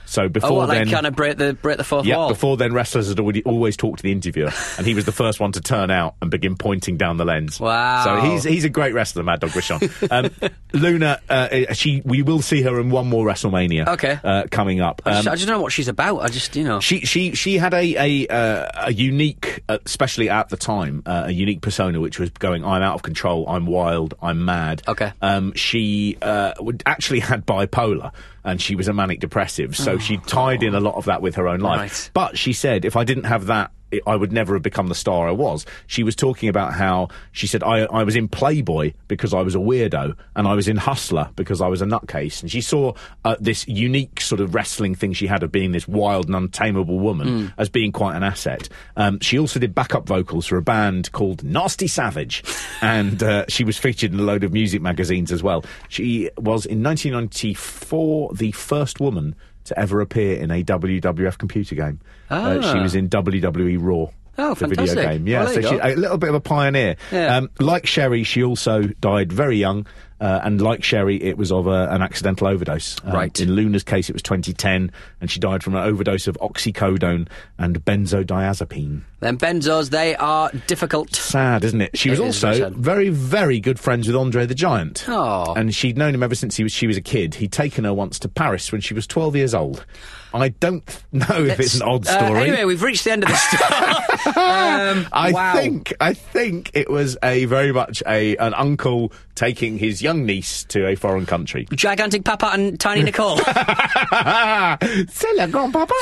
So 0.10 0.28
before 0.28 0.49
Oh, 0.49 0.53
what, 0.55 0.70
like 0.70 0.80
then, 0.80 0.89
kind 0.89 1.05
of 1.05 1.16
break 1.16 1.38
the 1.38 1.53
break 1.53 1.78
the 1.78 1.84
fourth 1.84 2.05
yeah, 2.05 2.18
wall. 2.18 2.30
before 2.30 2.57
then, 2.57 2.74
wrestlers 2.74 3.10
had 3.10 3.20
already 3.20 3.43
always 3.43 3.78
talked 3.78 3.97
to 3.99 4.03
the 4.03 4.12
interviewer, 4.12 4.51
and 4.78 4.88
he 4.88 4.93
was 4.95 5.05
the 5.05 5.12
first 5.12 5.39
one 5.39 5.51
to 5.53 5.62
turn 5.62 5.91
out 5.91 6.16
and 6.22 6.32
begin 6.32 6.55
pointing 6.55 6.97
down 6.97 7.18
the 7.18 7.26
lens. 7.26 7.60
Wow. 7.60 8.03
So 8.03 8.22
he's 8.30 8.43
he's 8.43 8.64
a 8.66 8.70
great 8.70 8.93
wrestler, 8.93 9.24
Mad 9.24 9.39
Dog 9.41 9.51
Vachon. 9.51 9.80
Um, 10.12 10.32
Luna, 10.74 11.20
uh, 11.30 11.74
she 11.74 12.01
we 12.03 12.22
will 12.24 12.41
see 12.41 12.62
her 12.64 12.80
in 12.80 12.89
one 12.89 13.07
more 13.07 13.26
WrestleMania. 13.26 13.88
Okay. 13.89 14.18
uh, 14.24 14.43
coming 14.49 14.82
up. 14.82 15.01
I, 15.05 15.12
just, 15.12 15.28
Um, 15.28 15.32
I 15.32 15.36
just 15.36 15.47
don't 15.47 15.57
know 15.57 15.62
what 15.62 15.72
she's 15.72 15.88
about. 15.88 16.20
I 16.20 16.28
just 16.28 16.55
you 16.55 16.64
know. 16.64 16.80
she 16.80 17.01
she 17.01 17.36
she 17.36 17.57
had 17.57 17.74
a 17.74 17.80
a, 18.26 18.28
uh, 18.28 18.86
a 18.88 18.93
unique, 18.93 19.64
uh, 19.70 19.78
especially 19.86 20.30
at 20.30 20.49
the 20.49 20.57
time, 20.57 21.03
uh, 21.05 21.24
a 21.28 21.32
unique 21.32 21.62
persona 21.62 21.99
which 21.99 22.18
was 22.20 22.30
going. 22.32 22.64
I'm 22.66 22.82
out 22.82 22.95
of 22.95 23.03
control. 23.03 23.47
I'm 23.47 23.66
wild. 23.68 24.16
I'm 24.22 24.45
mad. 24.45 24.82
Okay. 24.88 25.12
Um, 25.22 25.53
she 25.53 26.18
uh, 26.22 26.53
would 26.60 26.82
actually 26.86 27.20
had 27.20 27.45
bipolar, 27.45 28.12
and 28.43 28.61
she 28.61 28.75
was 28.75 28.87
a 28.87 28.93
manic 28.93 29.19
depressive. 29.19 29.75
So 29.75 29.97
she 29.97 30.17
oh. 30.17 30.21
tied 30.25 30.63
in 30.63 30.75
a 30.75 30.79
lot 30.79 30.95
of 30.95 31.05
that 31.05 31.21
with 31.21 31.35
her 31.35 31.47
own 31.47 31.59
life. 31.59 31.79
Oh, 31.79 31.79
Right. 31.79 32.11
But 32.13 32.37
she 32.37 32.53
said, 32.53 32.85
if 32.85 32.95
I 32.95 33.03
didn't 33.03 33.25
have 33.25 33.47
that. 33.47 33.71
I 34.05 34.15
would 34.15 34.31
never 34.31 34.53
have 34.53 34.63
become 34.63 34.87
the 34.87 34.95
star 34.95 35.27
I 35.27 35.31
was. 35.31 35.65
She 35.87 36.03
was 36.03 36.15
talking 36.15 36.49
about 36.49 36.73
how 36.73 37.09
she 37.31 37.47
said 37.47 37.63
I, 37.63 37.79
I 37.85 38.03
was 38.03 38.15
in 38.15 38.27
Playboy 38.27 38.93
because 39.07 39.33
I 39.33 39.41
was 39.41 39.55
a 39.55 39.59
weirdo, 39.59 40.15
and 40.35 40.47
I 40.47 40.53
was 40.53 40.67
in 40.67 40.77
Hustler 40.77 41.29
because 41.35 41.61
I 41.61 41.67
was 41.67 41.81
a 41.81 41.85
nutcase. 41.85 42.41
And 42.41 42.51
she 42.51 42.61
saw 42.61 42.93
uh, 43.25 43.35
this 43.39 43.67
unique 43.67 44.21
sort 44.21 44.41
of 44.41 44.53
wrestling 44.53 44.95
thing 44.95 45.13
she 45.13 45.27
had 45.27 45.43
of 45.43 45.51
being 45.51 45.71
this 45.71 45.87
wild 45.87 46.27
and 46.27 46.35
untamable 46.35 46.99
woman 46.99 47.53
as 47.57 47.69
being 47.69 47.91
quite 47.91 48.15
an 48.15 48.23
asset. 48.23 48.69
Um, 48.95 49.19
she 49.19 49.39
also 49.39 49.59
did 49.59 49.73
backup 49.73 50.07
vocals 50.07 50.45
for 50.45 50.57
a 50.57 50.61
band 50.61 51.11
called 51.11 51.43
Nasty 51.43 51.87
Savage, 51.87 52.43
and 52.81 53.21
uh, 53.23 53.45
she 53.47 53.63
was 53.63 53.77
featured 53.77 54.13
in 54.13 54.19
a 54.19 54.23
load 54.23 54.43
of 54.43 54.53
music 54.53 54.81
magazines 54.81 55.31
as 55.31 55.41
well. 55.41 55.63
She 55.87 56.29
was 56.37 56.65
in 56.65 56.83
1994 56.83 58.33
the 58.33 58.51
first 58.51 58.99
woman 58.99 59.35
to 59.65 59.79
ever 59.79 60.01
appear 60.01 60.37
in 60.37 60.51
a 60.51 60.63
WWF 60.63 61.37
computer 61.37 61.75
game. 61.75 61.99
Uh, 62.30 62.61
she 62.61 62.77
Ah. 62.77 62.82
was 62.84 62.95
in 62.95 63.09
WWE 63.09 63.77
Raw. 63.80 64.07
Oh, 64.38 64.53
the 64.53 64.67
video 64.67 64.95
game. 64.95 65.27
Yeah, 65.27 65.43
Well, 65.43 65.53
so 65.53 65.59
you 65.59 65.67
she, 65.67 65.75
a 65.75 65.95
little 65.95 66.17
bit 66.17 66.30
of 66.30 66.36
a 66.36 66.39
pioneer. 66.39 66.95
Yeah. 67.11 67.36
Um, 67.38 67.49
like 67.59 67.86
Sherri, 67.86 68.23
she 68.23 68.41
also 68.43 68.84
died 68.84 69.34
very 69.34 69.57
young. 69.57 69.86
Uh, 70.22 70.41
and 70.43 70.61
like 70.61 70.84
Sherri, 70.84 71.22
it 71.24 71.38
was 71.38 71.51
of 71.51 71.65
a, 71.67 71.88
an 71.91 72.01
accidental 72.01 72.47
overdose. 72.47 72.97
Um, 73.05 73.13
Right. 73.13 73.39
In 73.39 73.53
Luna's 73.53 73.84
case, 73.84 74.09
it 74.09 74.13
was 74.13 74.22
2010, 74.22 74.91
and 75.22 75.32
she 75.32 75.39
died 75.39 75.63
from 75.63 75.76
an 75.76 75.84
overdose 75.84 76.28
of 76.28 76.38
oxycodone 76.41 77.28
and 77.57 77.84
benzodiazepine. 77.86 79.01
Then 79.22 79.38
benzos, 79.38 79.89
they 79.89 80.15
are 80.15 80.49
difficult. 80.67 81.13
Sad, 81.15 81.63
isn't 81.65 81.82
it? 81.82 81.97
She 81.97 82.09
was 82.09 82.20
It 82.20 82.26
is 82.28 82.43
also 82.43 82.70
very, 82.72 83.09
very 83.09 83.59
good 83.59 83.80
friends 83.80 84.07
with 84.07 84.15
Andre 84.15 84.45
the 84.45 84.55
Giant. 84.55 85.05
Oh. 85.07 85.53
And 85.55 85.74
she'd 85.76 85.97
known 85.97 86.13
him 86.15 86.24
ever 86.24 86.36
since 86.36 86.55
he 86.55 86.63
was, 86.63 86.72
she 86.72 86.88
was 86.88 86.95
a 86.97 87.01
kid. 87.01 87.36
He'd 87.36 87.51
taken 87.51 87.84
her 87.84 87.93
once 87.93 88.17
to 88.20 88.30
Paris 88.30 88.72
when 88.72 88.82
she 88.82 88.93
was 88.93 89.05
12 89.07 89.36
years 89.36 89.53
old. 89.53 89.86
I 90.32 90.49
don't 90.49 90.84
know 91.11 91.26
if 91.43 91.59
it's 91.59 91.76
an 91.76 91.82
odd 91.82 92.07
Uh, 92.07 92.26
story. 92.26 92.41
anyway, 92.43 92.63
we've 92.65 92.84
reached 92.84 93.03
the 93.03 93.11
end 93.11 93.24
of 93.24 93.30
the 93.30 93.36
story. 94.26 94.36
um, 94.38 95.07
I 95.11 95.32
wow. 95.34 95.53
think 95.55 95.91
I 95.99 96.13
think 96.13 96.70
it 96.76 96.88
was 96.89 97.17
a 97.24 97.45
very 97.45 97.72
much 97.72 98.03
a 98.05 98.38
an 98.38 98.53
uncle 98.53 99.11
taking 99.34 99.80
his 99.80 100.03
young 100.10 100.26
niece 100.26 100.64
to 100.64 100.88
a 100.88 100.95
foreign 100.95 101.28
country. 101.28 101.68
Gigantic 101.72 102.24
Papa 102.24 102.49
and 102.51 102.80
Tiny 102.80 103.03
Nicole. 103.03 103.38
C'est 103.38 105.36
la 105.36 105.45
grand-papa. 105.45 105.93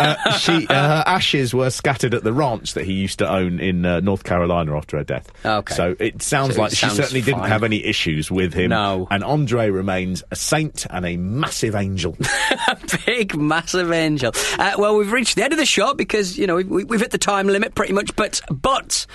uh, 0.00 0.32
she, 0.38 0.66
uh, 0.66 0.74
her 0.74 1.04
ashes 1.06 1.54
were 1.54 1.70
scattered 1.70 2.12
at 2.12 2.24
the 2.24 2.32
ranch 2.32 2.74
that 2.74 2.84
he 2.84 2.92
used 2.92 3.20
to 3.20 3.30
own 3.32 3.60
in 3.60 3.86
uh, 3.86 4.00
North 4.00 4.24
Carolina 4.24 4.76
after 4.76 4.96
her 4.96 5.04
death. 5.04 5.30
Okay. 5.44 5.74
So 5.74 5.94
it 6.00 6.22
sounds 6.22 6.56
So 6.56 6.60
it 6.60 6.62
like 6.64 6.70
she 6.72 6.76
sounds 6.86 6.96
certainly 6.96 7.20
didn't 7.20 7.44
have 7.44 7.62
any 7.62 7.84
issues 7.84 8.32
with 8.32 8.52
him. 8.52 8.70
No. 8.70 9.06
And 9.12 9.22
Andre 9.22 9.70
remains 9.70 10.24
a 10.32 10.36
saint 10.36 10.84
and 10.90 11.06
a 11.06 11.16
massive 11.16 11.76
angel. 11.76 12.16
A 12.68 12.76
big, 13.06 13.36
massive 13.36 13.92
angel. 13.92 14.32
Uh, 14.58 14.74
well, 14.78 14.96
we've 14.96 15.12
reached 15.12 15.36
the 15.36 15.44
end 15.44 15.52
of 15.52 15.58
the 15.58 15.66
show 15.66 15.94
because, 15.94 16.38
you 16.38 16.46
know, 16.46 16.56
we've, 16.56 16.88
we've 16.88 17.00
hit 17.00 17.10
the 17.10 17.18
time 17.18 17.46
limit 17.46 17.74
pretty 17.74 17.92
much, 17.92 18.14
but 18.16 18.40
but 18.50 19.06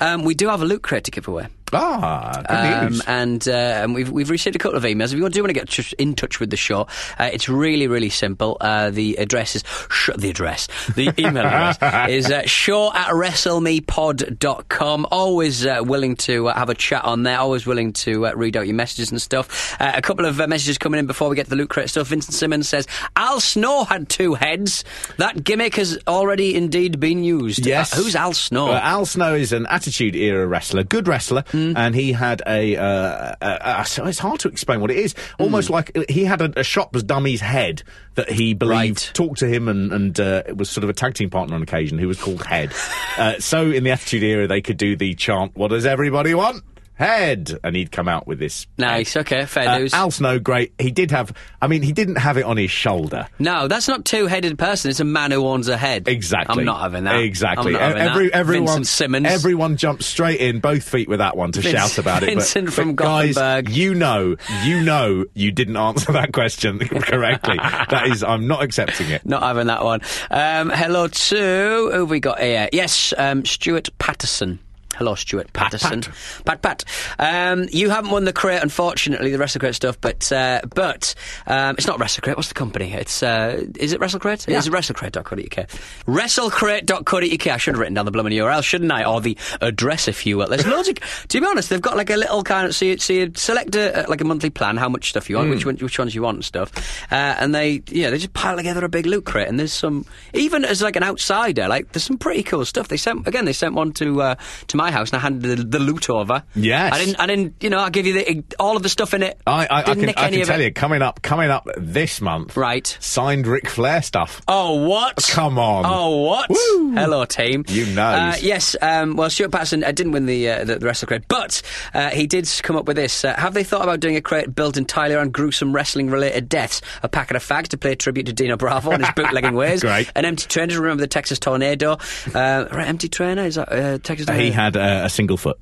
um, 0.00 0.24
we 0.24 0.34
do 0.34 0.48
have 0.48 0.60
a 0.62 0.64
loot 0.64 0.82
crate 0.82 1.04
to 1.04 1.10
give 1.10 1.28
away. 1.28 1.46
Ah, 1.72 2.42
good 2.48 2.56
Um, 2.56 2.86
news. 2.92 3.02
and, 3.06 3.48
uh, 3.48 3.52
and 3.52 3.94
we've, 3.94 4.10
we've 4.10 4.30
received 4.30 4.56
a 4.56 4.58
couple 4.58 4.76
of 4.76 4.84
emails. 4.84 5.12
If 5.12 5.18
you 5.18 5.28
do 5.28 5.42
want 5.42 5.54
to 5.54 5.60
get 5.64 5.92
in 5.98 6.14
touch 6.14 6.40
with 6.40 6.50
the 6.50 6.56
show, 6.56 6.82
uh, 7.18 7.30
it's 7.32 7.48
really, 7.48 7.86
really 7.88 8.10
simple. 8.10 8.56
Uh, 8.60 8.90
the 8.90 9.16
address 9.16 9.56
is, 9.56 9.64
sh- 9.90 10.10
the 10.16 10.30
address, 10.30 10.68
the 10.94 11.12
email 11.18 11.44
address 11.46 12.08
is 12.10 12.30
uh, 12.30 12.42
show 12.46 12.92
at 12.92 13.08
wrestlemepod.com. 13.08 15.06
Always 15.10 15.66
uh, 15.66 15.80
willing 15.84 16.16
to 16.16 16.48
uh, 16.48 16.54
have 16.54 16.68
a 16.70 16.74
chat 16.74 17.04
on 17.04 17.22
there, 17.22 17.38
always 17.38 17.66
willing 17.66 17.92
to 17.94 18.26
uh, 18.26 18.32
read 18.34 18.56
out 18.56 18.66
your 18.66 18.76
messages 18.76 19.10
and 19.10 19.20
stuff. 19.20 19.76
Uh, 19.80 19.92
a 19.94 20.02
couple 20.02 20.24
of 20.24 20.40
uh, 20.40 20.46
messages 20.46 20.78
coming 20.78 20.98
in 21.00 21.06
before 21.06 21.28
we 21.28 21.36
get 21.36 21.44
to 21.44 21.50
the 21.50 21.56
loot 21.56 21.70
crate 21.70 21.90
stuff. 21.90 22.06
Vincent 22.08 22.34
Simmons 22.34 22.68
says, 22.68 22.86
Al 23.16 23.40
Snow 23.40 23.84
had 23.84 24.08
two 24.08 24.34
heads. 24.34 24.84
That 25.18 25.42
gimmick 25.44 25.74
has 25.76 25.98
already 26.06 26.54
indeed 26.54 27.00
been 27.00 27.24
used. 27.24 27.66
Yes. 27.66 27.92
Who's 27.96 28.14
Al 28.16 28.32
Snow? 28.32 28.72
Al 28.72 29.06
Snow 29.06 29.34
is 29.34 29.52
an 29.52 29.66
Attitude 29.66 30.14
Era 30.16 30.46
wrestler, 30.46 30.82
good 30.84 31.08
wrestler, 31.08 31.44
Hmm. 31.56 31.72
and 31.76 31.94
he 31.94 32.12
had 32.12 32.42
a. 32.46 32.76
Uh, 32.76 33.34
uh, 33.40 33.84
so 33.84 34.04
it's 34.04 34.18
hard 34.18 34.40
to 34.40 34.48
explain 34.48 34.80
what 34.80 34.90
it 34.90 34.98
is. 34.98 35.14
Almost 35.38 35.70
like 35.70 35.96
uh, 35.96 36.02
he 36.08 36.24
had 36.24 36.42
a, 36.42 36.60
a 36.60 36.64
shop's 36.64 37.02
dummy's 37.02 37.40
head 37.40 37.82
that 38.14 38.30
he 38.30 38.52
believed 38.52 38.76
Right. 38.76 39.10
talked 39.14 39.38
to 39.40 39.48
him 39.48 39.68
and, 39.68 39.92
and 39.92 40.20
uh, 40.20 40.42
was 40.54 40.68
sort 40.68 40.84
of 40.84 40.90
a 40.90 40.92
tag 40.92 41.14
team 41.14 41.30
partner 41.30 41.54
on 41.54 41.62
occasion 41.62 41.98
who 41.98 42.08
was 42.08 42.20
called 42.20 42.44
Head. 42.44 42.72
uh, 43.18 43.38
so 43.38 43.70
in 43.70 43.84
the 43.84 43.90
Attitude 43.90 44.22
Era, 44.22 44.46
they 44.46 44.60
could 44.60 44.76
do 44.76 44.96
the 44.96 45.14
chant, 45.14 45.56
What 45.56 45.68
does 45.68 45.86
everybody 45.86 46.34
want? 46.34 46.62
Head! 46.96 47.58
And 47.62 47.76
he'd 47.76 47.92
come 47.92 48.08
out 48.08 48.26
with 48.26 48.38
this. 48.38 48.66
nice, 48.78 49.16
okay, 49.18 49.44
fair 49.46 49.68
Uh, 49.68 49.78
news. 49.78 49.92
Al 49.94 50.10
Snow, 50.10 50.38
great. 50.38 50.72
He 50.78 50.90
did 50.90 51.10
have. 51.10 51.32
I 51.60 51.66
mean, 51.66 51.82
he 51.82 51.92
didn't 51.92 52.16
have 52.16 52.36
it 52.38 52.44
on 52.44 52.56
his 52.56 52.70
shoulder. 52.70 53.26
No, 53.38 53.68
that's 53.68 53.86
not 53.86 54.04
two-headed 54.06 54.58
person. 54.58 54.90
It's 54.90 55.00
a 55.00 55.04
man 55.04 55.30
who 55.30 55.46
owns 55.46 55.68
a 55.68 55.76
head. 55.76 56.08
Exactly. 56.08 56.60
I'm 56.60 56.64
not 56.64 56.80
having 56.80 57.04
that. 57.04 57.16
Exactly. 57.20 57.74
Having 57.74 57.98
Every, 58.02 58.28
that. 58.28 58.34
Everyone, 58.34 58.66
Vincent 58.66 58.86
Simmons. 58.86 59.26
Everyone 59.26 59.76
jumped 59.76 60.04
straight 60.04 60.40
in, 60.40 60.60
both 60.60 60.84
feet 60.88 61.08
with 61.08 61.18
that 61.18 61.36
one 61.36 61.52
to 61.52 61.62
shout 61.62 61.98
about 61.98 62.22
it. 62.22 62.26
Vincent 62.26 62.66
but, 62.66 62.74
from 62.74 62.96
guys, 62.96 63.34
Gothenburg. 63.34 63.74
you 63.76 63.94
know, 63.94 64.36
you 64.64 64.80
know, 64.80 65.26
you 65.34 65.52
didn't 65.52 65.76
answer 65.76 66.12
that 66.12 66.32
question 66.32 66.78
correctly. 66.88 67.56
that 67.58 68.06
is, 68.10 68.24
I'm 68.24 68.46
not 68.46 68.62
accepting 68.62 69.10
it. 69.10 69.24
Not 69.26 69.42
having 69.42 69.66
that 69.66 69.84
one. 69.84 70.00
Um, 70.30 70.70
hello 70.70 71.08
to 71.08 71.36
who 71.36 71.90
have 72.00 72.10
we 72.10 72.20
got 72.20 72.40
here? 72.40 72.68
Yes, 72.72 73.12
um, 73.18 73.44
Stuart 73.44 73.90
Patterson. 73.98 74.60
Hello, 74.96 75.14
Stuart 75.14 75.52
Patterson. 75.52 76.02
Pat, 76.44 76.62
Pat. 76.62 76.84
Um, 77.18 77.68
you 77.70 77.90
haven't 77.90 78.10
won 78.10 78.24
the 78.24 78.32
crate, 78.32 78.62
unfortunately, 78.62 79.30
the 79.30 79.38
Wrestle 79.38 79.60
Crate 79.60 79.74
stuff, 79.74 80.00
but 80.00 80.30
uh, 80.32 80.60
but 80.74 81.14
um, 81.46 81.74
it's 81.76 81.86
not 81.86 81.98
Wrestle 82.00 82.22
Crate. 82.22 82.36
What's 82.36 82.48
the 82.48 82.54
company? 82.54 82.92
It's 82.92 83.22
uh, 83.22 83.64
is 83.78 83.92
it 83.92 84.00
Wrestle 84.00 84.20
Crate? 84.20 84.46
Yeah. 84.48 84.58
It's 84.58 84.68
WrestleCrate.co.uk. 84.68 85.68
WrestleCrate.co.uk. 86.06 87.46
I 87.46 87.56
should 87.56 87.74
have 87.74 87.78
written 87.78 87.94
down 87.94 88.04
the 88.04 88.10
blooming 88.10 88.32
URL, 88.32 88.62
shouldn't 88.62 88.90
I? 88.92 89.04
Or 89.04 89.20
the 89.20 89.36
address, 89.60 90.08
if 90.08 90.26
you 90.26 90.38
will. 90.38 90.48
There's 90.48 90.66
loads 90.66 90.88
of. 90.88 90.96
To 91.28 91.40
be 91.40 91.46
honest, 91.46 91.70
they've 91.70 91.80
got 91.80 91.96
like 91.96 92.10
a 92.10 92.16
little 92.16 92.42
kind 92.42 92.66
of. 92.66 92.74
So 92.74 92.84
you, 92.84 92.98
so 92.98 93.12
you 93.12 93.32
select 93.34 93.74
a, 93.74 94.06
like 94.08 94.20
a 94.20 94.24
monthly 94.24 94.50
plan, 94.50 94.76
how 94.76 94.88
much 94.88 95.10
stuff 95.10 95.28
you 95.28 95.36
want, 95.36 95.50
which 95.50 95.66
one, 95.66 95.76
which 95.76 95.98
ones 95.98 96.14
you 96.14 96.22
want 96.22 96.36
and 96.36 96.44
stuff, 96.44 96.72
uh, 97.10 97.14
and 97.14 97.54
they 97.54 97.82
yeah 97.88 98.10
they 98.10 98.18
just 98.18 98.32
pile 98.32 98.56
together 98.56 98.84
a 98.84 98.88
big 98.88 99.06
loot 99.06 99.24
crate. 99.24 99.48
And 99.48 99.58
there's 99.58 99.72
some 99.72 100.06
even 100.34 100.64
as 100.64 100.82
like 100.82 100.96
an 100.96 101.02
outsider, 101.02 101.68
like 101.68 101.92
there's 101.92 102.04
some 102.04 102.18
pretty 102.18 102.42
cool 102.42 102.64
stuff. 102.64 102.88
They 102.88 102.96
sent 102.96 103.26
again. 103.26 103.44
They 103.44 103.52
sent 103.52 103.74
one 103.74 103.92
to 103.94 104.22
uh, 104.22 104.34
to 104.68 104.76
my 104.76 104.85
house, 104.90 105.10
and 105.10 105.18
I 105.18 105.20
handed 105.20 105.58
the, 105.58 105.64
the 105.64 105.78
loot 105.78 106.08
over. 106.10 106.42
Yes. 106.54 106.92
I 106.92 106.98
didn't. 106.98 107.20
I 107.20 107.26
didn't. 107.26 107.62
You 107.62 107.70
know, 107.70 107.78
I 107.80 107.90
give 107.90 108.06
you 108.06 108.12
the, 108.14 108.44
all 108.58 108.76
of 108.76 108.82
the 108.82 108.88
stuff 108.88 109.14
in 109.14 109.22
it. 109.22 109.40
I, 109.46 109.66
I, 109.66 109.78
I 109.80 109.82
can, 109.82 110.08
I 110.10 110.12
can 110.30 110.46
tell 110.46 110.60
it. 110.60 110.64
you, 110.64 110.72
coming 110.72 111.02
up, 111.02 111.22
coming 111.22 111.50
up 111.50 111.66
this 111.76 112.20
month, 112.20 112.56
Right. 112.56 112.96
Signed 113.00 113.46
Ric 113.46 113.68
Flair 113.68 114.02
stuff. 114.02 114.42
Oh, 114.48 114.86
what? 114.86 115.16
Come 115.30 115.58
on. 115.58 115.84
Oh, 115.86 116.22
what? 116.22 116.50
Woo. 116.50 116.92
Hello, 116.94 117.24
team. 117.24 117.64
You 117.68 117.86
know. 117.86 118.02
Uh, 118.06 118.34
yes, 118.40 118.76
um, 118.80 119.16
well, 119.16 119.30
Stuart 119.30 119.50
Patterson 119.52 119.84
uh, 119.84 119.92
didn't 119.92 120.12
win 120.12 120.26
the, 120.26 120.48
uh, 120.50 120.64
the, 120.64 120.78
the 120.78 120.86
wrestler 120.86 121.06
crate, 121.06 121.28
but 121.28 121.62
uh, 121.94 122.10
he 122.10 122.26
did 122.26 122.48
come 122.62 122.76
up 122.76 122.86
with 122.86 122.96
this. 122.96 123.24
Uh, 123.24 123.34
have 123.34 123.54
they 123.54 123.64
thought 123.64 123.82
about 123.82 124.00
doing 124.00 124.16
a 124.16 124.20
crate 124.20 124.54
built 124.54 124.76
entirely 124.76 125.14
around 125.14 125.32
gruesome 125.32 125.74
wrestling 125.74 126.10
related 126.10 126.48
deaths? 126.48 126.80
A 127.02 127.08
packet 127.08 127.36
of 127.36 127.44
fags 127.46 127.68
to 127.68 127.78
pay 127.78 127.94
tribute 127.94 128.26
to 128.26 128.32
Dino 128.32 128.56
Bravo 128.56 128.90
and 128.90 129.04
his 129.04 129.14
bootlegging 129.14 129.54
ways. 129.56 129.80
Great. 129.82 130.10
An 130.14 130.24
empty 130.24 130.46
trainer 130.46 130.72
to 130.74 130.80
remember 130.80 131.00
the 131.02 131.06
Texas 131.08 131.38
Tornado. 131.38 131.98
Uh, 132.34 132.66
right, 132.72 132.88
empty 132.88 133.08
trainer? 133.08 133.42
Is 133.44 133.56
that 133.56 133.70
uh, 133.72 133.98
Texas 133.98 134.26
Tornado? 134.26 134.44
He 134.44 134.50
had 134.50 134.75
uh, 134.76 135.02
a 135.04 135.10
single 135.10 135.36
foot. 135.36 135.58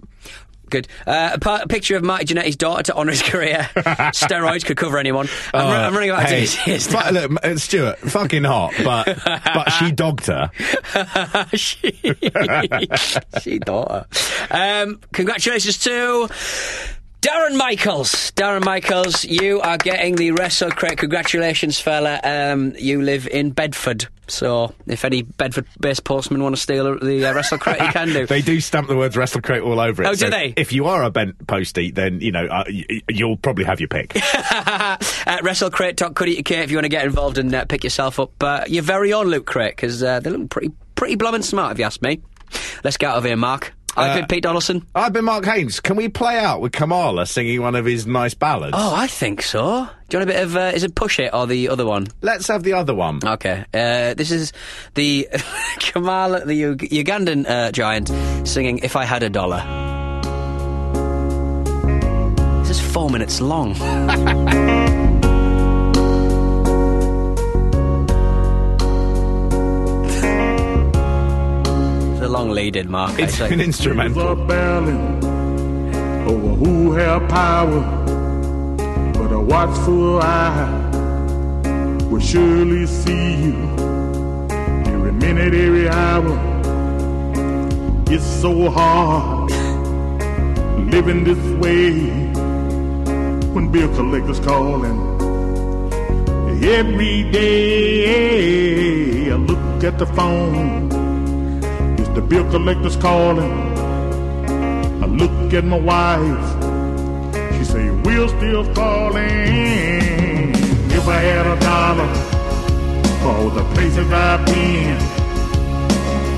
Good. 0.70 0.88
Uh, 1.06 1.38
a, 1.40 1.68
picture 1.68 1.96
of 1.96 2.02
Marty 2.02 2.24
Jannetty's 2.24 2.56
daughter 2.56 2.82
to 2.84 2.94
honour 2.94 3.12
his 3.12 3.22
career. 3.22 3.68
Steroids 4.12 4.64
could 4.64 4.76
cover 4.76 4.98
anyone. 4.98 5.28
I'm, 5.52 5.66
ru- 5.66 5.72
I'm 5.72 5.94
running 5.94 6.10
out 6.10 6.22
of 6.22 6.28
hey, 6.28 6.40
days 6.40 6.54
here. 6.54 6.78
fu- 6.80 7.12
look, 7.12 7.44
uh, 7.44 7.56
Stuart, 7.56 7.98
fucking 7.98 8.44
hot, 8.44 8.72
but 8.82 9.06
but 9.24 9.68
she 9.70 9.92
dogged 9.92 10.26
her. 10.26 10.50
she, 11.54 11.92
she 13.42 13.58
daughter. 13.58 14.06
Um, 14.50 15.00
congratulations 15.12 15.78
to 15.78 16.28
Darren 17.24 17.56
Michaels. 17.56 18.32
Darren 18.32 18.66
Michaels, 18.66 19.24
you 19.24 19.58
are 19.62 19.78
getting 19.78 20.14
the 20.14 20.32
Wrestle 20.32 20.70
Crate. 20.70 20.98
Congratulations, 20.98 21.80
fella. 21.80 22.20
Um, 22.22 22.74
you 22.78 23.00
live 23.00 23.26
in 23.26 23.50
Bedford. 23.50 24.08
So, 24.28 24.74
if 24.86 25.06
any 25.06 25.22
Bedford-based 25.22 26.04
postman 26.04 26.42
want 26.42 26.54
to 26.54 26.60
steal 26.60 26.98
the 26.98 27.24
uh, 27.24 27.32
Wrestle 27.32 27.56
Crate, 27.56 27.80
you 27.80 27.88
can 27.88 28.08
do. 28.08 28.26
They 28.34 28.42
do 28.42 28.60
stamp 28.60 28.88
the 28.88 28.96
words 28.96 29.16
"wrestle 29.16 29.40
crate" 29.40 29.62
all 29.62 29.80
over 29.80 30.02
it. 30.02 30.06
Oh, 30.06 30.10
do 30.10 30.16
so 30.16 30.28
they? 30.30 30.52
If 30.54 30.74
you 30.74 30.84
are 30.84 31.02
a 31.02 31.10
bent 31.10 31.46
postie, 31.46 31.90
then 31.90 32.20
you 32.20 32.30
know 32.30 32.44
uh, 32.44 32.64
y- 32.68 33.00
you'll 33.08 33.38
probably 33.38 33.64
have 33.64 33.80
your 33.80 33.88
pick. 33.88 34.14
at 34.44 35.00
WrestleCrate.co.uk 35.42 36.50
if 36.50 36.70
you 36.70 36.76
want 36.76 36.84
to 36.84 36.90
get 36.90 37.06
involved 37.06 37.38
and 37.38 37.54
uh, 37.54 37.64
pick 37.64 37.84
yourself 37.84 38.20
up 38.20 38.42
uh, 38.42 38.64
your 38.68 38.82
very 38.82 39.14
own 39.14 39.28
Loot 39.28 39.46
Crate, 39.46 39.76
because 39.76 40.02
uh, 40.02 40.20
they 40.20 40.28
look 40.28 40.50
pretty, 40.50 40.72
pretty 40.94 41.14
blooming 41.14 41.40
smart, 41.42 41.72
if 41.72 41.78
you 41.78 41.86
ask 41.86 42.02
me. 42.02 42.20
Let's 42.82 42.98
get 42.98 43.10
out 43.12 43.16
of 43.16 43.24
here, 43.24 43.36
Mark. 43.36 43.72
I've 43.96 44.10
Uh, 44.10 44.14
been 44.16 44.26
Pete 44.26 44.42
Donaldson. 44.42 44.84
I've 44.94 45.12
been 45.12 45.24
Mark 45.24 45.44
Haynes. 45.44 45.78
Can 45.80 45.96
we 45.96 46.08
play 46.08 46.38
out 46.38 46.60
with 46.60 46.72
Kamala 46.72 47.26
singing 47.26 47.62
one 47.62 47.74
of 47.76 47.84
his 47.84 48.06
nice 48.06 48.34
ballads? 48.34 48.74
Oh, 48.76 48.94
I 48.94 49.06
think 49.06 49.40
so. 49.42 49.88
Do 50.08 50.16
you 50.16 50.18
want 50.20 50.30
a 50.30 50.32
bit 50.34 50.42
of, 50.42 50.56
uh, 50.56 50.72
is 50.74 50.82
it 50.82 50.94
Push 50.94 51.18
It 51.20 51.32
or 51.32 51.46
the 51.46 51.68
other 51.68 51.86
one? 51.86 52.08
Let's 52.20 52.48
have 52.48 52.62
the 52.64 52.72
other 52.74 52.94
one. 52.94 53.20
Okay, 53.24 53.64
uh, 53.72 54.14
this 54.14 54.30
is 54.30 54.52
the 54.94 55.28
Kamala, 55.80 56.44
the 56.44 56.64
Ug- 56.64 56.78
Ugandan 56.90 57.48
uh, 57.48 57.72
giant, 57.72 58.10
singing 58.46 58.78
"If 58.82 58.96
I 58.96 59.04
Had 59.04 59.22
a 59.22 59.30
Dollar." 59.30 59.62
This 62.62 62.70
is 62.70 62.80
four 62.92 63.10
minutes 63.10 63.40
long. 63.40 63.74
it's 72.44 72.44
a 72.44 72.46
long 72.46 72.54
lead 72.54 72.76
in, 72.76 72.90
Mark. 72.90 73.18
It's 73.18 73.40
I 73.40 73.44
an 73.44 73.50
think. 73.50 73.62
instrumental. 73.62 74.28
over 76.28 76.54
who 76.56 76.92
have 76.92 77.28
power, 77.28 77.80
but 79.12 79.32
a 79.32 79.40
watchful 79.40 80.20
eye 80.20 80.90
will 82.10 82.20
surely 82.20 82.86
see 82.86 83.34
you 83.44 83.54
every 84.86 85.12
minute, 85.12 85.54
every 85.54 85.88
hour. 85.88 86.38
It's 88.10 88.24
so 88.24 88.70
hard 88.70 89.50
living 90.92 91.24
this 91.24 91.38
way 91.60 91.92
when 93.54 93.70
bill 93.72 93.88
collectors 93.96 94.40
calling. 94.40 95.12
Every 96.62 97.30
day 97.30 99.30
I 99.30 99.34
look 99.36 99.84
at 99.84 99.98
the 99.98 100.06
phone, 100.06 100.86
it's 100.86 100.94
The 102.14 102.22
bill 102.22 102.48
collector's 102.48 102.96
calling. 102.96 103.52
I 105.02 105.06
look 105.06 105.52
at 105.52 105.64
my 105.64 105.76
wife. 105.76 106.46
She 107.58 107.64
say, 107.64 107.90
we're 107.90 108.28
still 108.28 108.62
falling. 108.72 110.54
If 110.92 111.08
I 111.08 111.18
had 111.18 111.44
a 111.44 111.58
dollar 111.58 112.06
for 113.20 113.50
the 113.50 113.64
places 113.74 114.12
I've 114.12 114.46
been, 114.46 114.96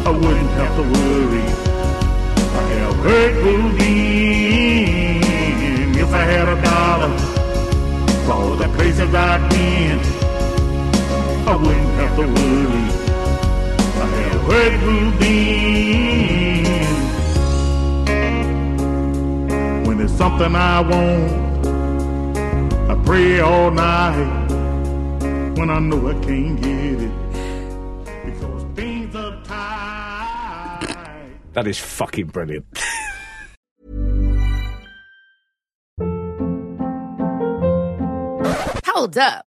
I 0.07 0.11
wouldn't 0.11 0.51
have 0.61 0.75
to 0.77 0.83
worry. 0.83 1.45
I 2.57 2.63
have 2.81 2.97
heard 3.05 3.35
Boudin. 3.45 5.21
If 5.95 6.11
I 6.11 6.25
had 6.25 6.49
a 6.49 6.57
dollar 6.63 7.13
for 8.25 8.57
the 8.57 8.69
places 8.77 9.15
I've 9.15 9.51
been, 9.51 10.01
I 11.47 11.55
wouldn't 11.55 11.95
have 12.01 12.17
to 12.17 12.27
worry. 12.27 13.06
I 14.49 14.53
have 14.53 14.81
heard 14.81 14.81
Boudin. 14.81 15.47
When 19.87 20.01
it's 20.01 20.13
something 20.13 20.55
I 20.55 20.81
want, 20.81 21.67
I 22.91 22.95
pray 23.05 23.41
all 23.41 23.71
night. 23.73 24.47
When 25.59 25.69
I 25.71 25.81
know 25.81 26.09
I 26.09 26.15
can't 26.25 26.61
get 26.61 27.01
it, 27.01 27.11
because 28.25 28.65
things 28.75 29.17
are 29.17 29.43
tight. 29.45 30.87
That 31.55 31.67
is 31.67 31.79
fucking 31.79 32.27
brilliant. 32.27 32.67
Hold 38.85 39.19
up. 39.19 39.47